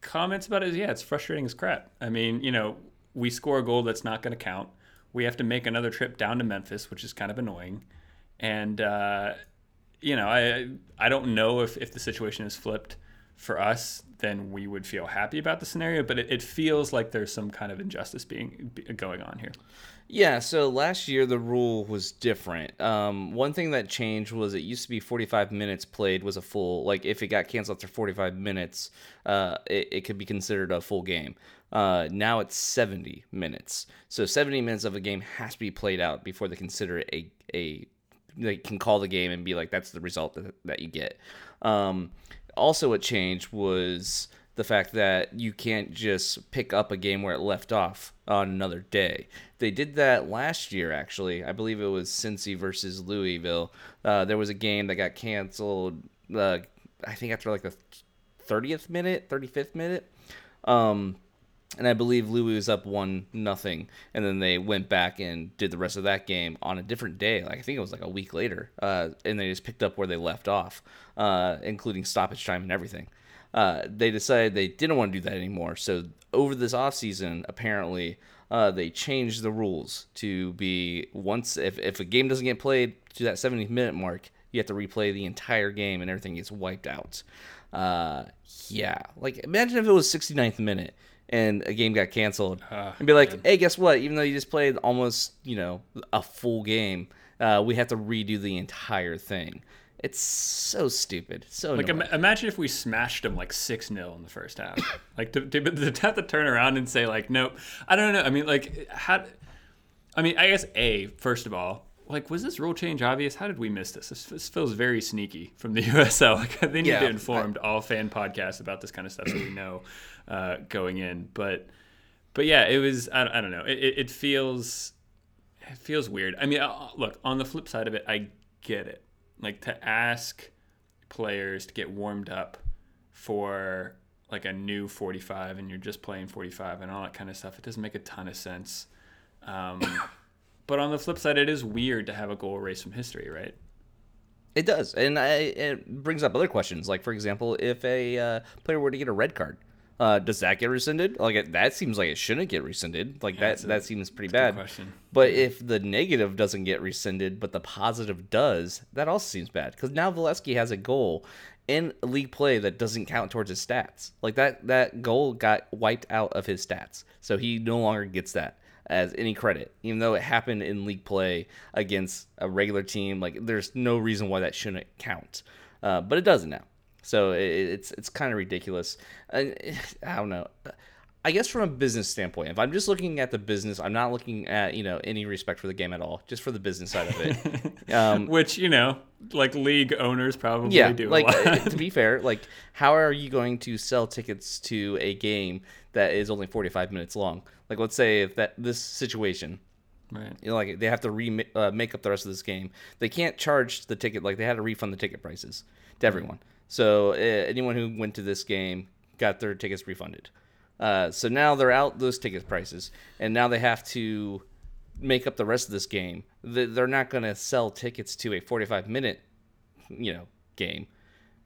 comments 0.00 0.46
about 0.46 0.62
it 0.62 0.70
is 0.70 0.76
yeah, 0.76 0.90
it's 0.90 1.02
frustrating 1.02 1.44
as 1.44 1.54
crap. 1.54 1.90
I 2.00 2.08
mean, 2.08 2.42
you 2.42 2.50
know, 2.50 2.76
we 3.14 3.30
score 3.30 3.58
a 3.58 3.64
goal 3.64 3.82
that's 3.82 4.04
not 4.04 4.22
going 4.22 4.32
to 4.36 4.42
count. 4.42 4.68
We 5.12 5.24
have 5.24 5.36
to 5.38 5.44
make 5.44 5.66
another 5.66 5.90
trip 5.90 6.16
down 6.16 6.38
to 6.38 6.44
Memphis, 6.44 6.90
which 6.90 7.02
is 7.02 7.12
kind 7.12 7.30
of 7.30 7.38
annoying. 7.38 7.84
And 8.38 8.80
uh, 8.80 9.34
you 10.00 10.16
know, 10.16 10.28
I 10.28 10.68
I 10.98 11.08
don't 11.08 11.34
know 11.34 11.60
if 11.60 11.76
if 11.76 11.92
the 11.92 12.00
situation 12.00 12.46
is 12.46 12.56
flipped 12.56 12.96
for 13.36 13.60
us, 13.60 14.02
then 14.18 14.50
we 14.52 14.66
would 14.66 14.86
feel 14.86 15.06
happy 15.06 15.38
about 15.38 15.60
the 15.60 15.66
scenario. 15.66 16.02
But 16.02 16.18
it, 16.18 16.30
it 16.30 16.42
feels 16.42 16.92
like 16.92 17.10
there's 17.10 17.32
some 17.32 17.50
kind 17.50 17.72
of 17.72 17.80
injustice 17.80 18.24
being 18.24 18.70
be- 18.74 18.82
going 18.82 19.22
on 19.22 19.38
here. 19.38 19.52
Yeah, 20.12 20.40
so 20.40 20.68
last 20.68 21.06
year 21.06 21.24
the 21.24 21.38
rule 21.38 21.84
was 21.84 22.10
different. 22.10 22.78
Um, 22.80 23.32
one 23.32 23.52
thing 23.52 23.70
that 23.70 23.88
changed 23.88 24.32
was 24.32 24.54
it 24.54 24.62
used 24.62 24.82
to 24.82 24.88
be 24.88 24.98
45 24.98 25.52
minutes 25.52 25.84
played 25.84 26.24
was 26.24 26.36
a 26.36 26.42
full, 26.42 26.84
like 26.84 27.04
if 27.04 27.22
it 27.22 27.28
got 27.28 27.46
canceled 27.46 27.76
after 27.76 27.86
45 27.86 28.34
minutes, 28.34 28.90
uh, 29.24 29.58
it, 29.66 29.86
it 29.92 30.00
could 30.00 30.18
be 30.18 30.24
considered 30.24 30.72
a 30.72 30.80
full 30.80 31.02
game. 31.02 31.36
Uh, 31.70 32.08
now 32.10 32.40
it's 32.40 32.56
70 32.56 33.24
minutes. 33.30 33.86
So 34.08 34.26
70 34.26 34.60
minutes 34.62 34.82
of 34.82 34.96
a 34.96 35.00
game 35.00 35.20
has 35.20 35.52
to 35.52 35.60
be 35.60 35.70
played 35.70 36.00
out 36.00 36.24
before 36.24 36.48
they 36.48 36.56
consider 36.56 36.98
it 36.98 37.08
a, 37.12 37.30
a 37.54 37.86
they 38.36 38.56
can 38.56 38.80
call 38.80 38.98
the 38.98 39.08
game 39.08 39.30
and 39.30 39.44
be 39.44 39.54
like, 39.54 39.70
that's 39.70 39.92
the 39.92 40.00
result 40.00 40.34
that, 40.34 40.52
that 40.64 40.80
you 40.80 40.88
get. 40.88 41.18
Um, 41.62 42.10
also, 42.56 42.88
what 42.88 43.00
changed 43.00 43.52
was 43.52 44.26
the 44.56 44.64
fact 44.64 44.92
that 44.92 45.38
you 45.38 45.52
can't 45.52 45.92
just 45.92 46.50
pick 46.50 46.72
up 46.72 46.92
a 46.92 46.96
game 46.96 47.22
where 47.22 47.34
it 47.34 47.40
left 47.40 47.72
off 47.72 48.12
on 48.28 48.48
another 48.48 48.84
day. 48.90 49.28
They 49.58 49.70
did 49.70 49.94
that 49.94 50.28
last 50.28 50.72
year, 50.72 50.92
actually. 50.92 51.44
I 51.44 51.52
believe 51.52 51.80
it 51.80 51.86
was 51.86 52.10
Cincy 52.10 52.56
versus 52.56 53.00
Louisville. 53.00 53.72
Uh, 54.04 54.24
there 54.24 54.38
was 54.38 54.48
a 54.48 54.54
game 54.54 54.88
that 54.88 54.96
got 54.96 55.14
canceled. 55.14 56.02
Uh, 56.34 56.58
I 57.06 57.14
think 57.14 57.32
after 57.32 57.50
like 57.50 57.62
the 57.62 57.74
thirtieth 58.40 58.90
minute, 58.90 59.26
thirty 59.28 59.46
fifth 59.46 59.74
minute. 59.74 60.10
Um, 60.64 61.16
and 61.78 61.86
I 61.86 61.92
believe 61.92 62.28
Louis 62.28 62.54
was 62.54 62.68
up 62.68 62.84
one 62.84 63.26
nothing, 63.32 63.88
and 64.12 64.24
then 64.24 64.40
they 64.40 64.58
went 64.58 64.88
back 64.88 65.20
and 65.20 65.56
did 65.56 65.70
the 65.70 65.78
rest 65.78 65.96
of 65.96 66.02
that 66.04 66.26
game 66.26 66.58
on 66.60 66.78
a 66.78 66.82
different 66.82 67.18
day. 67.18 67.44
Like 67.44 67.58
I 67.58 67.62
think 67.62 67.76
it 67.76 67.80
was 67.80 67.92
like 67.92 68.02
a 68.02 68.08
week 68.08 68.34
later, 68.34 68.70
uh, 68.82 69.10
and 69.24 69.38
they 69.38 69.48
just 69.48 69.64
picked 69.64 69.82
up 69.82 69.96
where 69.96 70.08
they 70.08 70.16
left 70.16 70.48
off, 70.48 70.82
uh, 71.16 71.58
including 71.62 72.04
stoppage 72.04 72.44
time 72.44 72.62
and 72.62 72.72
everything. 72.72 73.06
Uh, 73.52 73.82
they 73.86 74.10
decided 74.10 74.54
they 74.54 74.68
didn't 74.68 74.96
want 74.96 75.12
to 75.12 75.18
do 75.18 75.22
that 75.28 75.36
anymore. 75.36 75.76
So 75.76 76.04
over 76.32 76.54
this 76.54 76.72
offseason, 76.72 77.44
apparently, 77.48 78.18
uh, 78.50 78.70
they 78.70 78.90
changed 78.90 79.42
the 79.42 79.50
rules 79.50 80.06
to 80.14 80.52
be 80.54 81.08
once 81.12 81.56
if, 81.56 81.78
if 81.78 82.00
a 82.00 82.04
game 82.04 82.28
doesn't 82.28 82.44
get 82.44 82.58
played 82.58 82.94
to 83.14 83.24
that 83.24 83.38
70 83.38 83.66
minute 83.66 83.94
mark, 83.94 84.30
you 84.50 84.58
have 84.58 84.66
to 84.66 84.74
replay 84.74 85.12
the 85.12 85.24
entire 85.24 85.70
game 85.70 86.00
and 86.00 86.10
everything 86.10 86.34
gets 86.34 86.50
wiped 86.50 86.86
out. 86.86 87.22
Uh, 87.72 88.24
yeah, 88.68 88.98
like 89.16 89.38
imagine 89.38 89.78
if 89.78 89.86
it 89.86 89.92
was 89.92 90.12
69th 90.12 90.58
minute 90.58 90.94
and 91.28 91.62
a 91.66 91.72
game 91.72 91.92
got 91.92 92.10
canceled 92.10 92.60
and 92.98 93.06
be 93.06 93.12
like, 93.12 93.44
hey, 93.46 93.56
guess 93.56 93.78
what? 93.78 93.98
Even 93.98 94.16
though 94.16 94.22
you 94.22 94.34
just 94.34 94.50
played 94.50 94.76
almost, 94.78 95.34
you 95.44 95.54
know, 95.56 95.80
a 96.12 96.20
full 96.22 96.64
game, 96.64 97.08
uh, 97.38 97.62
we 97.64 97.76
have 97.76 97.86
to 97.88 97.96
redo 97.96 98.40
the 98.40 98.56
entire 98.56 99.16
thing. 99.16 99.62
It's 100.02 100.18
so 100.18 100.88
stupid. 100.88 101.44
So 101.50 101.74
Like. 101.74 101.88
Im- 101.88 102.00
imagine 102.02 102.48
if 102.48 102.56
we 102.56 102.68
smashed 102.68 103.22
them 103.22 103.36
like 103.36 103.52
6 103.52 103.88
0 103.88 104.14
in 104.16 104.22
the 104.22 104.30
first 104.30 104.58
half. 104.58 104.78
like, 105.18 105.32
to, 105.32 105.42
to, 105.42 105.60
to 105.90 106.02
have 106.02 106.14
to 106.14 106.22
turn 106.22 106.46
around 106.46 106.78
and 106.78 106.88
say, 106.88 107.06
like, 107.06 107.28
nope. 107.28 107.58
I 107.86 107.96
don't 107.96 108.12
know. 108.14 108.22
I 108.22 108.30
mean, 108.30 108.46
like, 108.46 108.88
how. 108.88 109.24
I 110.16 110.22
mean, 110.22 110.38
I 110.38 110.48
guess, 110.48 110.64
A, 110.74 111.06
first 111.18 111.46
of 111.46 111.54
all, 111.54 111.86
like, 112.08 112.30
was 112.30 112.42
this 112.42 112.58
rule 112.58 112.74
change 112.74 113.00
obvious? 113.02 113.34
How 113.36 113.46
did 113.46 113.58
we 113.58 113.68
miss 113.68 113.92
this? 113.92 114.08
This, 114.08 114.24
this 114.24 114.48
feels 114.48 114.72
very 114.72 115.00
sneaky 115.00 115.52
from 115.56 115.74
the 115.74 115.82
USL. 115.84 116.36
Like, 116.36 116.58
they 116.60 116.82
need 116.82 116.88
Yeah, 116.88 117.00
to 117.00 117.06
inform 117.08 117.56
all 117.62 117.80
fan 117.80 118.10
podcasts 118.10 118.60
about 118.60 118.80
this 118.80 118.90
kind 118.90 119.06
of 119.06 119.12
stuff 119.12 119.28
so 119.28 119.34
we 119.34 119.50
know 119.54 119.82
uh, 120.26 120.56
going 120.68 120.96
in. 120.98 121.28
But, 121.34 121.68
but 122.34 122.46
yeah, 122.46 122.66
it 122.66 122.78
was, 122.78 123.08
I, 123.10 123.38
I 123.38 123.40
don't 123.40 123.52
know. 123.52 123.64
It, 123.64 123.78
it, 123.78 123.98
it 123.98 124.10
feels, 124.10 124.94
it 125.70 125.78
feels 125.78 126.08
weird. 126.10 126.34
I 126.40 126.46
mean, 126.46 126.60
uh, 126.60 126.88
look, 126.96 127.20
on 127.22 127.38
the 127.38 127.44
flip 127.44 127.68
side 127.68 127.86
of 127.86 127.94
it, 127.94 128.04
I 128.08 128.28
get 128.62 128.86
it. 128.88 129.04
Like, 129.40 129.60
to 129.62 129.88
ask 129.88 130.50
players 131.08 131.66
to 131.66 131.74
get 131.74 131.90
warmed 131.90 132.30
up 132.30 132.58
for 133.10 133.96
like 134.30 134.44
a 134.44 134.52
new 134.52 134.88
45 134.88 135.58
and 135.58 135.68
you're 135.68 135.78
just 135.78 136.02
playing 136.02 136.28
45 136.28 136.82
and 136.82 136.90
all 136.90 137.02
that 137.02 137.12
kind 137.12 137.28
of 137.28 137.36
stuff, 137.36 137.58
it 137.58 137.64
doesn't 137.64 137.82
make 137.82 137.94
a 137.94 138.00
ton 138.00 138.28
of 138.28 138.36
sense. 138.36 138.86
Um, 139.46 139.82
but 140.66 140.78
on 140.78 140.90
the 140.90 140.98
flip 140.98 141.18
side, 141.18 141.38
it 141.38 141.48
is 141.48 141.64
weird 141.64 142.06
to 142.06 142.14
have 142.14 142.30
a 142.30 142.36
goal 142.36 142.56
erased 142.56 142.82
from 142.82 142.92
history, 142.92 143.28
right? 143.28 143.54
It 144.54 144.66
does, 144.66 144.94
and 144.94 145.18
I, 145.18 145.34
it 145.34 146.02
brings 146.02 146.24
up 146.24 146.34
other 146.34 146.48
questions. 146.48 146.88
Like, 146.88 147.02
for 147.02 147.12
example, 147.12 147.56
if 147.60 147.84
a 147.84 148.18
uh, 148.18 148.40
player 148.64 148.80
were 148.80 148.90
to 148.90 148.98
get 148.98 149.06
a 149.06 149.12
red 149.12 149.34
card, 149.34 149.58
uh, 150.00 150.18
does 150.18 150.40
that 150.40 150.58
get 150.58 150.70
rescinded? 150.70 151.20
Like, 151.20 151.36
it, 151.36 151.52
that 151.52 151.74
seems 151.74 151.98
like 151.98 152.08
it 152.08 152.18
shouldn't 152.18 152.48
get 152.48 152.64
rescinded. 152.64 153.22
Like 153.22 153.38
that, 153.38 153.62
a- 153.62 153.66
that 153.68 153.84
seems 153.84 154.10
pretty 154.10 154.32
that's 154.32 154.48
a 154.48 154.52
good 154.52 154.56
bad. 154.56 154.62
But 155.12 155.30
if 155.30 155.64
the 155.64 155.78
negative 155.78 156.34
doesn't 156.36 156.64
get 156.64 156.80
rescinded, 156.80 157.38
but 157.38 157.52
the 157.52 157.60
positive 157.60 158.30
does, 158.30 158.82
that 158.94 159.06
also 159.08 159.26
seems 159.28 159.50
bad. 159.50 159.72
Because 159.76 159.90
now 159.90 160.10
Valesky 160.10 160.54
has 160.54 160.70
a 160.70 160.76
goal 160.76 161.24
in 161.68 161.92
league 162.02 162.32
play 162.32 162.58
that 162.58 162.78
doesn't 162.78 163.06
count 163.06 163.30
towards 163.30 163.50
his 163.50 163.64
stats. 163.64 164.12
Like 164.22 164.34
that, 164.36 164.66
that 164.66 165.02
goal 165.02 165.34
got 165.34 165.68
wiped 165.70 166.06
out 166.10 166.32
of 166.32 166.46
his 166.46 166.66
stats, 166.66 167.04
so 167.20 167.36
he 167.36 167.58
no 167.58 167.78
longer 167.78 168.06
gets 168.06 168.32
that 168.32 168.58
as 168.86 169.14
any 169.18 169.34
credit, 169.34 169.72
even 169.84 170.00
though 170.00 170.14
it 170.14 170.22
happened 170.22 170.62
in 170.64 170.84
league 170.84 171.04
play 171.04 171.46
against 171.74 172.26
a 172.38 172.48
regular 172.48 172.82
team. 172.82 173.20
Like, 173.20 173.38
there's 173.46 173.72
no 173.74 173.98
reason 173.98 174.28
why 174.28 174.40
that 174.40 174.54
shouldn't 174.54 174.86
count, 174.98 175.42
uh, 175.82 176.00
but 176.00 176.18
it 176.18 176.24
doesn't 176.24 176.50
now. 176.50 176.62
So 177.10 177.32
it, 177.32 177.42
it's 177.42 177.90
it's 177.92 178.08
kind 178.08 178.32
of 178.32 178.38
ridiculous. 178.38 178.96
And 179.30 179.56
I 180.06 180.16
don't 180.16 180.28
know. 180.28 180.46
I 181.22 181.32
guess 181.32 181.48
from 181.48 181.62
a 181.62 181.66
business 181.66 182.08
standpoint, 182.08 182.48
if 182.48 182.58
I'm 182.58 182.72
just 182.72 182.88
looking 182.88 183.20
at 183.20 183.30
the 183.30 183.36
business, 183.36 183.78
I'm 183.78 183.92
not 183.92 184.10
looking 184.10 184.46
at 184.46 184.74
you 184.74 184.84
know 184.84 185.00
any 185.02 185.26
respect 185.26 185.58
for 185.58 185.66
the 185.66 185.74
game 185.74 185.92
at 185.92 186.00
all, 186.00 186.22
just 186.28 186.40
for 186.40 186.52
the 186.52 186.60
business 186.60 186.92
side 186.92 187.08
of 187.08 187.20
it. 187.20 187.72
Um, 187.90 188.26
Which 188.26 188.56
you 188.56 188.68
know, 188.68 188.98
like 189.32 189.56
league 189.56 189.92
owners 189.98 190.36
probably 190.36 190.76
yeah, 190.76 190.92
do. 190.92 191.08
like 191.08 191.26
a 191.26 191.50
lot. 191.50 191.70
to 191.72 191.76
be 191.76 191.90
fair, 191.90 192.22
like 192.22 192.42
how 192.72 192.94
are 192.94 193.10
you 193.10 193.28
going 193.28 193.58
to 193.60 193.76
sell 193.76 194.06
tickets 194.06 194.60
to 194.60 194.96
a 195.00 195.14
game 195.14 195.62
that 195.92 196.14
is 196.14 196.30
only 196.30 196.46
45 196.46 196.92
minutes 196.92 197.16
long? 197.16 197.42
Like 197.68 197.80
let's 197.80 197.96
say 197.96 198.22
if 198.22 198.36
that 198.36 198.54
this 198.56 198.78
situation, 198.78 199.58
right. 200.12 200.32
you 200.40 200.50
know, 200.50 200.54
like 200.54 200.78
they 200.78 200.86
have 200.86 201.00
to 201.00 201.10
re 201.10 201.44
uh, 201.56 201.72
make 201.72 201.96
up 201.96 202.02
the 202.02 202.10
rest 202.10 202.26
of 202.26 202.30
this 202.30 202.42
game. 202.42 202.70
They 203.00 203.08
can't 203.08 203.36
charge 203.36 203.86
the 203.86 203.96
ticket 203.96 204.22
like 204.22 204.36
they 204.36 204.44
had 204.44 204.54
to 204.54 204.62
refund 204.62 204.92
the 204.92 204.98
ticket 204.98 205.20
prices 205.20 205.64
to 205.98 206.06
everyone. 206.06 206.38
So 206.70 207.10
uh, 207.14 207.16
anyone 207.16 207.74
who 207.74 207.92
went 207.98 208.14
to 208.14 208.22
this 208.22 208.44
game 208.44 208.86
got 209.18 209.40
their 209.40 209.56
tickets 209.56 209.88
refunded. 209.88 210.30
Uh, 210.78 211.10
so 211.10 211.28
now 211.28 211.56
they're 211.56 211.72
out 211.72 211.98
those 211.98 212.16
ticket 212.16 212.46
prices, 212.48 212.92
and 213.18 213.34
now 213.34 213.48
they 213.48 213.58
have 213.58 213.82
to 213.88 214.40
make 215.00 215.26
up 215.26 215.36
the 215.36 215.44
rest 215.44 215.66
of 215.66 215.72
this 215.72 215.86
game. 215.86 216.22
They're 216.44 216.86
not 216.86 217.10
going 217.10 217.24
to 217.24 217.34
sell 217.34 217.70
tickets 217.70 218.14
to 218.16 218.34
a 218.34 218.40
45 218.40 218.88
minute, 218.88 219.20
you 219.88 220.12
know, 220.14 220.28
game, 220.54 220.86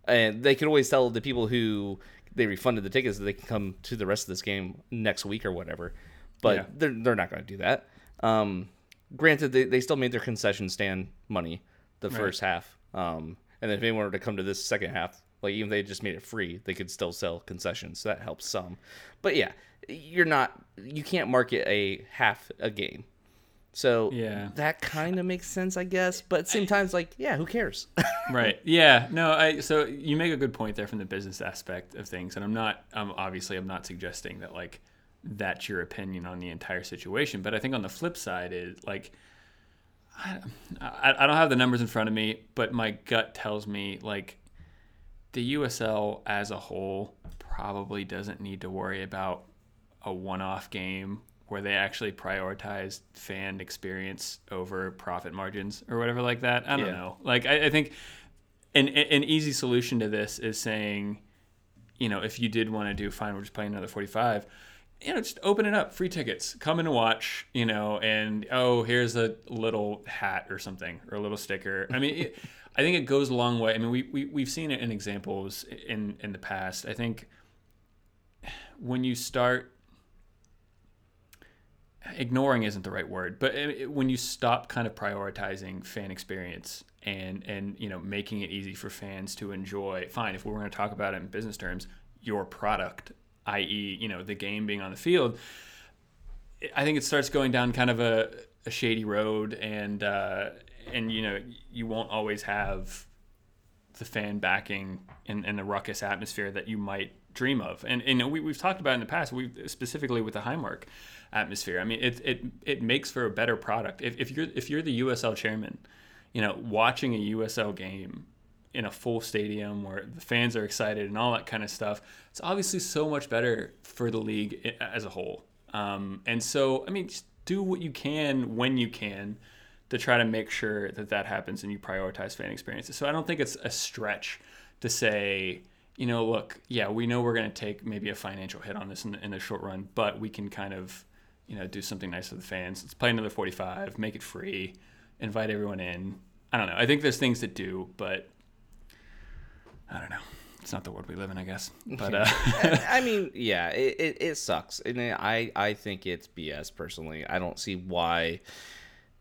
and 0.04 0.42
they 0.42 0.54
can 0.54 0.68
always 0.68 0.90
tell 0.90 1.08
the 1.08 1.22
people 1.22 1.46
who 1.48 1.98
they 2.34 2.46
refunded 2.46 2.84
the 2.84 2.90
tickets 2.90 3.16
that 3.18 3.24
they 3.24 3.32
can 3.32 3.46
come 3.46 3.74
to 3.84 3.96
the 3.96 4.04
rest 4.06 4.24
of 4.24 4.28
this 4.28 4.42
game 4.42 4.82
next 4.90 5.24
week 5.24 5.46
or 5.46 5.52
whatever. 5.52 5.94
But 6.42 6.56
Yeah. 6.56 6.64
they're 6.76 6.94
they're 7.02 7.14
not 7.16 7.30
going 7.30 7.42
to 7.42 7.46
do 7.46 7.56
that. 7.56 7.88
Um, 8.22 8.68
granted, 9.16 9.52
they, 9.52 9.64
they 9.64 9.80
still 9.80 9.96
made 9.96 10.12
their 10.12 10.20
concession 10.20 10.68
stand 10.68 11.08
money 11.28 11.62
the 12.00 12.10
first 12.10 12.40
half. 12.40 12.76
Um, 12.92 13.36
and 13.64 13.70
then 13.70 13.78
if 13.78 13.82
anyone 13.82 14.04
were 14.04 14.10
to 14.10 14.18
come 14.18 14.36
to 14.36 14.42
this 14.42 14.62
second 14.62 14.90
half, 14.90 15.22
like 15.40 15.54
even 15.54 15.68
if 15.68 15.70
they 15.70 15.82
just 15.82 16.02
made 16.02 16.14
it 16.14 16.22
free, 16.22 16.60
they 16.64 16.74
could 16.74 16.90
still 16.90 17.12
sell 17.12 17.40
concessions. 17.40 17.98
So 17.98 18.10
that 18.10 18.20
helps 18.20 18.46
some. 18.46 18.76
But 19.22 19.36
yeah, 19.36 19.52
you're 19.88 20.26
not 20.26 20.52
you 20.76 21.02
can't 21.02 21.30
market 21.30 21.66
a 21.66 22.04
half 22.10 22.52
a 22.60 22.68
game. 22.68 23.04
So 23.72 24.10
Yeah. 24.12 24.50
that 24.56 24.82
kind 24.82 25.18
of 25.18 25.24
makes 25.24 25.46
sense, 25.46 25.78
I 25.78 25.84
guess. 25.84 26.20
But 26.20 26.40
at 26.40 26.44
the 26.44 26.50
same 26.50 26.66
time, 26.66 26.84
it's 26.84 26.92
like, 26.92 27.14
yeah, 27.16 27.38
who 27.38 27.46
cares? 27.46 27.86
right 28.30 28.60
yeah 28.64 29.08
no 29.10 29.32
i 29.32 29.60
so 29.60 29.84
you 29.86 30.14
make 30.16 30.32
a 30.32 30.36
good 30.36 30.52
point 30.52 30.76
there 30.76 30.86
from 30.86 30.98
the 30.98 31.04
business 31.06 31.40
aspect 31.40 31.94
of 31.94 32.06
things 32.08 32.36
and 32.36 32.44
i'm 32.44 32.54
not 32.54 32.82
um, 32.94 33.12
obviously 33.16 33.56
i'm 33.56 33.66
not 33.66 33.84
suggesting 33.84 34.40
that 34.40 34.52
like 34.54 34.80
that's 35.24 35.68
your 35.68 35.80
opinion 35.82 36.24
on 36.26 36.38
the 36.38 36.48
entire 36.48 36.82
situation 36.82 37.42
but 37.42 37.54
i 37.54 37.58
think 37.58 37.74
on 37.74 37.82
the 37.82 37.88
flip 37.88 38.16
side 38.16 38.52
is 38.54 38.76
like 38.86 39.12
I, 40.16 41.14
I, 41.18 41.26
don't 41.26 41.36
have 41.36 41.50
the 41.50 41.56
numbers 41.56 41.80
in 41.80 41.86
front 41.86 42.08
of 42.08 42.14
me 42.14 42.40
but 42.54 42.72
my 42.72 42.92
gut 42.92 43.34
tells 43.34 43.66
me 43.66 43.98
like 44.02 44.38
the 45.32 45.54
usl 45.54 46.20
as 46.26 46.50
a 46.50 46.58
whole 46.58 47.14
probably 47.38 48.04
doesn't 48.04 48.40
need 48.40 48.60
to 48.62 48.70
worry 48.70 49.02
about 49.02 49.44
a 50.02 50.12
one-off 50.12 50.70
game 50.70 51.20
where 51.48 51.60
they 51.60 51.74
actually 51.74 52.12
prioritize 52.12 53.00
fan 53.12 53.60
experience 53.60 54.40
over 54.50 54.90
profit 54.92 55.32
margins 55.32 55.84
or 55.88 55.98
whatever 55.98 56.22
like 56.22 56.40
that. 56.40 56.68
I 56.68 56.76
don't 56.76 56.86
Yeah. 56.86 56.92
know. 56.92 57.16
Like 57.22 57.46
I, 57.46 57.66
I 57.66 57.70
think 57.70 57.92
an 58.74 58.88
an 58.88 59.24
easy 59.24 59.52
solution 59.52 60.00
to 60.00 60.08
this 60.08 60.38
is 60.38 60.58
saying, 60.58 61.18
you 61.98 62.08
know, 62.08 62.22
if 62.22 62.40
you 62.40 62.48
did 62.48 62.70
want 62.70 62.88
to 62.88 62.94
do 62.94 63.10
fine, 63.10 63.34
we're 63.34 63.42
just 63.42 63.52
playing 63.52 63.72
another 63.72 63.86
forty 63.88 64.08
five. 64.08 64.46
You 65.04 65.14
know, 65.14 65.20
just 65.20 65.38
open 65.42 65.66
it 65.66 65.74
up, 65.74 65.92
free 65.92 66.08
tickets, 66.08 66.54
come 66.58 66.78
and 66.78 66.90
watch. 66.90 67.46
You 67.52 67.66
know, 67.66 67.98
and 67.98 68.46
oh, 68.50 68.82
here's 68.82 69.16
a 69.16 69.36
little 69.48 70.02
hat 70.06 70.46
or 70.50 70.58
something 70.58 71.00
or 71.10 71.18
a 71.18 71.20
little 71.20 71.36
sticker. 71.36 71.86
I 71.92 71.98
mean, 71.98 72.14
it, 72.16 72.38
I 72.76 72.82
think 72.82 72.96
it 72.96 73.02
goes 73.02 73.28
a 73.30 73.34
long 73.34 73.58
way. 73.60 73.74
I 73.74 73.78
mean, 73.78 73.90
we, 73.90 74.02
we 74.12 74.24
we've 74.26 74.48
seen 74.50 74.70
it 74.70 74.80
in 74.80 74.90
examples 74.90 75.64
in 75.64 76.16
in 76.20 76.32
the 76.32 76.38
past. 76.38 76.86
I 76.86 76.94
think 76.94 77.28
when 78.78 79.04
you 79.04 79.14
start 79.14 79.70
ignoring 82.16 82.64
isn't 82.64 82.82
the 82.82 82.90
right 82.90 83.08
word, 83.08 83.38
but 83.38 83.54
it, 83.54 83.80
it- 83.82 83.90
when 83.90 84.08
you 84.08 84.16
stop 84.16 84.68
kind 84.68 84.86
of 84.86 84.94
prioritizing 84.94 85.84
fan 85.86 86.10
experience 86.10 86.84
and 87.02 87.44
and 87.46 87.76
you 87.78 87.88
know 87.88 87.98
making 87.98 88.40
it 88.40 88.50
easy 88.50 88.74
for 88.74 88.90
fans 88.90 89.34
to 89.36 89.52
enjoy, 89.52 90.06
fine. 90.10 90.34
If 90.34 90.44
we 90.44 90.52
were 90.52 90.58
going 90.58 90.70
to 90.70 90.76
talk 90.76 90.92
about 90.92 91.14
it 91.14 91.18
in 91.18 91.26
business 91.28 91.56
terms, 91.56 91.86
your 92.20 92.44
product, 92.44 93.12
i.e., 93.46 93.98
you 94.00 94.08
know 94.08 94.22
the 94.22 94.34
game 94.34 94.66
being 94.66 94.80
on 94.80 94.90
the 94.90 94.96
field, 94.96 95.38
I 96.74 96.84
think 96.84 96.98
it 96.98 97.04
starts 97.04 97.28
going 97.28 97.52
down 97.52 97.72
kind 97.72 97.90
of 97.90 98.00
a, 98.00 98.30
a 98.66 98.70
shady 98.70 99.04
road, 99.04 99.54
and 99.54 100.02
uh, 100.02 100.50
and 100.92 101.12
you 101.12 101.22
know 101.22 101.40
you 101.72 101.86
won't 101.86 102.10
always 102.10 102.42
have 102.42 103.06
the 103.98 104.04
fan 104.04 104.38
backing 104.38 105.00
and, 105.26 105.44
and 105.46 105.58
the 105.58 105.64
ruckus 105.64 106.02
atmosphere 106.02 106.50
that 106.50 106.68
you 106.68 106.76
might 106.76 107.12
dream 107.34 107.60
of. 107.60 107.84
And, 107.86 108.02
and 108.02 108.30
we, 108.30 108.40
we've 108.40 108.58
talked 108.58 108.80
about 108.80 108.94
in 108.94 109.00
the 109.00 109.06
past, 109.06 109.32
we 109.32 109.50
specifically 109.66 110.20
with 110.20 110.34
the 110.34 110.40
Highmark 110.40 110.84
atmosphere. 111.32 111.80
I 111.80 111.84
mean, 111.84 112.02
it, 112.02 112.20
it, 112.24 112.44
it 112.64 112.82
makes 112.82 113.10
for 113.10 113.26
a 113.26 113.30
better 113.30 113.56
product. 113.56 114.02
If, 114.02 114.18
if 114.18 114.30
you're, 114.30 114.46
if 114.54 114.70
you're 114.70 114.82
the 114.82 115.00
USL 115.00 115.36
chairman, 115.36 115.78
you 116.32 116.40
know, 116.40 116.58
watching 116.60 117.14
a 117.14 117.18
USL 117.18 117.74
game 117.74 118.26
in 118.74 118.84
a 118.84 118.90
full 118.90 119.20
stadium 119.20 119.84
where 119.84 120.04
the 120.12 120.20
fans 120.20 120.56
are 120.56 120.64
excited 120.64 121.06
and 121.06 121.16
all 121.16 121.32
that 121.32 121.46
kind 121.46 121.62
of 121.62 121.70
stuff, 121.70 122.02
it's 122.30 122.40
obviously 122.42 122.80
so 122.80 123.08
much 123.08 123.30
better 123.30 123.72
for 123.82 124.10
the 124.10 124.18
league 124.18 124.74
as 124.80 125.04
a 125.04 125.08
whole. 125.08 125.44
Um, 125.72 126.20
and 126.26 126.42
so, 126.42 126.84
I 126.86 126.90
mean, 126.90 127.08
just 127.08 127.24
do 127.44 127.62
what 127.62 127.80
you 127.80 127.90
can 127.90 128.56
when 128.56 128.76
you 128.76 128.88
can 128.88 129.38
to 129.90 129.98
try 129.98 130.18
to 130.18 130.24
make 130.24 130.50
sure 130.50 130.90
that 130.92 131.08
that 131.10 131.26
happens 131.26 131.62
and 131.62 131.70
you 131.70 131.78
prioritize 131.78 132.34
fan 132.34 132.50
experiences. 132.50 132.96
So 132.96 133.08
I 133.08 133.12
don't 133.12 133.26
think 133.26 133.40
it's 133.40 133.56
a 133.62 133.70
stretch 133.70 134.40
to 134.80 134.88
say, 134.88 135.62
you 135.96 136.06
know, 136.06 136.26
look, 136.26 136.58
yeah, 136.68 136.88
we 136.88 137.06
know 137.06 137.22
we're 137.22 137.34
going 137.34 137.50
to 137.50 137.54
take 137.54 137.86
maybe 137.86 138.10
a 138.10 138.14
financial 138.14 138.60
hit 138.60 138.76
on 138.76 138.88
this 138.88 139.04
in 139.04 139.12
the, 139.12 139.24
in 139.24 139.30
the 139.30 139.38
short 139.38 139.62
run, 139.62 139.88
but 139.94 140.18
we 140.18 140.28
can 140.28 140.48
kind 140.48 140.74
of, 140.74 141.04
you 141.46 141.56
know, 141.56 141.66
do 141.66 141.80
something 141.80 142.10
nice 142.10 142.28
for 142.28 142.34
the 142.34 142.42
fans. 142.42 142.82
Let's 142.82 142.94
play 142.94 143.10
another 143.10 143.30
45, 143.30 143.98
make 143.98 144.16
it 144.16 144.22
free, 144.22 144.74
invite 145.20 145.50
everyone 145.50 145.80
in. 145.80 146.16
I 146.52 146.58
don't 146.58 146.66
know. 146.66 146.76
I 146.76 146.86
think 146.86 147.02
there's 147.02 147.18
things 147.18 147.40
to 147.40 147.46
do, 147.46 147.90
but 147.96 148.28
I 149.90 149.98
don't 150.00 150.10
know. 150.10 150.16
It's 150.62 150.72
not 150.72 150.82
the 150.84 150.90
world 150.90 151.06
we 151.08 151.14
live 151.14 151.30
in, 151.30 151.36
I 151.38 151.44
guess. 151.44 151.70
But 151.86 152.14
uh, 152.14 152.26
I 152.88 153.00
mean, 153.04 153.30
yeah, 153.34 153.68
it, 153.68 153.96
it, 154.00 154.16
it 154.20 154.34
sucks, 154.36 154.80
and 154.80 154.98
I 155.00 155.52
I 155.54 155.74
think 155.74 156.06
it's 156.06 156.26
BS 156.26 156.74
personally. 156.74 157.26
I 157.26 157.38
don't 157.38 157.58
see 157.58 157.76
why 157.76 158.40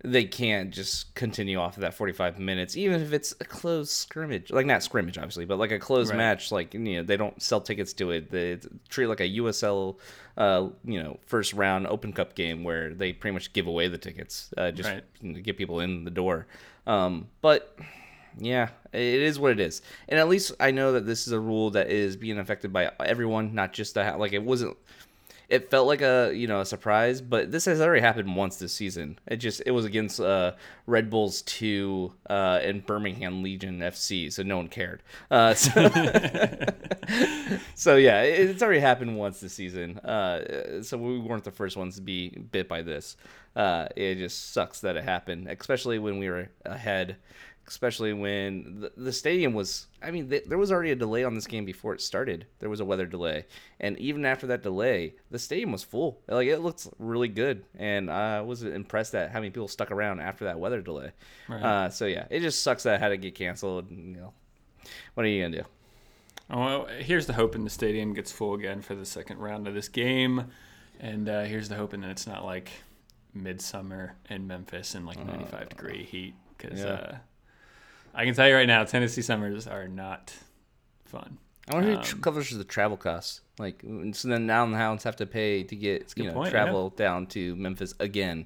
they 0.06 0.26
can't 0.26 0.72
just 0.72 1.16
continue 1.16 1.58
off 1.58 1.78
of 1.78 1.82
that 1.82 1.94
45 1.94 2.38
minutes, 2.38 2.76
even 2.76 3.02
if 3.02 3.14
it's 3.14 3.34
a 3.40 3.46
closed 3.46 3.90
scrimmage, 3.92 4.52
like 4.52 4.66
not 4.66 4.84
scrimmage 4.84 5.18
obviously, 5.18 5.46
but 5.46 5.58
like 5.58 5.72
a 5.72 5.80
closed 5.80 6.12
Right. 6.12 6.18
match. 6.18 6.52
Like 6.52 6.74
you 6.74 6.80
know, 6.80 7.04
they 7.04 7.16
don't 7.18 7.42
sell 7.42 7.62
tickets 7.62 7.94
to 7.94 8.12
it. 8.12 8.30
They 8.32 8.60
treat 8.90 9.06
it 9.06 9.10
like 9.10 9.22
a 9.22 9.30
USL, 9.40 9.98
uh, 10.38 10.68
you 10.86 11.02
know, 11.02 11.20
first 11.26 11.54
round 11.54 11.88
Open 11.88 12.12
Cup 12.14 12.36
game 12.36 12.64
where 12.66 12.94
they 12.94 13.14
pretty 13.14 13.34
much 13.34 13.52
give 13.54 13.68
away 13.68 13.88
the 13.90 13.98
tickets, 13.98 14.50
uh, 14.58 14.72
just 14.72 14.90
Right. 14.90 15.04
to 15.22 15.42
get 15.42 15.58
people 15.58 15.80
in 15.82 16.04
the 16.06 16.12
door. 16.12 16.48
Um, 16.86 17.28
but 17.42 17.78
yeah, 18.38 18.70
it 18.92 19.22
is 19.22 19.40
what 19.40 19.52
it 19.52 19.60
is. 19.60 19.82
And 20.08 20.20
at 20.20 20.28
least 20.28 20.54
I 20.60 20.72
know 20.72 20.94
that 20.94 21.06
this 21.06 21.28
is 21.28 21.34
a 21.34 21.40
rule 21.40 21.72
that 21.72 21.90
is 21.90 22.16
being 22.16 22.40
affected 22.40 22.72
by 22.74 22.92
everyone, 23.00 23.54
not 23.54 23.74
just 23.74 23.94
the 23.94 24.16
like 24.18 24.34
it 24.34 24.44
wasn't 24.44 24.78
it 25.54 25.70
felt 25.70 25.88
like 25.88 26.02
a 26.02 26.32
you 26.34 26.48
know 26.48 26.62
a 26.62 26.66
surprise, 26.66 27.22
but 27.22 27.52
this 27.52 27.66
has 27.66 27.80
already 27.80 28.02
happened 28.02 28.36
once 28.36 28.58
this 28.58 28.74
season. 28.74 29.20
It 29.28 29.38
just 29.38 29.62
it 29.66 29.72
was 29.72 29.86
against 29.86 30.20
uh, 30.20 30.54
Red 30.88 31.12
Bulls 31.12 31.44
two 31.44 32.14
uh, 32.28 32.60
and 32.64 32.84
Birmingham 32.84 33.44
Legion 33.44 33.80
FC, 33.80 34.34
so 34.34 34.42
no 34.42 34.58
one 34.58 34.68
cared. 34.68 35.04
Uh, 35.30 35.54
so, 35.54 35.90
so 37.76 37.98
yeah, 37.98 38.22
it, 38.22 38.50
it's 38.50 38.64
already 38.64 38.80
happened 38.80 39.16
once 39.18 39.42
this 39.42 39.54
season. 39.54 40.00
Uh, 40.00 40.82
so 40.82 40.98
we 40.98 41.20
weren't 41.20 41.44
the 41.44 41.52
first 41.52 41.78
ones 41.78 41.98
to 41.98 42.02
be 42.02 42.30
bit 42.30 42.68
by 42.68 42.82
this. 42.82 43.16
Uh, 43.56 43.88
it 43.96 44.16
just 44.16 44.54
sucks 44.54 44.80
that 44.80 44.96
it 44.96 45.04
happened, 45.04 45.48
especially 45.48 46.00
when 46.00 46.18
we 46.18 46.30
were 46.30 46.50
ahead. 46.66 47.18
Especially 47.66 48.12
when 48.12 48.82
the, 48.82 48.92
the 48.98 49.14
stadium 49.14 49.54
was, 49.54 49.88
I 50.02 50.12
mean, 50.12 50.30
th- 50.30 50.44
there 50.46 50.58
was 50.58 50.72
already 50.72 50.92
a 50.92 50.96
delay 50.96 51.24
on 51.24 51.34
this 51.34 51.48
game 51.48 51.64
before 51.64 51.94
it 51.94 52.02
started. 52.02 52.46
There 52.60 52.70
was 52.70 52.82
a 52.82 52.86
weather 52.86 53.06
delay, 53.06 53.46
and 53.80 53.98
even 54.00 54.26
after 54.26 54.48
that 54.48 54.64
delay, 54.64 55.16
the 55.32 55.40
stadium 55.40 55.72
was 55.72 55.82
full. 55.82 56.20
Like 56.28 56.48
it 56.48 56.60
looks 56.60 56.90
really 57.00 57.30
good, 57.30 57.64
and 57.76 58.12
I 58.12 58.42
was 58.42 58.64
impressed 58.64 59.16
at 59.16 59.32
how 59.32 59.40
many 59.40 59.50
people 59.50 59.70
stuck 59.70 59.92
around 59.92 60.20
after 60.20 60.46
that 60.46 60.60
weather 60.60 60.82
delay. 60.82 61.12
Uh, 61.50 61.90
so 61.90 62.06
yeah, 62.06 62.26
it 62.30 62.42
just 62.42 62.62
sucks 62.64 62.84
that 62.84 62.96
it 62.96 63.00
had 63.00 63.10
to 63.10 63.18
get 63.18 63.36
canceled. 63.36 63.90
and, 63.90 64.16
You 64.16 64.22
know, 64.22 64.34
what 65.14 65.26
are 65.26 65.30
you 65.30 65.44
gonna 65.44 65.58
do? 65.58 65.64
Oh, 66.50 66.60
well, 66.60 66.86
here's 67.00 67.26
the 67.26 67.34
hope 67.34 67.52
hoping 67.52 67.64
the 67.64 67.70
stadium 67.70 68.14
gets 68.14 68.32
full 68.32 68.54
again 68.54 68.82
for 68.82 68.96
the 68.96 69.06
second 69.06 69.40
round 69.40 69.68
of 69.68 69.74
this 69.74 69.88
game, 69.88 70.52
and 71.00 71.30
uh, 71.30 71.44
here's 71.44 71.70
the 71.70 71.76
hoping 71.76 72.02
that 72.02 72.10
it's 72.10 72.28
not 72.28 72.44
like 72.44 72.70
midsummer 73.34 74.16
in 74.30 74.46
Memphis 74.48 74.96
in 74.96 75.06
like 75.06 75.24
95 75.26 75.70
degree 75.70 76.04
heat, 76.04 76.36
because 76.58 76.80
yeah. 76.80 76.86
uh, 76.86 77.16
I 78.14 78.26
can 78.26 78.34
tell 78.34 78.48
you 78.48 78.56
right 78.56 78.68
now, 78.68 78.84
Tennessee 78.84 79.22
summers 79.22 79.68
are 79.68 79.88
not 79.88 80.34
fun. 81.06 81.38
I 81.70 81.76
wonder 81.76 81.96
who 81.96 82.02
tr- 82.04 82.16
Um, 82.16 82.22
covers 82.22 82.50
the 82.50 82.64
travel 82.64 82.98
costs. 82.98 83.42
Like, 83.58 83.84
so 84.14 84.28
then 84.28 84.46
now 84.46 84.66
the 84.66 84.76
Hounds 84.78 85.04
have 85.04 85.16
to 85.18 85.26
pay 85.26 85.64
to 85.64 85.76
get 85.76 86.14
you 86.16 86.26
know 86.26 86.34
point, 86.34 86.52
travel 86.52 86.90
down 86.90 87.28
to 87.28 87.56
Memphis 87.56 87.94
again. 88.00 88.46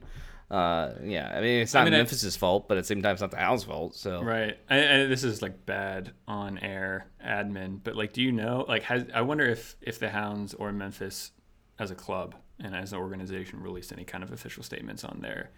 Uh, 0.52 0.94
yeah, 1.04 1.34
I 1.36 1.42
mean 1.42 1.62
it's 1.62 1.74
not 1.74 1.84
mean, 1.86 1.94
I- 1.94 1.98
Memphis's 1.98 2.38
fault, 2.38 2.68
but 2.70 2.78
at 2.78 2.82
the 2.82 2.88
same 2.88 3.02
time 3.02 3.14
it's 3.14 3.22
not 3.22 3.32
the 3.32 3.38
Hounds' 3.38 3.64
fault. 3.66 3.96
So 3.96 4.22
Right. 4.24 4.58
I, 4.70 4.78
this 5.06 5.24
is 5.26 5.42
like 5.42 5.66
bad 5.66 6.12
on 6.28 6.58
air 6.60 7.08
admin, 7.26 7.80
but 7.84 7.96
like, 7.96 8.14
do 8.14 8.22
you 8.22 8.32
know? 8.32 8.64
Like, 8.68 8.84
has 8.84 9.06
I 9.14 9.22
wonder 9.22 9.46
if 9.46 9.76
if 9.82 10.00
the 10.00 10.10
Hounds 10.10 10.54
or 10.54 10.72
Memphis 10.72 11.32
as 11.80 11.92
a 11.92 11.96
club 11.96 12.36
and 12.60 12.74
as 12.76 12.94
an 12.94 13.00
organization 13.00 13.62
released 13.62 13.92
any 13.92 14.04
kind 14.06 14.24
of 14.24 14.32
official 14.32 14.64
statements 14.64 15.04
on 15.04 15.20
their 15.22 15.50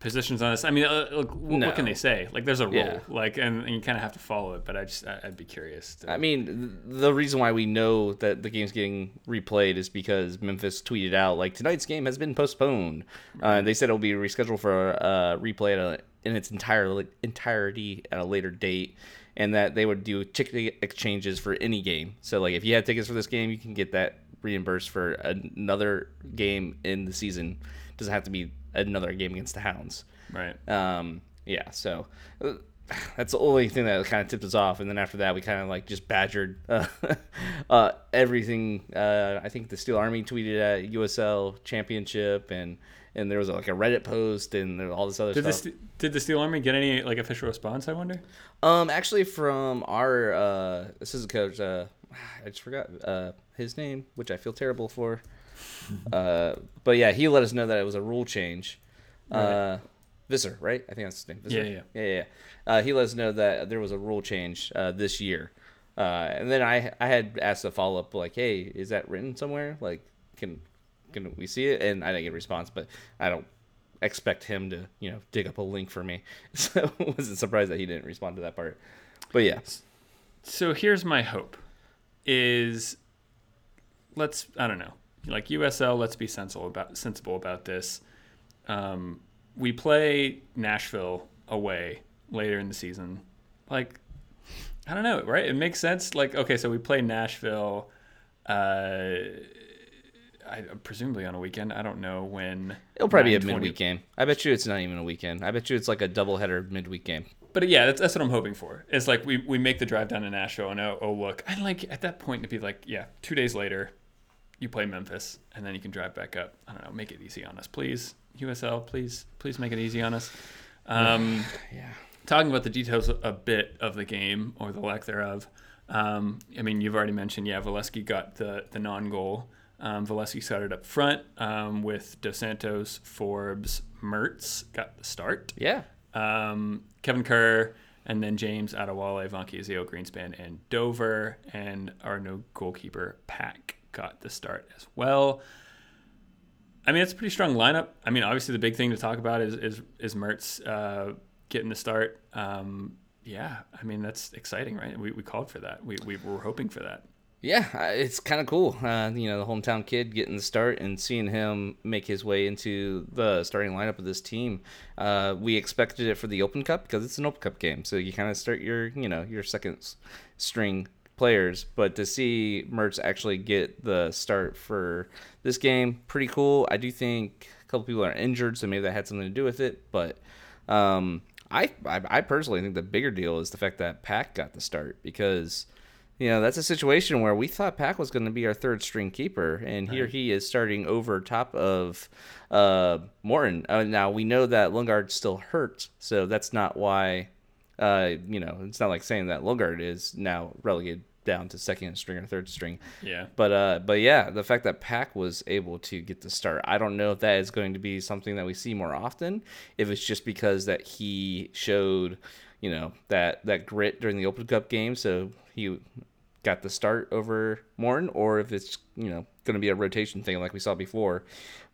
positions 0.00 0.40
on 0.42 0.50
this. 0.50 0.64
I 0.64 0.70
mean, 0.70 0.84
uh, 0.84 1.08
look, 1.12 1.30
wh- 1.30 1.50
No. 1.50 1.66
what 1.66 1.76
can 1.76 1.84
they 1.84 1.94
say? 1.94 2.26
Like, 2.32 2.44
there's 2.44 2.60
a 2.60 2.66
rule, 2.66 2.74
Yeah. 2.76 3.00
like, 3.08 3.36
and, 3.36 3.62
and 3.64 3.70
you 3.74 3.80
kind 3.80 3.96
of 3.96 4.02
have 4.02 4.12
to 4.12 4.18
follow 4.18 4.54
it. 4.54 4.64
But 4.64 4.76
I 4.76 4.84
just, 4.84 5.06
I, 5.06 5.20
I'd 5.24 5.36
be 5.36 5.44
curious. 5.44 5.94
To, 5.96 6.10
I 6.10 6.16
mean, 6.16 6.78
the 6.86 7.12
reason 7.14 7.38
why 7.38 7.52
we 7.52 7.66
know 7.66 8.14
that 8.14 8.42
the 8.42 8.50
game's 8.50 8.72
getting 8.72 9.10
replayed 9.28 9.76
is 9.76 9.88
because 9.88 10.40
Memphis 10.40 10.80
tweeted 10.82 11.14
out 11.14 11.36
like 11.38 11.54
tonight's 11.54 11.86
game 11.86 12.06
has 12.06 12.18
been 12.18 12.34
postponed. 12.34 13.04
Uh, 13.42 13.60
they 13.60 13.74
said 13.74 13.84
it'll 13.90 13.98
be 13.98 14.12
rescheduled 14.12 14.58
for 14.58 14.90
a 14.92 15.38
replay 15.40 15.74
at 15.74 15.78
a, 15.78 15.98
in 16.28 16.34
its 16.34 16.50
entire 16.50 17.04
entirety 17.22 18.04
at 18.10 18.18
a 18.18 18.24
later 18.24 18.50
date, 18.50 18.96
and 19.36 19.54
that 19.54 19.74
they 19.74 19.84
would 19.86 20.02
do 20.02 20.24
ticket 20.24 20.76
exchanges 20.82 21.38
for 21.38 21.54
any 21.60 21.82
game. 21.82 22.14
So 22.22 22.40
like 22.40 22.54
if 22.54 22.64
you 22.64 22.74
had 22.74 22.86
tickets 22.86 23.06
for 23.06 23.14
this 23.14 23.26
game, 23.26 23.50
you 23.50 23.58
can 23.58 23.74
get 23.74 23.92
that 23.92 24.18
reimbursed 24.42 24.88
for 24.88 25.12
another 25.12 26.08
game 26.34 26.78
in 26.84 27.04
the 27.04 27.12
season. 27.12 27.58
Doesn't 28.00 28.12
have 28.12 28.24
to 28.24 28.30
be 28.30 28.50
another 28.74 29.12
game 29.12 29.32
against 29.32 29.54
the 29.54 29.60
Hounds. 29.60 30.04
right. 30.32 30.56
Um, 30.68 31.22
yeah, 31.46 31.70
so 31.70 32.06
uh, 32.42 32.54
that's 33.16 33.32
the 33.32 33.38
only 33.38 33.68
thing 33.68 33.84
that 33.84 34.04
kind 34.06 34.22
of 34.22 34.28
tipped 34.28 34.44
us 34.44 34.54
off. 34.54 34.80
And 34.80 34.88
then 34.88 34.98
after 34.98 35.18
that, 35.18 35.34
we 35.34 35.40
kind 35.40 35.60
of 35.60 35.68
like 35.68 35.86
just 35.86 36.08
badgered 36.08 36.60
uh, 36.68 36.86
uh, 37.68 37.92
everything. 38.12 38.84
Uh, 38.94 39.40
I 39.42 39.48
think 39.48 39.68
the 39.68 39.76
Steel 39.76 39.96
Army 39.96 40.22
tweeted 40.22 40.60
at 40.60 40.92
USL 40.92 41.62
Championship, 41.64 42.50
and 42.50 42.78
and 43.14 43.30
there 43.30 43.38
was 43.38 43.48
like 43.48 43.68
a 43.68 43.72
Reddit 43.72 44.04
post 44.04 44.54
and 44.54 44.80
all 44.90 45.06
this 45.06 45.18
other 45.20 45.34
Did 45.34 45.44
the 45.44 45.52
stuff. 45.52 45.72
St- 45.72 45.98
did 45.98 46.12
the 46.12 46.20
Steel 46.20 46.40
Army 46.40 46.60
get 46.60 46.74
any 46.74 47.02
like 47.02 47.18
official 47.18 47.48
response? 47.48 47.88
I 47.88 47.92
wonder. 47.92 48.20
Um, 48.62 48.90
actually, 48.90 49.24
from 49.24 49.84
our 49.86 50.32
uh, 50.32 50.84
assistant 51.00 51.32
coach, 51.32 51.60
uh, 51.60 51.86
I 52.44 52.48
just 52.50 52.62
forgot 52.62 52.90
uh, 53.04 53.32
his 53.56 53.76
name, 53.76 54.06
which 54.14 54.30
I 54.30 54.36
feel 54.36 54.52
terrible 54.52 54.88
for. 54.88 55.22
Uh, 56.12 56.54
but 56.84 56.96
yeah, 56.96 57.12
he 57.12 57.28
let 57.28 57.42
us 57.42 57.52
know 57.52 57.66
that 57.66 57.78
it 57.78 57.84
was 57.84 57.94
a 57.94 58.02
rule 58.02 58.24
change. 58.24 58.80
Uh, 59.30 59.78
Visser, 60.28 60.56
right? 60.60 60.84
I 60.88 60.94
think 60.94 61.06
that's 61.06 61.18
his 61.18 61.28
name. 61.28 61.40
Visser? 61.42 61.58
Yeah, 61.58 61.64
yeah. 61.64 61.80
yeah, 61.94 62.02
yeah. 62.02 62.16
yeah. 62.16 62.24
Uh, 62.66 62.82
he 62.82 62.92
let 62.92 63.04
us 63.04 63.14
know 63.14 63.32
that 63.32 63.68
there 63.68 63.80
was 63.80 63.90
a 63.90 63.98
rule 63.98 64.22
change 64.22 64.72
uh, 64.76 64.92
this 64.92 65.20
year. 65.20 65.50
Uh, 65.98 66.28
and 66.32 66.50
then 66.50 66.62
I 66.62 66.92
I 67.00 67.08
had 67.08 67.38
asked 67.42 67.64
a 67.64 67.70
follow 67.70 67.98
up 67.98 68.14
like, 68.14 68.34
hey, 68.36 68.60
is 68.60 68.90
that 68.90 69.08
written 69.08 69.36
somewhere? 69.36 69.76
Like, 69.80 70.06
can 70.36 70.60
can 71.12 71.34
we 71.36 71.46
see 71.46 71.66
it? 71.66 71.82
And 71.82 72.04
I 72.04 72.12
didn't 72.12 72.22
get 72.24 72.30
a 72.30 72.34
response, 72.34 72.70
but 72.70 72.86
I 73.18 73.28
don't 73.28 73.46
expect 74.02 74.44
him 74.44 74.70
to 74.70 74.86
you 75.00 75.10
know 75.10 75.18
dig 75.32 75.46
up 75.46 75.58
a 75.58 75.62
link 75.62 75.90
for 75.90 76.02
me. 76.04 76.22
So 76.54 76.92
I 77.00 77.14
wasn't 77.16 77.38
surprised 77.38 77.70
that 77.70 77.78
he 77.78 77.86
didn't 77.86 78.06
respond 78.06 78.36
to 78.36 78.42
that 78.42 78.56
part. 78.56 78.78
But 79.32 79.40
yeah, 79.40 79.60
So 80.42 80.74
here's 80.74 81.04
my 81.04 81.22
hope: 81.22 81.56
is 82.24 82.96
let's 84.16 84.46
I 84.56 84.66
don't 84.66 84.78
know, 84.78 84.94
like 85.26 85.48
USL. 85.48 85.98
Let's 85.98 86.16
be 86.16 86.26
sensible 86.26 86.66
about 86.66 86.96
sensible 86.96 87.36
about 87.36 87.64
this. 87.64 88.00
Um, 88.68 89.20
we 89.56 89.72
play 89.72 90.42
Nashville 90.56 91.28
away 91.48 92.02
later 92.30 92.58
in 92.58 92.68
the 92.68 92.74
season. 92.74 93.20
Like 93.68 93.98
I 94.86 94.94
don't 94.94 95.02
know, 95.02 95.22
right? 95.22 95.46
It 95.46 95.54
makes 95.54 95.80
sense. 95.80 96.14
Like 96.14 96.34
okay, 96.34 96.56
so 96.56 96.70
we 96.70 96.78
play 96.78 97.00
Nashville. 97.00 97.88
Uh, 98.46 99.14
I, 100.48 100.62
presumably 100.82 101.24
on 101.24 101.34
a 101.34 101.38
weekend. 101.38 101.72
I 101.72 101.82
don't 101.82 102.00
know 102.00 102.24
when. 102.24 102.76
it'll 102.96 103.08
probably 103.08 103.30
be 103.30 103.36
a 103.36 103.40
9:20 103.40 103.46
midweek 103.46 103.76
game. 103.76 104.00
I 104.18 104.24
bet 104.24 104.44
you 104.44 104.52
it's 104.52 104.66
not 104.66 104.80
even 104.80 104.98
a 104.98 105.04
weekend. 105.04 105.44
I 105.44 105.50
bet 105.52 105.70
you 105.70 105.76
it's 105.76 105.86
like 105.86 106.02
a 106.02 106.08
doubleheader 106.08 106.70
midweek 106.70 107.04
game. 107.04 107.26
But 107.52 107.68
yeah, 107.68 107.86
that's, 107.86 108.00
that's 108.00 108.14
what 108.14 108.22
I'm 108.22 108.30
hoping 108.30 108.54
for. 108.54 108.84
It's 108.90 109.08
like 109.08 109.24
we, 109.24 109.38
we 109.38 109.58
make 109.58 109.78
the 109.78 109.86
drive 109.86 110.08
down 110.08 110.22
to 110.22 110.30
Nashville 110.30 110.70
and 110.70 110.80
oh, 110.80 110.98
oh 111.00 111.12
look, 111.12 111.44
I 111.48 111.60
like 111.60 111.84
at 111.90 112.00
that 112.02 112.18
point 112.18 112.42
to 112.42 112.48
be 112.48 112.58
like, 112.58 112.82
yeah, 112.86 113.06
two 113.22 113.34
days 113.34 113.54
later, 113.54 113.90
you 114.60 114.68
play 114.68 114.86
Memphis 114.86 115.38
and 115.56 115.66
then 115.66 115.74
you 115.74 115.80
can 115.80 115.90
drive 115.90 116.14
back 116.14 116.36
up. 116.36 116.54
I 116.68 116.72
don't 116.72 116.84
know, 116.84 116.92
make 116.92 117.10
it 117.10 117.20
easy 117.20 117.44
on 117.44 117.58
us, 117.58 117.66
please. 117.66 118.14
USL, 118.38 118.86
please, 118.86 119.26
please 119.40 119.58
make 119.58 119.72
it 119.72 119.78
easy 119.78 120.00
on 120.02 120.14
us. 120.14 120.30
Um, 120.86 121.44
Yeah. 121.72 121.88
talking 122.26 122.50
about 122.50 122.62
the 122.64 122.70
details 122.70 123.08
a 123.08 123.32
bit 123.32 123.76
of 123.80 123.94
the 123.94 124.04
game 124.04 124.54
or 124.58 124.72
the 124.72 124.80
lack 124.80 125.04
thereof. 125.04 125.46
Um, 125.88 126.38
I 126.58 126.62
mean, 126.62 126.80
you've 126.80 126.94
already 126.96 127.12
mentioned, 127.12 127.46
yeah, 127.46 127.60
Valesky 127.60 128.04
got 128.04 128.36
the 128.36 128.64
the 128.70 128.78
non-goal. 128.78 129.48
Um, 129.78 130.06
Valesky 130.06 130.42
started 130.42 130.72
up 130.72 130.84
front 130.84 131.22
um, 131.38 131.82
with 131.82 132.20
Dos 132.20 132.38
Santos, 132.38 133.00
Forbes, 133.04 133.82
Mertz 134.02 134.64
got 134.72 134.96
the 134.98 135.04
start 135.04 135.52
Yeah. 135.56 135.82
um, 136.14 136.82
Kevin 137.02 137.24
Kerr, 137.24 137.74
and 138.06 138.22
then 138.22 138.36
James 138.36 138.72
Adewole, 138.74 139.28
Vanki 139.28 139.58
Azeo, 139.60 139.84
Greenspan, 139.84 140.34
and 140.44 140.58
Dover, 140.70 141.38
and 141.52 141.92
our 142.02 142.18
new 142.20 142.42
goalkeeper 142.54 143.16
Pack 143.26 143.76
got 143.92 144.20
the 144.20 144.30
start 144.30 144.68
as 144.76 144.86
well. 144.94 145.40
I 146.86 146.92
mean, 146.92 147.02
it's 147.02 147.12
a 147.12 147.16
pretty 147.16 147.30
strong 147.30 147.54
lineup. 147.54 147.88
I 148.04 148.10
mean, 148.10 148.22
obviously 148.22 148.52
the 148.52 148.58
big 148.58 148.74
thing 148.74 148.90
to 148.90 148.96
talk 148.96 149.18
about 149.18 149.40
is 149.40 149.54
is 149.54 149.82
is 149.98 150.14
Mertz 150.14 150.66
uh, 150.66 151.14
getting 151.48 151.68
the 151.68 151.74
start. 151.74 152.20
Um, 152.32 152.96
yeah, 153.22 153.58
I 153.78 153.84
mean 153.84 154.02
that's 154.02 154.32
exciting, 154.32 154.76
right? 154.76 154.98
We, 154.98 155.12
we 155.12 155.22
called 155.22 155.50
for 155.50 155.58
that. 155.60 155.84
We, 155.84 155.96
we 156.04 156.16
were 156.16 156.40
hoping 156.40 156.68
for 156.68 156.80
that. 156.80 157.04
Yeah, 157.42 157.88
it's 157.92 158.20
kind 158.20 158.38
of 158.40 158.46
cool. 158.46 158.76
Uh, 158.82 159.10
you 159.14 159.30
know, 159.30 159.38
the 159.38 159.46
hometown 159.46 159.84
kid 159.86 160.14
getting 160.14 160.36
the 160.36 160.42
start 160.42 160.78
and 160.78 161.00
seeing 161.00 161.26
him 161.26 161.76
make 161.82 162.06
his 162.06 162.22
way 162.22 162.46
into 162.46 163.06
the 163.12 163.44
starting 163.44 163.72
lineup 163.72 163.98
of 163.98 164.04
this 164.04 164.20
team. 164.20 164.60
Uh, 164.98 165.34
we 165.38 165.56
expected 165.56 166.06
it 166.06 166.16
for 166.16 166.26
the 166.26 166.42
Open 166.42 166.62
Cup 166.62 166.82
because 166.82 167.02
it's 167.02 167.16
an 167.16 167.24
Open 167.24 167.40
Cup 167.40 167.58
game, 167.58 167.82
so 167.82 167.96
you 167.96 168.12
kind 168.12 168.28
of 168.28 168.36
start 168.36 168.60
your, 168.60 168.88
you 168.88 169.08
know, 169.08 169.22
your 169.22 169.42
second 169.42 169.94
string 170.36 170.88
players. 171.20 171.66
But 171.76 171.96
to 171.96 172.06
see 172.06 172.64
Mertz 172.72 172.98
actually 173.04 173.36
get 173.36 173.84
the 173.84 174.10
start 174.10 174.56
for 174.56 175.10
this 175.42 175.58
game, 175.58 176.00
pretty 176.06 176.28
cool. 176.28 176.66
I 176.70 176.78
do 176.78 176.90
think 176.90 177.46
a 177.60 177.64
couple 177.66 177.84
people 177.84 178.06
are 178.06 178.12
injured, 178.12 178.56
so 178.56 178.66
maybe 178.66 178.80
that 178.84 178.92
had 178.92 179.06
something 179.06 179.28
to 179.28 179.34
do 179.34 179.44
with 179.44 179.60
it. 179.60 179.82
But 179.92 180.16
um, 180.66 181.20
I, 181.50 181.72
I, 181.84 182.00
I 182.08 182.20
personally 182.22 182.62
think 182.62 182.74
the 182.74 182.80
bigger 182.80 183.10
deal 183.10 183.38
is 183.38 183.50
the 183.50 183.58
fact 183.58 183.76
that 183.78 184.02
Pack 184.02 184.34
got 184.34 184.54
the 184.54 184.62
start 184.62 184.96
because 185.02 185.66
you 186.18 186.30
know, 186.30 186.40
that's 186.40 186.56
a 186.56 186.62
situation 186.62 187.20
where 187.20 187.34
we 187.34 187.48
thought 187.48 187.76
Pack 187.76 187.98
was 187.98 188.10
going 188.10 188.24
to 188.24 188.30
be 188.30 188.46
our 188.46 188.54
third 188.54 188.82
string 188.82 189.10
keeper, 189.10 189.56
and 189.56 189.90
here 189.90 190.06
he 190.06 190.30
is 190.30 190.48
starting 190.48 190.86
over 190.86 191.20
top 191.20 191.54
of 191.54 192.08
uh, 192.50 192.98
Morton. 193.22 193.66
Uh, 193.68 193.84
now 193.84 194.10
we 194.10 194.24
know 194.24 194.46
that 194.46 194.70
Lungard 194.70 195.10
still 195.10 195.36
hurt, 195.36 195.88
so 195.98 196.24
that's 196.24 196.54
not 196.54 196.78
why. 196.78 197.28
Uh, 197.78 198.16
you 198.26 198.40
know, 198.40 198.58
it's 198.62 198.80
not 198.80 198.90
like 198.90 199.02
saying 199.02 199.28
that 199.28 199.42
Lungard 199.42 199.80
is 199.80 200.14
now 200.14 200.52
relegated 200.62 201.02
down 201.30 201.48
to 201.48 201.58
second 201.58 201.96
string 201.96 202.18
or 202.18 202.26
third 202.26 202.48
string. 202.48 202.80
Yeah. 203.02 203.26
But 203.36 203.52
uh, 203.52 203.78
but 203.86 204.00
yeah, 204.00 204.30
the 204.30 204.42
fact 204.42 204.64
that 204.64 204.80
Pack 204.80 205.14
was 205.14 205.44
able 205.46 205.78
to 205.80 206.00
get 206.00 206.22
the 206.22 206.30
start, 206.30 206.62
I 206.64 206.76
don't 206.76 206.96
know 206.96 207.12
if 207.12 207.20
that 207.20 207.38
is 207.38 207.52
going 207.52 207.72
to 207.74 207.78
be 207.78 208.00
something 208.00 208.34
that 208.34 208.44
we 208.44 208.52
see 208.54 208.74
more 208.74 208.94
often. 208.94 209.42
If 209.78 209.90
it's 209.90 210.04
just 210.04 210.24
because 210.24 210.66
that 210.66 210.82
he 210.82 211.50
showed, 211.52 212.18
you 212.60 212.70
know, 212.70 212.92
that 213.08 213.46
that 213.46 213.66
grit 213.66 214.00
during 214.00 214.16
the 214.16 214.26
Open 214.26 214.46
Cup 214.46 214.68
game, 214.68 214.96
so 214.96 215.30
he 215.54 215.78
got 216.42 216.62
the 216.62 216.70
start 216.70 217.08
over 217.12 217.60
Morton, 217.76 218.08
or 218.08 218.40
if 218.40 218.50
it's 218.50 218.78
you 218.96 219.08
know 219.08 219.24
going 219.44 219.54
to 219.54 219.60
be 219.60 219.68
a 219.68 219.74
rotation 219.74 220.24
thing 220.24 220.40
like 220.40 220.52
we 220.52 220.58
saw 220.58 220.74
before, 220.74 221.22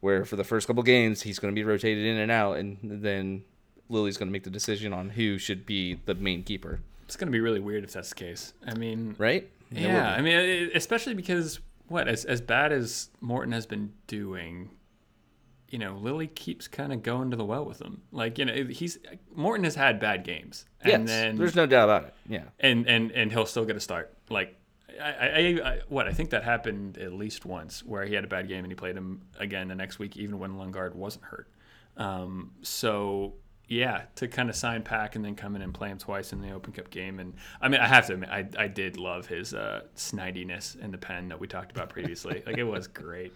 where 0.01 0.27
for 0.27 0.37
the 0.37 0.45
first 0.45 0.67
couple 0.67 0.83
games 0.83 1.23
he's 1.23 1.39
going 1.39 1.55
to 1.55 1.59
be 1.59 1.65
rotated 1.65 2.05
in 2.05 2.19
and 2.19 2.31
out, 2.31 2.59
and 2.59 2.77
then 2.83 3.43
Lilley's 3.89 4.19
going 4.19 4.29
to 4.29 4.33
make 4.33 4.45
the 4.45 4.51
decision 4.51 4.93
on 4.93 5.11
who 5.11 5.39
should 5.39 5.65
be 5.65 5.95
the 6.05 6.15
main 6.15 6.43
keeper, 6.43 6.81
It's 7.07 7.17
going 7.17 7.29
to 7.29 7.33
be 7.33 7.41
really 7.41 7.61
weird 7.61 7.85
if 7.85 7.93
that's 7.93 8.11
the 8.11 8.15
case. 8.15 8.53
I 8.67 8.75
mean, 8.75 9.15
right? 9.19 9.49
It 9.71 9.83
Yeah. 9.83 10.13
I 10.13 10.21
mean, 10.21 10.71
especially 10.75 11.15
because 11.15 11.61
what 11.89 12.09
as 12.09 12.25
as 12.25 12.41
bad 12.41 12.73
as 12.73 13.11
Morton 13.21 13.53
has 13.53 13.67
been 13.67 13.93
doing, 14.07 14.71
you 15.69 15.79
know, 15.79 15.97
Lilley 15.97 16.27
keeps 16.27 16.69
kind 16.69 16.93
of 16.93 17.03
going 17.03 17.31
to 17.31 17.37
the 17.37 17.45
well 17.45 17.65
with 17.65 17.81
him. 17.81 18.03
Like 18.13 18.39
you 18.39 18.45
know, 18.45 18.65
he's 18.65 18.99
Morton 19.35 19.65
has 19.65 19.75
had 19.75 20.01
bad 20.01 20.25
games, 20.25 20.67
and 20.83 21.03
yes, 21.03 21.09
then 21.09 21.37
there's 21.37 21.57
no 21.57 21.67
doubt 21.67 21.85
about 21.85 22.05
it. 22.05 22.15
Yeah. 22.29 22.45
and 22.61 22.87
and 22.89 23.13
and 23.13 23.33
he'll 23.33 23.47
still 23.47 23.65
get 23.65 23.77
a 23.77 23.81
start. 23.81 24.17
Like 24.29 24.57
I, 25.01 25.11
I, 25.11 25.39
I 25.39 25.81
what 25.89 26.07
I 26.09 26.13
think 26.13 26.31
that 26.31 26.43
happened 26.43 26.99
at 26.99 27.13
least 27.13 27.45
once 27.45 27.85
where 27.85 28.05
he 28.05 28.15
had 28.15 28.25
a 28.25 28.29
bad 28.29 28.49
game 28.49 28.65
and 28.65 28.71
he 28.71 28.75
played 28.75 28.97
him 28.97 29.23
again 29.39 29.69
the 29.69 29.75
next 29.75 29.99
week, 29.99 30.17
even 30.17 30.39
when 30.39 30.53
Lungard 30.53 30.95
wasn't 30.95 31.25
hurt. 31.25 31.49
Um, 31.97 32.53
so 32.63 33.35
yeah, 33.69 34.03
to 34.17 34.29
kind 34.29 34.49
of 34.49 34.57
sign 34.57 34.83
Pack 34.83 35.17
and 35.17 35.25
then 35.25 35.35
come 35.35 35.57
in 35.57 35.63
and 35.63 35.75
play 35.75 35.89
him 35.89 35.99
twice 35.99 36.33
in 36.33 36.41
the 36.41 36.53
Open 36.53 36.73
Cup 36.73 36.91
game, 36.91 37.19
and 37.19 37.35
I 37.61 37.69
mean 37.69 37.81
I 37.81 37.87
have 37.87 38.07
to 38.07 38.15
admit 38.15 38.29
I, 38.31 38.47
I 38.59 38.69
did 38.69 38.97
love 38.97 39.27
his 39.27 39.55
uh, 39.55 39.83
snidiness 39.97 40.79
in 40.79 40.93
the 40.93 40.99
pen 40.99 41.29
that 41.29 41.41
we 41.41 41.47
talked 41.47 41.73
about 41.73 41.89
previously. 41.89 42.43
like 42.47 42.59
it 42.59 42.65
was 42.65 42.87
great. 42.87 43.33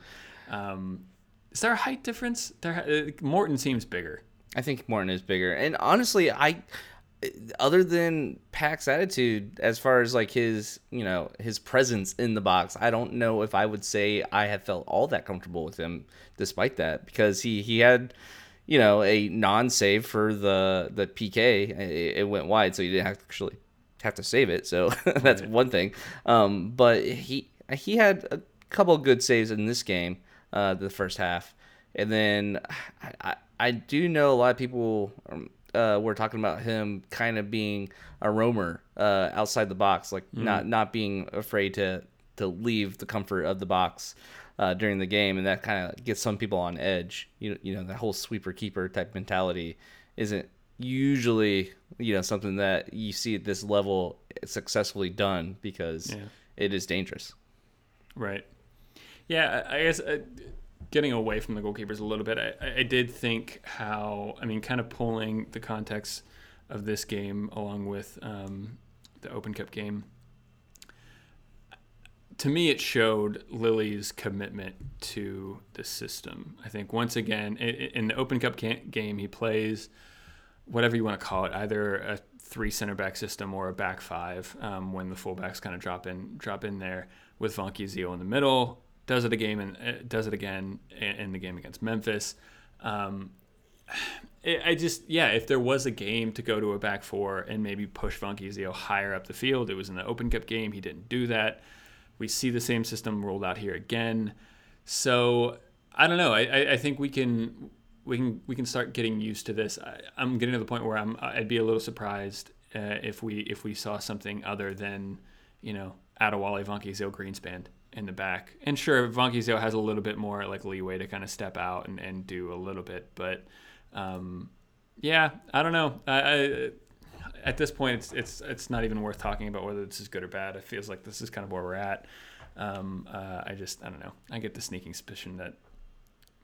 Um, 0.49 1.05
is 1.51 1.61
there 1.61 1.73
a 1.73 1.77
height 1.77 2.05
difference? 2.05 2.53
There, 2.61 3.11
uh, 3.21 3.25
Morton 3.25 3.59
seems 3.59 3.85
bigger. 3.85 4.23
I 4.55 4.63
think 4.63 4.89
Morton 4.89 5.11
is 5.11 5.23
bigger. 5.23 5.53
And 5.53 5.77
honestly, 5.77 6.31
I 6.31 6.63
other 7.59 7.85
than 7.85 8.39
Pack's 8.51 8.89
attitude 8.89 9.61
as 9.61 9.79
far 9.79 10.01
as 10.01 10.15
like 10.15 10.31
his, 10.31 10.81
you 10.91 11.05
know, 11.05 11.31
his 11.39 11.59
presence 11.59 12.15
in 12.15 12.35
the 12.35 12.41
box, 12.41 12.77
I 12.81 12.91
don't 12.91 13.15
know 13.15 13.43
if 13.43 13.55
I 13.55 13.67
would 13.67 13.85
say 13.85 14.25
I 14.33 14.47
have 14.47 14.63
felt 14.63 14.85
all 14.87 15.07
that 15.09 15.27
comfortable 15.27 15.65
with 15.65 15.77
him 15.77 16.07
despite 16.37 16.77
that 16.77 17.05
because 17.05 17.43
he 17.43 17.63
he 17.63 17.81
had 17.81 18.15
you 18.67 18.79
know, 18.79 19.03
a 19.03 19.29
non-save 19.29 20.07
for 20.07 20.35
the 20.35 20.91
the 20.95 21.07
PK. 21.07 21.71
It, 21.71 22.19
it 22.19 22.29
went 22.29 22.47
wide, 22.47 22.75
so 22.75 22.83
you 22.83 22.93
didn't 22.93 23.09
actually 23.09 23.57
have 24.03 24.15
to 24.15 24.23
save 24.23 24.51
it. 24.51 24.67
So 24.67 24.91
that's 25.05 25.43
one 25.43 25.71
thing. 25.71 25.95
Um, 26.27 26.71
but 26.71 27.05
he 27.05 27.51
he 27.73 27.97
had 27.97 28.27
a 28.31 28.41
couple 28.71 28.97
good 28.99 29.23
saves 29.23 29.51
in 29.51 29.67
this 29.67 29.83
game, 29.83 30.19
uh, 30.53 30.75
the 30.75 30.91
first 30.91 31.19
half, 31.19 31.55
and 31.95 32.11
then 32.11 32.61
I, 33.03 33.13
I, 33.21 33.35
I 33.59 33.71
do 33.73 34.09
know 34.09 34.33
a 34.33 34.37
lot 34.37 34.51
of 34.51 34.57
people 34.57 35.13
um, 35.29 35.51
uh, 35.75 35.99
were 36.01 36.15
talking 36.15 36.41
about 36.41 36.63
him 36.63 37.03
kind 37.11 37.39
of 37.39 37.51
being 37.51 37.91
a 38.23 38.31
roamer 38.31 38.83
uh, 38.97 39.31
outside 39.33 39.69
the 39.69 39.75
box, 39.75 40.13
like 40.13 40.25
not 40.33 40.67
not 40.67 40.93
being 40.93 41.29
afraid 41.33 41.75
to 41.75 42.03
to 42.37 42.47
leave 42.47 42.99
the 42.99 43.07
comfort 43.07 43.45
of 43.45 43.59
the 43.59 43.67
box 43.67 44.15
uh, 44.61 44.75
during 44.75 44.99
the 44.99 45.07
game, 45.07 45.39
and 45.39 45.47
that 45.47 45.63
kind 45.65 45.91
of 45.91 46.05
gets 46.05 46.21
some 46.23 46.37
people 46.39 46.59
on 46.59 46.79
edge. 46.79 47.29
You 47.41 47.59
you 47.63 47.75
know 47.75 47.83
that 47.85 47.97
whole 47.97 48.13
sweeper 48.13 48.53
keeper 48.53 48.89
type 48.89 49.15
mentality 49.15 49.77
isn't 50.17 50.49
usually 50.79 51.73
you 51.99 52.15
know 52.15 52.23
something 52.23 52.57
that 52.57 52.93
you 52.95 53.13
see 53.13 53.35
at 53.35 53.45
this 53.45 53.63
level 53.65 54.19
successfully 54.45 55.11
done 55.11 55.57
because 55.61 56.13
Yeah. 56.15 56.25
it 56.57 56.73
is 56.75 56.87
dangerous. 56.87 57.35
Right. 58.15 58.45
Yeah, 59.29 59.65
I 59.69 59.83
guess 59.85 60.01
uh, 60.01 60.19
getting 60.91 61.13
away 61.13 61.39
from 61.41 61.55
the 61.55 61.61
goalkeepers 61.63 62.01
a 62.01 62.05
little 62.05 62.25
bit, 62.25 62.37
I- 62.39 62.55
I, 62.67 62.75
I 62.79 62.83
did 62.83 63.11
think 63.11 63.61
how, 63.65 64.35
I 64.43 64.45
mean, 64.45 64.61
kind 64.61 64.81
of 64.81 64.89
pulling 64.91 65.47
the 65.53 65.61
context 65.61 66.25
of 66.69 66.85
this 66.85 67.05
game 67.05 67.49
along 67.53 67.87
with 67.87 68.19
um, 68.23 68.79
the 69.21 69.31
Open 69.31 69.55
Cup 69.55 69.71
game. 69.71 70.05
To 72.41 72.49
me, 72.49 72.71
it 72.71 72.81
showed 72.81 73.45
Lilley's 73.51 74.13
commitment 74.13 74.75
to 75.01 75.61
the 75.75 75.85
system. 75.85 76.57
I 76.65 76.71
think 76.71 76.91
once 76.91 77.17
again, 77.17 77.59
in 77.59 78.09
the 78.09 78.15
Open 78.15 78.41
Cup 78.41 78.57
game, 78.57 79.19
he 79.19 79.29
plays 79.29 79.91
whatever 80.65 80.97
you 80.97 81.05
want 81.05 81.21
to 81.21 81.27
call 81.27 81.45
it, 81.45 81.53
either 81.53 81.97
a 81.97 82.19
three 82.39 82.71
center 82.71 82.95
back 82.95 83.17
system 83.17 83.53
or 83.53 83.69
a 83.69 83.75
back 83.75 84.01
five 84.01 84.57
um, 84.63 84.95
when 84.95 85.11
the 85.11 85.17
fullbacks 85.17 85.61
kind 85.61 85.75
of 85.75 85.83
drop 85.83 86.07
in 86.07 86.39
drop 86.39 86.65
in 86.65 86.79
there 86.79 87.09
with 87.39 87.55
Vonky 87.55 87.87
Zio 87.87 88.15
in 88.15 88.19
the 88.19 88.25
middle. 88.25 88.81
Does 89.05 89.27
it 89.27 89.35
a 89.35 89.37
game 89.37 89.61
and 89.61 89.77
uh, 89.77 90.03
does 90.09 90.27
it 90.27 90.33
again 90.33 90.79
in, 90.99 91.33
the 91.33 91.39
game 91.39 91.59
against 91.59 91.83
Memphis. 91.83 92.37
Um, 92.81 93.33
I 94.47 94.77
just 94.77 95.03
yeah, 95.11 95.29
if 95.29 95.47
there 95.47 95.61
was 95.61 95.85
a 95.85 95.91
game 95.91 96.33
to 96.33 96.41
go 96.41 96.59
to 96.59 96.73
a 96.73 96.79
back 96.79 97.03
four 97.03 97.41
and 97.41 97.63
maybe 97.63 97.87
push 97.87 98.19
Vonky 98.19 98.51
Zio 98.51 98.73
higher 98.73 99.13
up 99.13 99.27
the 99.27 99.35
field, 99.35 99.69
it 99.69 99.75
was 99.75 99.91
in 99.91 99.95
the 99.95 100.07
Open 100.07 100.31
Cup 100.31 100.47
game. 100.47 100.73
He 100.73 100.81
didn't 100.81 101.11
do 101.11 101.27
that. 101.27 101.61
We 102.21 102.29
see 102.29 102.51
the 102.51 102.61
same 102.61 102.85
system 102.85 103.25
rolled 103.25 103.45
out 103.45 103.59
here 103.59 103.75
again. 103.75 104.35
So 104.85 105.59
I 105.93 106.07
don't 106.07 106.19
know. 106.19 106.33
I, 106.33 106.73
I, 106.73 106.77
think 106.77 107.01
we 107.01 107.09
can 107.09 107.71
we 108.05 108.17
can 108.17 108.41
we 108.47 108.55
can 108.55 108.67
start 108.67 108.93
getting 108.95 109.21
used 109.21 109.47
to 109.47 109.53
this. 109.53 109.79
I, 109.79 110.01
I'm 110.17 110.39
getting 110.39 110.53
to 110.53 110.59
the 110.59 110.65
point 110.65 110.85
where 110.85 110.97
I'm 110.97 111.17
I'd 111.21 111.49
be 111.49 111.57
a 111.57 111.65
little 111.65 111.81
surprised 111.81 112.53
uh, 112.75 112.99
if 113.03 113.23
we 113.23 113.41
if 113.41 113.65
we 113.65 113.75
saw 113.75 113.99
something 113.99 114.45
other 114.45 114.73
than 114.75 115.19
you 115.61 115.73
know 115.73 115.95
Adewole 116.21 116.65
Vonkizio 116.65 117.11
Greenspan 117.11 117.65
in 117.93 118.07
the 118.07 118.13
back. 118.13 118.55
And 118.63 118.79
sure, 118.79 119.09
Vonkizio 119.09 119.61
has 119.61 119.75
a 119.75 119.79
little 119.79 120.03
bit 120.03 120.17
more 120.17 120.47
like 120.47 120.65
leeway 120.65 120.99
to 120.99 121.07
kind 121.07 121.25
of 121.25 121.31
step 121.31 121.57
out 121.57 121.89
and, 121.89 121.99
and 121.99 122.27
do 122.27 122.53
a 122.53 122.55
little 122.55 122.85
bit, 122.85 123.11
but 123.15 123.45
um, 123.93 124.51
yeah, 125.01 125.31
I 125.53 125.63
don't 125.63 125.73
know. 125.73 126.01
I, 126.07 126.21
I 126.21 126.71
at 127.45 127.57
this 127.57 127.71
point, 127.71 127.97
it's 127.97 128.13
it's 128.13 128.41
it's 128.41 128.71
not 128.71 128.85
even 128.85 129.01
worth 129.03 129.19
talking 129.19 129.49
about 129.49 129.65
whether 129.65 129.85
this 129.87 130.01
is 130.01 130.09
good 130.09 130.23
or 130.23 130.29
bad. 130.29 130.57
It 130.57 130.65
feels 130.65 130.89
like 130.89 131.03
this 131.05 131.21
is 131.21 131.31
kind 131.31 131.45
of 131.45 131.53
where 131.53 131.63
we're 131.63 131.75
at. 131.75 132.07
Um, 132.57 133.09
uh, 133.13 133.43
I 133.47 133.55
just 133.55 133.83
I 133.85 133.89
don't 133.89 134.01
know. 134.01 134.13
I 134.31 134.39
get 134.39 134.55
the 134.55 134.61
sneaking 134.61 134.95
suspicion 134.95 135.37
that 135.39 135.55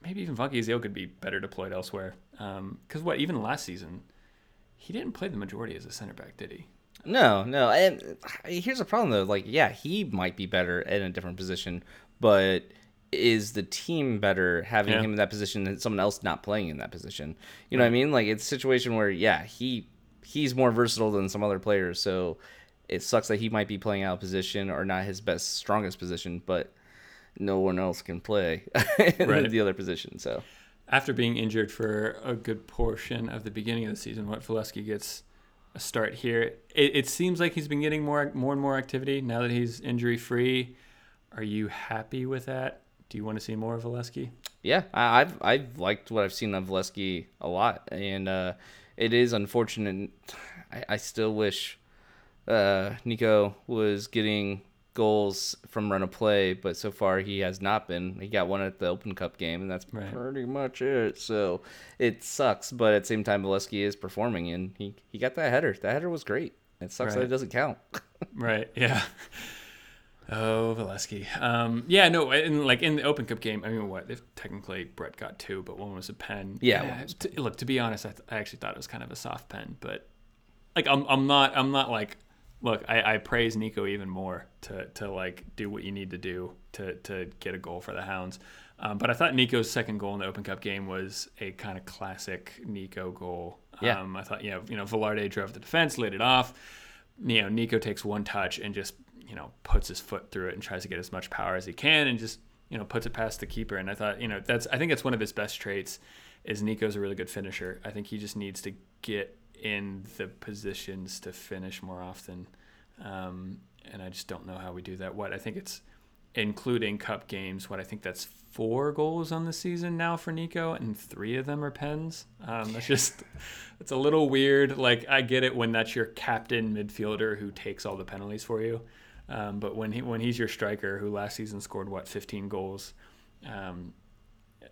maybe 0.01 0.21
even 0.21 0.35
Funky 0.35 0.61
could 0.63 0.93
be 0.93 1.05
better 1.05 1.39
deployed 1.39 1.73
elsewhere. 1.73 2.15
Because 2.31 3.01
what 3.01 3.17
even 3.19 3.41
last 3.41 3.65
season, 3.65 4.03
he 4.75 4.93
didn't 4.93 5.13
play 5.13 5.27
the 5.27 5.37
majority 5.37 5.75
as 5.75 5.85
a 5.85 5.91
center 5.91 6.13
back, 6.13 6.37
did 6.37 6.51
he? 6.51 6.65
No, 7.05 7.43
no. 7.43 7.69
And 7.69 8.17
here's 8.45 8.79
the 8.79 8.85
problem 8.85 9.11
though. 9.11 9.23
Like, 9.23 9.43
yeah, 9.47 9.69
he 9.69 10.03
might 10.03 10.35
be 10.35 10.45
better 10.45 10.81
in 10.81 11.01
a 11.01 11.09
different 11.09 11.37
position, 11.37 11.83
but 12.19 12.63
is 13.11 13.53
the 13.53 13.63
team 13.63 14.19
better 14.19 14.63
having 14.63 14.93
Yeah. 14.93 15.01
him 15.01 15.11
in 15.11 15.15
that 15.17 15.29
position 15.29 15.63
than 15.63 15.77
someone 15.79 15.99
else 15.99 16.23
not 16.23 16.43
playing 16.43 16.69
in 16.69 16.77
that 16.77 16.91
position? 16.91 17.35
You 17.69 17.77
know 17.77 17.83
what 17.83 17.87
I 17.87 17.91
mean? 17.91 18.11
Like, 18.11 18.27
it's 18.27 18.43
a 18.43 18.47
situation 18.47 18.95
where, 18.95 19.09
yeah, 19.09 19.43
he 19.45 19.87
he's 20.27 20.53
more 20.55 20.71
versatile 20.71 21.11
than 21.11 21.29
some 21.29 21.43
other 21.43 21.59
players, 21.59 22.01
so 22.01 22.37
it 22.89 23.01
sucks 23.03 23.27
that 23.29 23.39
he 23.39 23.49
might 23.49 23.67
be 23.67 23.77
playing 23.77 24.03
out 24.03 24.15
of 24.15 24.19
position 24.19 24.69
or 24.69 24.83
not 24.85 25.03
his 25.05 25.21
best, 25.21 25.55
strongest 25.55 25.99
position, 25.99 26.41
but 26.45 26.73
no 27.39 27.59
one 27.59 27.79
else 27.79 28.01
can 28.01 28.19
play 28.19 28.63
Right. 29.19 29.49
the 29.49 29.59
other 29.59 29.73
position. 29.73 30.19
So 30.19 30.41
After 30.87 31.13
being 31.13 31.37
injured 31.37 31.71
for 31.71 32.19
a 32.23 32.33
good 32.35 32.67
portion 32.67 33.29
of 33.29 33.43
the 33.43 33.51
beginning 33.51 33.85
of 33.85 33.91
the 33.91 33.97
season, 33.97 34.27
what 34.27 34.41
Valesky 34.41 34.85
gets 34.85 35.23
a 35.75 35.79
start 35.79 36.15
here. 36.15 36.53
It, 36.73 36.95
it 36.95 37.07
seems 37.07 37.39
like 37.39 37.53
he's 37.53 37.67
been 37.67 37.81
getting 37.81 38.03
more 38.03 38.31
more 38.33 38.53
and 38.53 38.61
more 38.61 38.77
activity 38.77 39.21
now 39.21 39.41
that 39.41 39.51
he's 39.51 39.79
injury 39.81 40.17
free. 40.17 40.75
Are 41.35 41.43
you 41.43 41.67
happy 41.67 42.25
with 42.25 42.45
that? 42.45 42.81
Do 43.09 43.17
you 43.17 43.23
want 43.25 43.37
to 43.37 43.43
see 43.43 43.55
more 43.55 43.75
of 43.75 43.83
Valesky? 43.83 44.31
Yeah, 44.63 44.83
I, 44.93 45.21
I've 45.21 45.37
I've 45.41 45.77
liked 45.77 46.09
what 46.09 46.23
I've 46.23 46.33
seen 46.33 46.55
of 46.55 46.65
Valesky 46.65 47.27
a 47.41 47.47
lot, 47.47 47.87
and 47.91 48.27
uh, 48.27 48.53
it 48.97 49.13
is 49.13 49.33
unfortunate. 49.33 50.09
I, 50.71 50.83
I 50.89 50.97
still 50.97 51.33
wish 51.33 51.79
uh, 52.47 52.91
Neco 53.05 53.55
was 53.67 54.07
getting 54.07 54.61
goals 54.93 55.55
from 55.67 55.91
run 55.91 56.01
of 56.01 56.09
play, 56.11 56.53
but 56.53 56.75
so 56.75 56.89
far 56.91 57.19
he 57.19 57.39
has 57.39 57.61
not 57.61 57.87
been. 57.87 58.19
He 58.19 58.27
got 58.27 58.47
one 58.47 58.61
at 58.61 58.79
the 58.79 58.87
Open 58.87 59.13
Cup 59.13 59.37
game, 59.37 59.61
and 59.61 59.69
that's 59.69 59.85
Right. 59.91 60.11
pretty 60.11 60.45
much 60.45 60.81
it. 60.81 61.19
So 61.19 61.61
it 61.99 62.23
sucks, 62.23 62.71
but 62.71 62.93
at 62.95 63.03
the 63.03 63.07
same 63.07 63.23
time, 63.23 63.43
Valesky 63.43 63.81
is 63.83 63.95
performing, 63.95 64.49
and 64.51 64.73
he 64.77 64.95
he 65.11 65.19
got 65.19 65.35
that 65.35 65.51
header. 65.51 65.73
That 65.81 65.93
header 65.93 66.09
was 66.09 66.23
great. 66.23 66.55
It 66.81 66.91
sucks 66.91 67.13
that 67.15 67.23
it 67.23 67.27
doesn't 67.27 67.49
count. 67.49 67.77
Right. 68.33 68.67
Yeah. 68.75 69.03
Oh, 70.29 70.75
Valesky. 70.77 71.25
Um, 71.41 71.85
yeah, 71.87 72.09
no, 72.09 72.31
and 72.31 72.65
like 72.65 72.81
in 72.81 72.97
the 72.97 73.03
Open 73.03 73.25
Cup 73.25 73.39
game, 73.39 73.63
I 73.63 73.69
mean, 73.69 73.87
what 73.87 74.09
if 74.09 74.21
technically 74.35 74.83
Brett 74.83 75.15
got 75.15 75.39
two, 75.39 75.63
but 75.63 75.77
one 75.77 75.95
was 75.95 76.09
a 76.09 76.13
pen. 76.13 76.57
Yeah, 76.61 77.03
was 77.03 77.13
t- 77.13 77.29
look, 77.37 77.55
to 77.57 77.65
be 77.65 77.79
honest, 77.79 78.05
I, 78.05 78.09
th- 78.09 78.21
I 78.29 78.37
actually 78.37 78.59
thought 78.59 78.71
it 78.71 78.77
was 78.77 78.87
kind 78.87 79.03
of 79.03 79.11
a 79.11 79.15
soft 79.15 79.47
pen, 79.47 79.77
but 79.79 80.09
like 80.75 80.87
I'm, 80.87 81.05
I'm 81.07 81.27
not, 81.27 81.55
I'm 81.57 81.71
not 81.71 81.89
like, 81.89 82.17
look, 82.61 82.83
I, 82.89 83.13
I 83.13 83.17
praise 83.19 83.55
Neco 83.55 83.85
even 83.85 84.09
more 84.09 84.47
to, 84.61 84.85
to 84.95 85.09
like 85.09 85.43
do 85.55 85.69
what 85.69 85.83
you 85.83 85.93
need 85.93 86.11
to 86.11 86.17
do 86.17 86.51
to, 86.73 86.95
to 86.95 87.29
get 87.39 87.55
a 87.55 87.57
goal 87.57 87.79
for 87.79 87.93
the 87.93 88.01
Hounds. 88.01 88.39
Um, 88.79 88.97
but 88.97 89.09
I 89.09 89.13
thought 89.13 89.33
Neco's 89.33 89.71
second 89.71 89.97
goal 89.97 90.13
in 90.13 90.19
the 90.19 90.25
Open 90.25 90.43
Cup 90.43 90.61
game 90.61 90.87
was 90.87 91.29
a 91.39 91.51
kind 91.51 91.77
of 91.77 91.85
classic 91.85 92.61
Neco 92.65 93.11
goal. 93.11 93.59
Yeah. 93.81 94.01
Um, 94.01 94.15
I 94.17 94.23
thought, 94.23 94.43
you 94.43 94.51
know, 94.51 94.61
you 94.67 94.75
know, 94.75 94.83
Velarde 94.83 95.29
drove 95.29 95.53
the 95.53 95.59
defense, 95.59 95.97
laid 95.97 96.13
it 96.13 96.21
off 96.21 96.53
you 97.25 97.41
know, 97.41 97.49
Neco 97.49 97.79
takes 97.79 98.05
one 98.05 98.23
touch 98.23 98.59
and 98.59 98.73
just, 98.73 98.93
you 99.27 99.35
know, 99.35 99.51
puts 99.63 99.87
his 99.87 99.99
foot 99.99 100.31
through 100.31 100.49
it 100.49 100.53
and 100.53 100.63
tries 100.63 100.83
to 100.83 100.87
get 100.87 100.99
as 100.99 101.11
much 101.11 101.29
power 101.29 101.55
as 101.55 101.65
he 101.65 101.73
can 101.73 102.07
and 102.07 102.17
just, 102.17 102.39
you 102.69 102.77
know, 102.77 102.85
puts 102.85 103.05
it 103.05 103.13
past 103.13 103.39
the 103.39 103.45
keeper. 103.45 103.77
And 103.77 103.89
I 103.89 103.95
thought, 103.95 104.21
you 104.21 104.27
know, 104.27 104.39
that's, 104.39 104.67
I 104.67 104.77
think 104.77 104.91
that's 104.91 105.03
one 105.03 105.13
of 105.13 105.19
his 105.19 105.33
best 105.33 105.59
traits 105.59 105.99
is 106.43 106.63
Neco's 106.63 106.95
a 106.95 106.99
really 106.99 107.15
good 107.15 107.29
finisher. 107.29 107.81
I 107.83 107.91
think 107.91 108.07
he 108.07 108.17
just 108.17 108.35
needs 108.35 108.61
to 108.61 108.73
get 109.01 109.37
in 109.61 110.05
the 110.17 110.27
positions 110.27 111.19
to 111.21 111.33
finish 111.33 111.81
more 111.83 112.01
often. 112.01 112.47
Um, 113.03 113.59
and 113.91 114.01
I 114.01 114.09
just 114.09 114.27
don't 114.27 114.45
know 114.45 114.57
how 114.57 114.71
we 114.71 114.81
do 114.81 114.97
that. 114.97 115.15
What 115.15 115.33
I 115.33 115.37
think 115.37 115.57
it's 115.57 115.81
including 116.35 116.97
cup 116.97 117.27
games, 117.27 117.69
what 117.69 117.79
I 117.79 117.83
think 117.83 118.01
that's 118.01 118.25
four 118.51 118.91
goals 118.91 119.31
on 119.31 119.45
the 119.45 119.53
season 119.53 119.97
now 119.97 120.17
for 120.17 120.31
Neco, 120.31 120.73
and 120.73 120.97
three 120.97 121.35
of 121.37 121.45
them 121.45 121.63
are 121.63 121.71
pens. 121.71 122.25
Um, 122.45 122.73
that's 122.73 122.87
just 122.87 123.23
it's 123.79 123.91
a 123.91 123.95
little 123.95 124.29
weird. 124.29 124.77
Like 124.77 125.07
I 125.09 125.21
get 125.21 125.43
it 125.43 125.55
when 125.55 125.71
that's 125.71 125.95
your 125.95 126.05
captain 126.05 126.75
midfielder 126.75 127.37
who 127.37 127.51
takes 127.51 127.85
all 127.85 127.95
the 127.95 128.05
penalties 128.05 128.43
for 128.43 128.61
you, 128.61 128.81
um, 129.29 129.59
but 129.59 129.75
when 129.75 129.91
he 129.91 130.01
when 130.01 130.21
he's 130.21 130.37
your 130.39 130.47
striker 130.47 130.97
who 130.97 131.11
last 131.11 131.35
season 131.35 131.61
scored 131.61 131.89
what 131.89 132.07
15 132.07 132.47
goals, 132.49 132.93
um, 133.45 133.93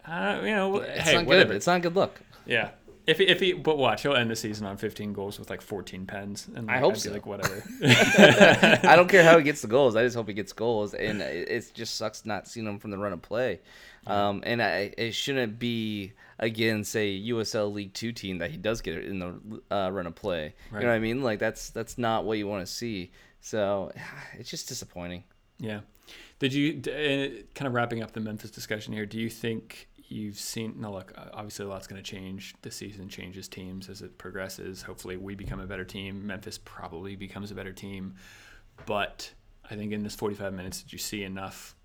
uh, 0.08 0.40
you 0.44 0.52
know, 0.52 0.78
It's 0.78 1.02
hey, 1.02 1.16
not 1.16 1.26
whatever. 1.26 1.50
good. 1.50 1.56
It's 1.58 1.68
not 1.68 1.78
a 1.78 1.80
good 1.82 1.96
luck. 1.96 2.20
Yeah. 2.46 2.72
If 3.08 3.20
he, 3.20 3.26
if 3.28 3.40
he, 3.40 3.54
but 3.54 3.78
watch, 3.78 4.02
he'll 4.02 4.16
end 4.16 4.32
the 4.32 4.36
season 4.36 4.66
on 4.66 4.78
15 4.78 5.14
goals 5.14 5.38
with 5.38 5.52
like 5.52 5.62
14 5.62 6.08
pens. 6.08 6.48
And 6.56 6.72
I 6.72 6.80
hope 6.80 6.94
I'd 6.94 6.96
be 6.96 7.00
so. 7.02 7.12
Like 7.12 7.26
whatever. 7.28 7.64
I 7.84 8.96
don't 8.96 9.08
care 9.08 9.24
how 9.24 9.38
he 9.38 9.44
gets 9.44 9.62
the 9.62 9.68
goals. 9.68 9.96
I 9.96 10.04
just 10.04 10.16
hope 10.16 10.28
he 10.28 10.34
gets 10.34 10.54
goals, 10.54 10.96
and 10.96 11.22
it, 11.22 11.50
it 11.50 11.72
just 11.76 11.98
sucks 11.98 12.26
not 12.26 12.48
seeing 12.48 12.66
him 12.66 12.80
from 12.80 12.90
the 12.90 12.98
run 12.98 13.14
of 13.14 13.22
play. 13.22 13.60
Um, 14.08 14.42
and 14.44 14.62
I, 14.62 14.92
it 14.98 15.14
shouldn't 15.14 15.60
be 15.60 16.14
again, 16.40 16.84
say 16.84 17.20
USL 17.28 17.72
League 17.72 17.94
Two 17.94 18.12
team 18.12 18.40
that 18.40 18.50
he 18.50 18.58
does 18.58 18.82
get 18.82 18.96
it 18.96 19.06
in 19.06 19.20
the 19.20 19.62
uh, 19.76 19.90
run 19.92 20.08
of 20.08 20.16
play. 20.16 20.56
You 20.74 20.80
know 20.80 20.88
what 20.88 20.94
I 20.96 21.00
mean? 21.00 21.22
Like 21.22 21.38
that's 21.38 21.70
that's 21.70 22.00
not 22.00 22.26
what 22.26 22.40
you 22.40 22.48
want 22.48 22.66
to 22.66 22.72
see. 22.72 23.12
So 23.46 23.92
it's 24.34 24.50
just 24.50 24.68
disappointing. 24.68 25.24
Yeah. 25.60 25.82
Did 26.40 26.54
you 26.54 26.82
kind 27.54 27.68
of 27.68 27.74
wrapping 27.74 28.04
up 28.04 28.12
the 28.12 28.20
Memphis 28.20 28.52
discussion 28.52 28.92
here? 28.92 29.06
Do 29.06 29.20
you 29.20 29.30
think 29.30 29.88
you've 30.08 30.38
seen? 30.38 30.76
No, 30.78 30.92
look, 30.92 31.14
obviously 31.34 31.66
a 31.66 31.70
lot's 31.70 31.88
going 31.88 32.02
to 32.02 32.12
change. 32.12 32.56
The 32.62 32.72
season 32.72 33.08
changes 33.08 33.48
teams 33.48 33.88
as 33.88 34.02
it 34.02 34.18
progresses. 34.18 34.82
Hopefully, 34.82 35.16
we 35.16 35.36
become 35.36 35.60
a 35.60 35.66
better 35.66 35.86
team. 35.86 36.26
Memphis 36.28 36.58
probably 36.58 37.16
becomes 37.16 37.52
a 37.52 37.56
better 37.56 37.72
team. 37.72 38.16
But 38.86 39.32
I 39.70 39.76
think 39.76 39.94
in 39.94 40.04
this 40.04 40.16
45 40.16 40.54
minutes, 40.54 40.82
did 40.82 40.92
you 40.92 41.00
see 41.00 41.24
enough 41.24 41.76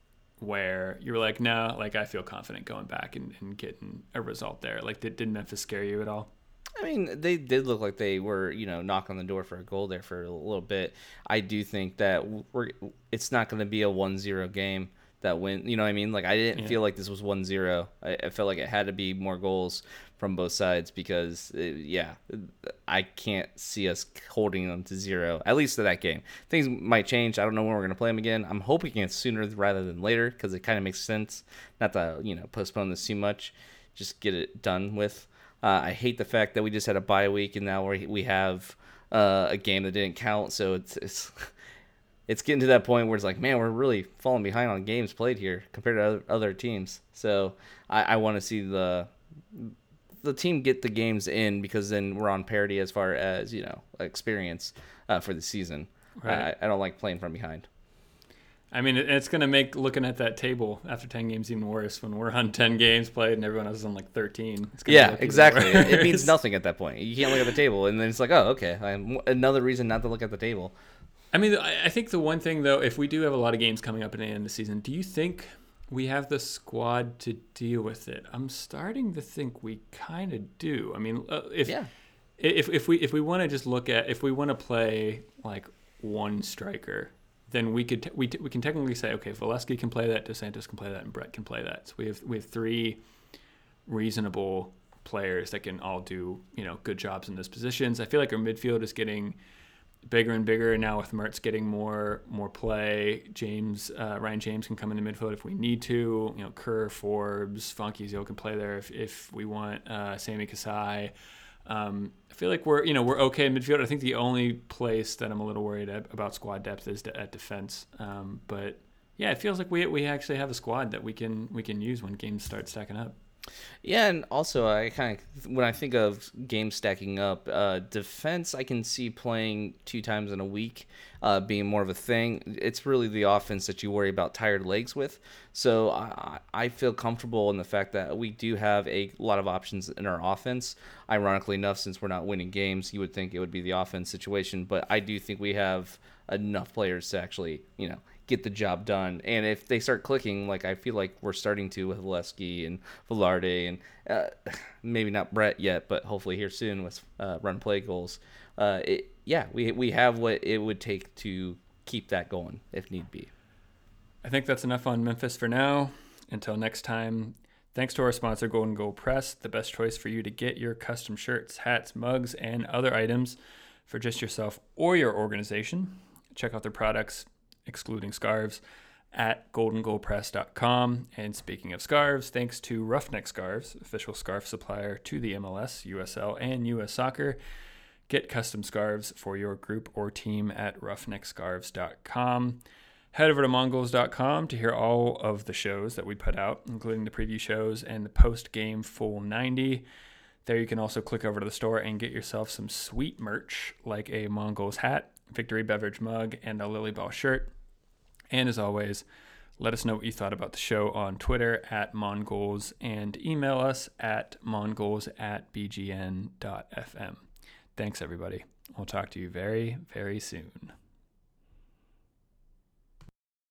where 0.40 0.98
you 1.02 1.12
were 1.12 1.18
like, 1.18 1.38
no, 1.40 1.76
like 1.78 1.94
I 1.94 2.04
feel 2.06 2.22
confident 2.22 2.64
going 2.64 2.86
back 2.86 3.14
and, 3.16 3.34
and 3.40 3.56
getting 3.56 4.02
a 4.14 4.20
result 4.20 4.60
there? 4.62 4.80
Like, 4.82 5.00
did, 5.00 5.16
did 5.16 5.28
Memphis 5.28 5.60
scare 5.60 5.84
you 5.84 6.02
at 6.02 6.08
all? 6.08 6.32
I 6.78 6.84
mean, 6.84 7.20
they 7.20 7.36
did 7.36 7.66
look 7.66 7.80
like 7.80 7.96
they 7.96 8.20
were, 8.20 8.50
you 8.50 8.66
know, 8.66 8.82
knocking 8.82 9.14
on 9.14 9.18
the 9.18 9.28
door 9.28 9.44
for 9.44 9.58
a 9.58 9.62
goal 9.62 9.88
there 9.88 10.02
for 10.02 10.24
a 10.24 10.30
little 10.30 10.60
bit. 10.60 10.94
I 11.26 11.40
do 11.40 11.64
think 11.64 11.96
that 11.98 12.26
we're 12.52 12.70
it's 13.12 13.32
not 13.32 13.48
going 13.48 13.60
to 13.60 13.66
be 13.66 13.82
a 13.82 13.88
1-0 13.88 14.52
game 14.52 14.88
that 15.22 15.38
win. 15.38 15.68
You 15.68 15.76
know 15.76 15.82
what 15.82 15.88
I 15.90 15.92
mean? 15.92 16.12
Like 16.12 16.24
I 16.24 16.36
didn't 16.36 16.60
Yeah. 16.62 16.68
feel 16.68 16.80
like 16.80 16.96
this 16.96 17.10
was 17.10 17.22
1-0. 17.22 17.86
I, 18.02 18.16
I 18.24 18.30
felt 18.30 18.46
like 18.46 18.58
it 18.58 18.68
had 18.68 18.86
to 18.86 18.92
be 18.92 19.12
more 19.12 19.36
goals 19.36 19.82
from 20.16 20.36
both 20.36 20.52
sides 20.52 20.90
because 20.90 21.50
it, 21.54 21.76
yeah, 21.78 22.14
I 22.86 23.02
can't 23.02 23.48
see 23.56 23.88
us 23.88 24.06
holding 24.28 24.68
them 24.68 24.82
to 24.84 24.94
zero 24.94 25.40
at 25.46 25.56
least 25.56 25.76
to 25.76 25.82
that 25.84 26.00
game. 26.02 26.22
Things 26.50 26.68
might 26.68 27.06
change. 27.06 27.38
I 27.38 27.44
don't 27.44 27.54
know 27.54 27.62
when 27.62 27.74
we're 27.74 27.80
gonna 27.82 27.94
play 27.94 28.10
them 28.10 28.18
again. 28.18 28.46
I'm 28.48 28.60
hoping 28.60 28.96
it's 28.96 29.14
sooner 29.16 29.46
rather 29.48 29.82
than 29.84 30.02
later 30.02 30.30
because 30.30 30.52
it 30.54 30.60
kind 30.60 30.76
of 30.78 30.84
makes 30.84 31.00
sense 31.00 31.42
not 31.80 31.94
to 31.94 32.20
you 32.22 32.34
know 32.34 32.46
postpone 32.52 32.90
this 32.90 33.06
too 33.06 33.14
much. 33.16 33.52
Just 33.94 34.20
get 34.20 34.34
it 34.34 34.62
done 34.62 34.94
with. 34.94 35.26
Uh, 35.62 35.80
I 35.84 35.92
hate 35.92 36.18
the 36.18 36.24
fact 36.24 36.54
that 36.54 36.62
we 36.62 36.70
just 36.70 36.86
had 36.86 36.96
a 36.96 37.00
bye 37.00 37.28
week 37.28 37.56
and 37.56 37.66
now 37.66 37.88
we 37.88 38.06
we 38.06 38.22
have 38.24 38.76
uh, 39.12 39.48
a 39.50 39.56
game 39.56 39.82
that 39.82 39.92
didn't 39.92 40.16
count. 40.16 40.52
So 40.52 40.74
it's 40.74 40.96
it's 40.96 41.32
it's 42.28 42.42
getting 42.42 42.60
to 42.60 42.66
that 42.66 42.84
point 42.84 43.08
where 43.08 43.16
it's 43.16 43.24
like, 43.24 43.38
man, 43.38 43.58
we're 43.58 43.70
really 43.70 44.06
falling 44.18 44.42
behind 44.42 44.70
on 44.70 44.84
games 44.84 45.12
played 45.12 45.38
here 45.38 45.64
compared 45.72 45.96
to 45.96 46.02
other, 46.02 46.24
other 46.28 46.52
teams. 46.52 47.00
So 47.12 47.54
I, 47.88 48.02
I 48.02 48.16
want 48.16 48.36
to 48.36 48.40
see 48.40 48.62
the 48.62 49.08
the 50.22 50.32
team 50.32 50.62
get 50.62 50.82
the 50.82 50.88
games 50.88 51.28
in 51.28 51.62
because 51.62 51.88
then 51.88 52.14
we're 52.14 52.28
on 52.28 52.44
parity 52.44 52.78
as 52.78 52.90
far 52.90 53.14
as 53.14 53.52
you 53.52 53.62
know 53.62 53.82
experience 53.98 54.72
uh, 55.08 55.20
for 55.20 55.34
the 55.34 55.42
season. 55.42 55.88
Right. 56.22 56.56
I, 56.60 56.64
I 56.64 56.68
don't 56.68 56.80
like 56.80 56.98
playing 56.98 57.18
from 57.18 57.32
behind. 57.32 57.68
I 58.72 58.82
mean, 58.82 58.96
it's 58.96 59.26
going 59.26 59.40
to 59.40 59.48
make 59.48 59.74
looking 59.74 60.04
at 60.04 60.18
that 60.18 60.36
table 60.36 60.80
after 60.88 61.08
10 61.08 61.26
games 61.28 61.50
even 61.50 61.66
worse 61.66 62.00
when 62.02 62.16
we're 62.16 62.30
on 62.30 62.52
10 62.52 62.76
games 62.76 63.10
played 63.10 63.32
and 63.32 63.44
everyone 63.44 63.66
else 63.66 63.78
is 63.78 63.84
on 63.84 63.94
like 63.94 64.12
13. 64.12 64.70
It's 64.74 64.84
gonna 64.84 64.94
Yeah, 64.94 65.16
exactly. 65.18 65.64
It, 65.64 65.88
it 65.90 66.02
means 66.04 66.24
nothing 66.34 66.54
at 66.54 66.62
that 66.62 66.78
point. 66.78 66.98
You 66.98 67.16
can't 67.16 67.30
look 67.32 67.40
at 67.40 67.46
the 67.46 67.52
table, 67.52 67.86
and 67.86 68.00
then 68.00 68.08
it's 68.08 68.20
like, 68.20 68.30
oh, 68.30 68.50
okay. 68.50 68.78
I'm, 68.80 69.18
another 69.26 69.60
reason 69.60 69.88
not 69.88 70.02
to 70.02 70.08
look 70.08 70.22
at 70.22 70.30
the 70.30 70.36
table. 70.36 70.72
I 71.32 71.38
mean, 71.38 71.56
I 71.56 71.86
I 71.86 71.88
think 71.88 72.10
the 72.10 72.18
one 72.20 72.38
thing 72.40 72.62
though, 72.62 72.80
if 72.80 72.96
we 72.98 73.06
do 73.08 73.22
have 73.22 73.32
a 73.32 73.36
lot 73.36 73.54
of 73.54 73.60
games 73.60 73.80
coming 73.80 74.02
up 74.02 74.14
at 74.14 74.20
the 74.20 74.26
end 74.26 74.36
of 74.38 74.42
the 74.44 74.48
season, 74.48 74.80
do 74.80 74.92
you 74.92 75.02
think 75.02 75.48
we 75.90 76.06
have 76.06 76.28
the 76.28 76.38
squad 76.38 77.18
to 77.20 77.34
deal 77.54 77.82
with 77.82 78.08
it? 78.08 78.24
I'm 78.32 78.48
starting 78.48 79.14
to 79.14 79.20
think 79.20 79.62
we 79.62 79.80
kind 79.92 80.32
of 80.32 80.58
do. 80.58 80.92
I 80.94 80.98
mean, 80.98 81.24
uh, 81.28 81.42
if 81.52 81.68
Yeah. 81.68 81.84
if 82.38 82.68
if 82.68 82.86
we 82.88 82.96
if 82.98 83.12
we 83.12 83.20
want 83.20 83.42
to 83.42 83.48
just 83.48 83.66
look 83.66 83.88
at 83.88 84.08
if 84.08 84.22
we 84.22 84.30
want 84.32 84.48
to 84.50 84.54
play 84.56 85.22
like 85.44 85.66
one 86.00 86.42
striker, 86.42 87.10
then 87.50 87.72
we 87.72 87.84
could 87.84 88.10
we, 88.14 88.28
we 88.40 88.50
can 88.50 88.60
technically 88.60 88.94
say 88.94 89.12
okay, 89.12 89.32
Valesky 89.32 89.78
can 89.78 89.90
play 89.90 90.08
that, 90.08 90.26
DeSantis 90.26 90.68
can 90.68 90.76
play 90.76 90.90
that, 90.90 91.02
and 91.02 91.12
Brett 91.12 91.32
can 91.32 91.44
play 91.44 91.62
that. 91.62 91.88
So 91.88 91.94
we 91.96 92.06
have 92.06 92.22
we 92.22 92.36
have 92.36 92.46
three 92.46 93.00
reasonable 93.86 94.72
players 95.04 95.50
that 95.50 95.60
can 95.60 95.80
all 95.80 96.00
do 96.00 96.40
you 96.54 96.64
know 96.64 96.78
good 96.84 96.98
jobs 96.98 97.28
in 97.28 97.34
those 97.34 97.48
positions. 97.48 98.00
I 98.00 98.04
feel 98.04 98.20
like 98.20 98.32
our 98.32 98.38
midfield 98.38 98.82
is 98.82 98.92
getting 98.92 99.34
bigger 100.08 100.32
and 100.32 100.46
bigger 100.46 100.78
now 100.78 100.96
with 100.96 101.12
Mertz 101.12 101.42
getting 101.42 101.66
more 101.66 102.22
more 102.28 102.48
play. 102.48 103.24
James 103.34 103.90
uh, 103.98 104.18
Ryan 104.20 104.40
James 104.40 104.66
can 104.66 104.76
come 104.76 104.90
into 104.92 105.02
midfield 105.02 105.32
if 105.32 105.44
we 105.44 105.54
need 105.54 105.82
to. 105.82 106.34
You 106.36 106.44
know, 106.44 106.50
Kerr, 106.50 106.88
Forbes, 106.88 107.70
Funky 107.70 108.06
Zio 108.06 108.24
can 108.24 108.36
play 108.36 108.56
there 108.56 108.78
if, 108.78 108.90
if 108.90 109.32
we 109.32 109.44
want. 109.44 109.86
Uh, 109.88 110.16
Sammy 110.16 110.46
Kasai. 110.46 111.12
Um, 111.70 112.12
I 112.30 112.34
feel 112.34 112.50
like 112.50 112.66
we're 112.66 112.84
you 112.84 112.92
know 112.92 113.02
we're 113.02 113.20
okay 113.20 113.46
in 113.46 113.54
midfield. 113.54 113.80
I 113.80 113.86
think 113.86 114.00
the 114.00 114.16
only 114.16 114.54
place 114.54 115.14
that 115.16 115.30
I'm 115.30 115.40
a 115.40 115.46
little 115.46 115.62
worried 115.62 115.88
about 115.88 116.34
squad 116.34 116.62
depth 116.64 116.88
is 116.88 117.02
de- 117.02 117.16
at 117.16 117.32
defense. 117.32 117.86
Um, 117.98 118.40
but 118.48 118.78
yeah, 119.16 119.30
it 119.30 119.38
feels 119.38 119.58
like 119.58 119.70
we 119.70 119.86
we 119.86 120.04
actually 120.04 120.36
have 120.36 120.50
a 120.50 120.54
squad 120.54 120.90
that 120.90 121.02
we 121.02 121.12
can 121.12 121.48
we 121.52 121.62
can 121.62 121.80
use 121.80 122.02
when 122.02 122.14
games 122.14 122.44
start 122.44 122.68
stacking 122.68 122.96
up. 122.96 123.14
Yeah, 123.82 124.08
and 124.08 124.24
also 124.30 124.66
I 124.66 124.90
kind 124.90 125.18
of 125.36 125.46
when 125.46 125.64
I 125.64 125.72
think 125.72 125.94
of 125.94 126.30
game 126.46 126.70
stacking 126.70 127.18
up, 127.18 127.48
uh, 127.50 127.78
defense 127.78 128.54
I 128.54 128.62
can 128.62 128.84
see 128.84 129.08
playing 129.08 129.74
two 129.86 130.02
times 130.02 130.32
in 130.32 130.40
a 130.40 130.44
week 130.44 130.86
uh, 131.22 131.40
being 131.40 131.66
more 131.66 131.80
of 131.80 131.88
a 131.88 131.94
thing. 131.94 132.42
It's 132.60 132.84
really 132.84 133.08
the 133.08 133.22
offense 133.22 133.66
that 133.66 133.82
you 133.82 133.90
worry 133.90 134.10
about 134.10 134.34
tired 134.34 134.66
legs 134.66 134.94
with. 134.94 135.18
So 135.54 135.90
I, 135.90 136.40
I 136.52 136.68
feel 136.68 136.92
comfortable 136.92 137.48
in 137.50 137.56
the 137.56 137.64
fact 137.64 137.92
that 137.92 138.16
we 138.16 138.30
do 138.30 138.56
have 138.56 138.86
a 138.86 139.12
lot 139.18 139.38
of 139.38 139.48
options 139.48 139.88
in 139.88 140.06
our 140.06 140.20
offense. 140.22 140.76
Ironically 141.10 141.56
enough, 141.56 141.78
since 141.78 142.02
we're 142.02 142.08
not 142.08 142.26
winning 142.26 142.50
games, 142.50 142.92
you 142.92 143.00
would 143.00 143.14
think 143.14 143.34
it 143.34 143.38
would 143.38 143.50
be 143.50 143.62
the 143.62 143.72
offense 143.72 144.10
situation, 144.10 144.64
but 144.64 144.86
I 144.90 145.00
do 145.00 145.18
think 145.18 145.40
we 145.40 145.54
have 145.54 145.98
enough 146.30 146.72
players 146.72 147.08
to 147.10 147.20
actually, 147.20 147.62
you 147.76 147.88
know, 147.88 147.98
get 148.30 148.42
the 148.44 148.50
job 148.50 148.86
done. 148.86 149.20
And 149.24 149.44
if 149.44 149.66
they 149.66 149.80
start 149.80 150.02
clicking, 150.02 150.48
like 150.48 150.64
I 150.64 150.74
feel 150.74 150.94
like 150.94 151.16
we're 151.20 151.34
starting 151.34 151.68
to 151.70 151.88
with 151.88 151.98
Lesky 151.98 152.64
and 152.64 152.78
Velarde 153.10 153.68
and 153.68 153.78
uh, 154.08 154.30
maybe 154.82 155.10
not 155.10 155.34
Brett 155.34 155.60
yet, 155.60 155.88
but 155.88 156.04
hopefully 156.04 156.36
here 156.36 156.48
soon 156.48 156.82
with 156.82 157.02
uh, 157.18 157.38
run 157.42 157.58
play 157.58 157.80
goals. 157.80 158.20
Uh, 158.56 158.80
it, 158.84 159.12
yeah, 159.24 159.46
we 159.52 159.72
we 159.72 159.90
have 159.90 160.18
what 160.18 160.42
it 160.42 160.58
would 160.58 160.80
take 160.80 161.14
to 161.16 161.56
keep 161.84 162.08
that 162.08 162.28
going 162.28 162.60
if 162.72 162.90
need 162.90 163.10
be. 163.10 163.28
I 164.24 164.28
think 164.28 164.46
that's 164.46 164.64
enough 164.64 164.86
on 164.86 165.04
Memphis 165.04 165.36
for 165.36 165.48
now. 165.48 165.90
Until 166.30 166.56
next 166.56 166.82
time, 166.82 167.34
thanks 167.74 167.94
to 167.94 168.02
our 168.02 168.12
sponsor, 168.12 168.46
Golden 168.46 168.74
Goal 168.74 168.92
Press, 168.92 169.34
the 169.34 169.48
best 169.48 169.72
choice 169.72 169.96
for 169.96 170.08
you 170.08 170.22
to 170.22 170.30
get 170.30 170.58
your 170.58 170.74
custom 170.74 171.16
shirts, 171.16 171.58
hats, 171.58 171.96
mugs, 171.96 172.34
and 172.34 172.66
other 172.66 172.94
items 172.94 173.36
for 173.84 173.98
just 173.98 174.22
yourself 174.22 174.60
or 174.76 174.96
your 174.96 175.14
organization. 175.14 175.98
Check 176.36 176.54
out 176.54 176.62
their 176.62 176.70
products, 176.70 177.24
excluding 177.66 178.12
scarves, 178.12 178.60
at 179.12 179.52
goldengoalpress.com. 179.52 181.08
And 181.16 181.34
speaking 181.34 181.72
of 181.72 181.82
scarves, 181.82 182.30
thanks 182.30 182.60
to 182.60 182.84
Roughneck 182.84 183.26
Scarves, 183.26 183.76
official 183.80 184.14
scarf 184.14 184.46
supplier 184.46 184.96
to 184.98 185.18
the 185.20 185.34
MLS, 185.34 185.84
USL, 185.86 186.36
and 186.40 186.66
US 186.66 186.92
Soccer. 186.92 187.36
Get 188.08 188.28
custom 188.28 188.62
scarves 188.62 189.12
for 189.16 189.36
your 189.36 189.54
group 189.54 189.88
or 189.94 190.10
team 190.10 190.50
at 190.50 190.80
roughneckscarves.com. 190.80 192.60
Head 193.12 193.30
over 193.30 193.42
to 193.42 193.48
mongols.com 193.48 194.48
to 194.48 194.56
hear 194.56 194.70
all 194.70 195.16
of 195.16 195.46
the 195.46 195.52
shows 195.52 195.96
that 195.96 196.06
we 196.06 196.14
put 196.14 196.36
out, 196.36 196.62
including 196.68 197.04
the 197.04 197.10
preview 197.10 197.40
shows 197.40 197.82
and 197.82 198.04
the 198.04 198.10
post 198.10 198.52
game 198.52 198.82
full 198.82 199.20
90. 199.20 199.84
There 200.46 200.56
you 200.56 200.66
can 200.66 200.78
also 200.78 201.00
click 201.00 201.24
over 201.24 201.40
to 201.40 201.44
the 201.44 201.52
store 201.52 201.78
and 201.78 201.98
get 201.98 202.12
yourself 202.12 202.50
some 202.50 202.68
sweet 202.68 203.20
merch 203.20 203.74
like 203.84 204.10
a 204.10 204.28
Mongols 204.28 204.78
hat, 204.78 205.10
Victory 205.32 205.62
Beverage 205.62 206.00
mug, 206.00 206.36
and 206.42 206.60
a 206.60 206.66
Lilley 206.66 206.90
Ball 206.90 207.10
shirt. 207.10 207.52
And 208.30 208.48
as 208.48 208.58
always, 208.58 209.04
let 209.58 209.74
us 209.74 209.84
know 209.84 209.96
what 209.96 210.04
you 210.04 210.12
thought 210.12 210.32
about 210.32 210.52
the 210.52 210.58
show 210.58 210.90
on 210.90 211.16
Twitter 211.16 211.62
at 211.70 211.92
Mongols 211.92 212.72
and 212.80 213.16
email 213.24 213.58
us 213.58 213.90
at 213.98 214.36
mongols 214.42 215.08
at 215.18 215.52
bgn.fm. 215.52 217.16
Thanks, 217.76 218.00
everybody. 218.02 218.44
We'll 218.76 218.86
talk 218.86 219.10
to 219.10 219.20
you 219.20 219.28
very, 219.28 219.76
very 219.92 220.20
soon. 220.20 220.72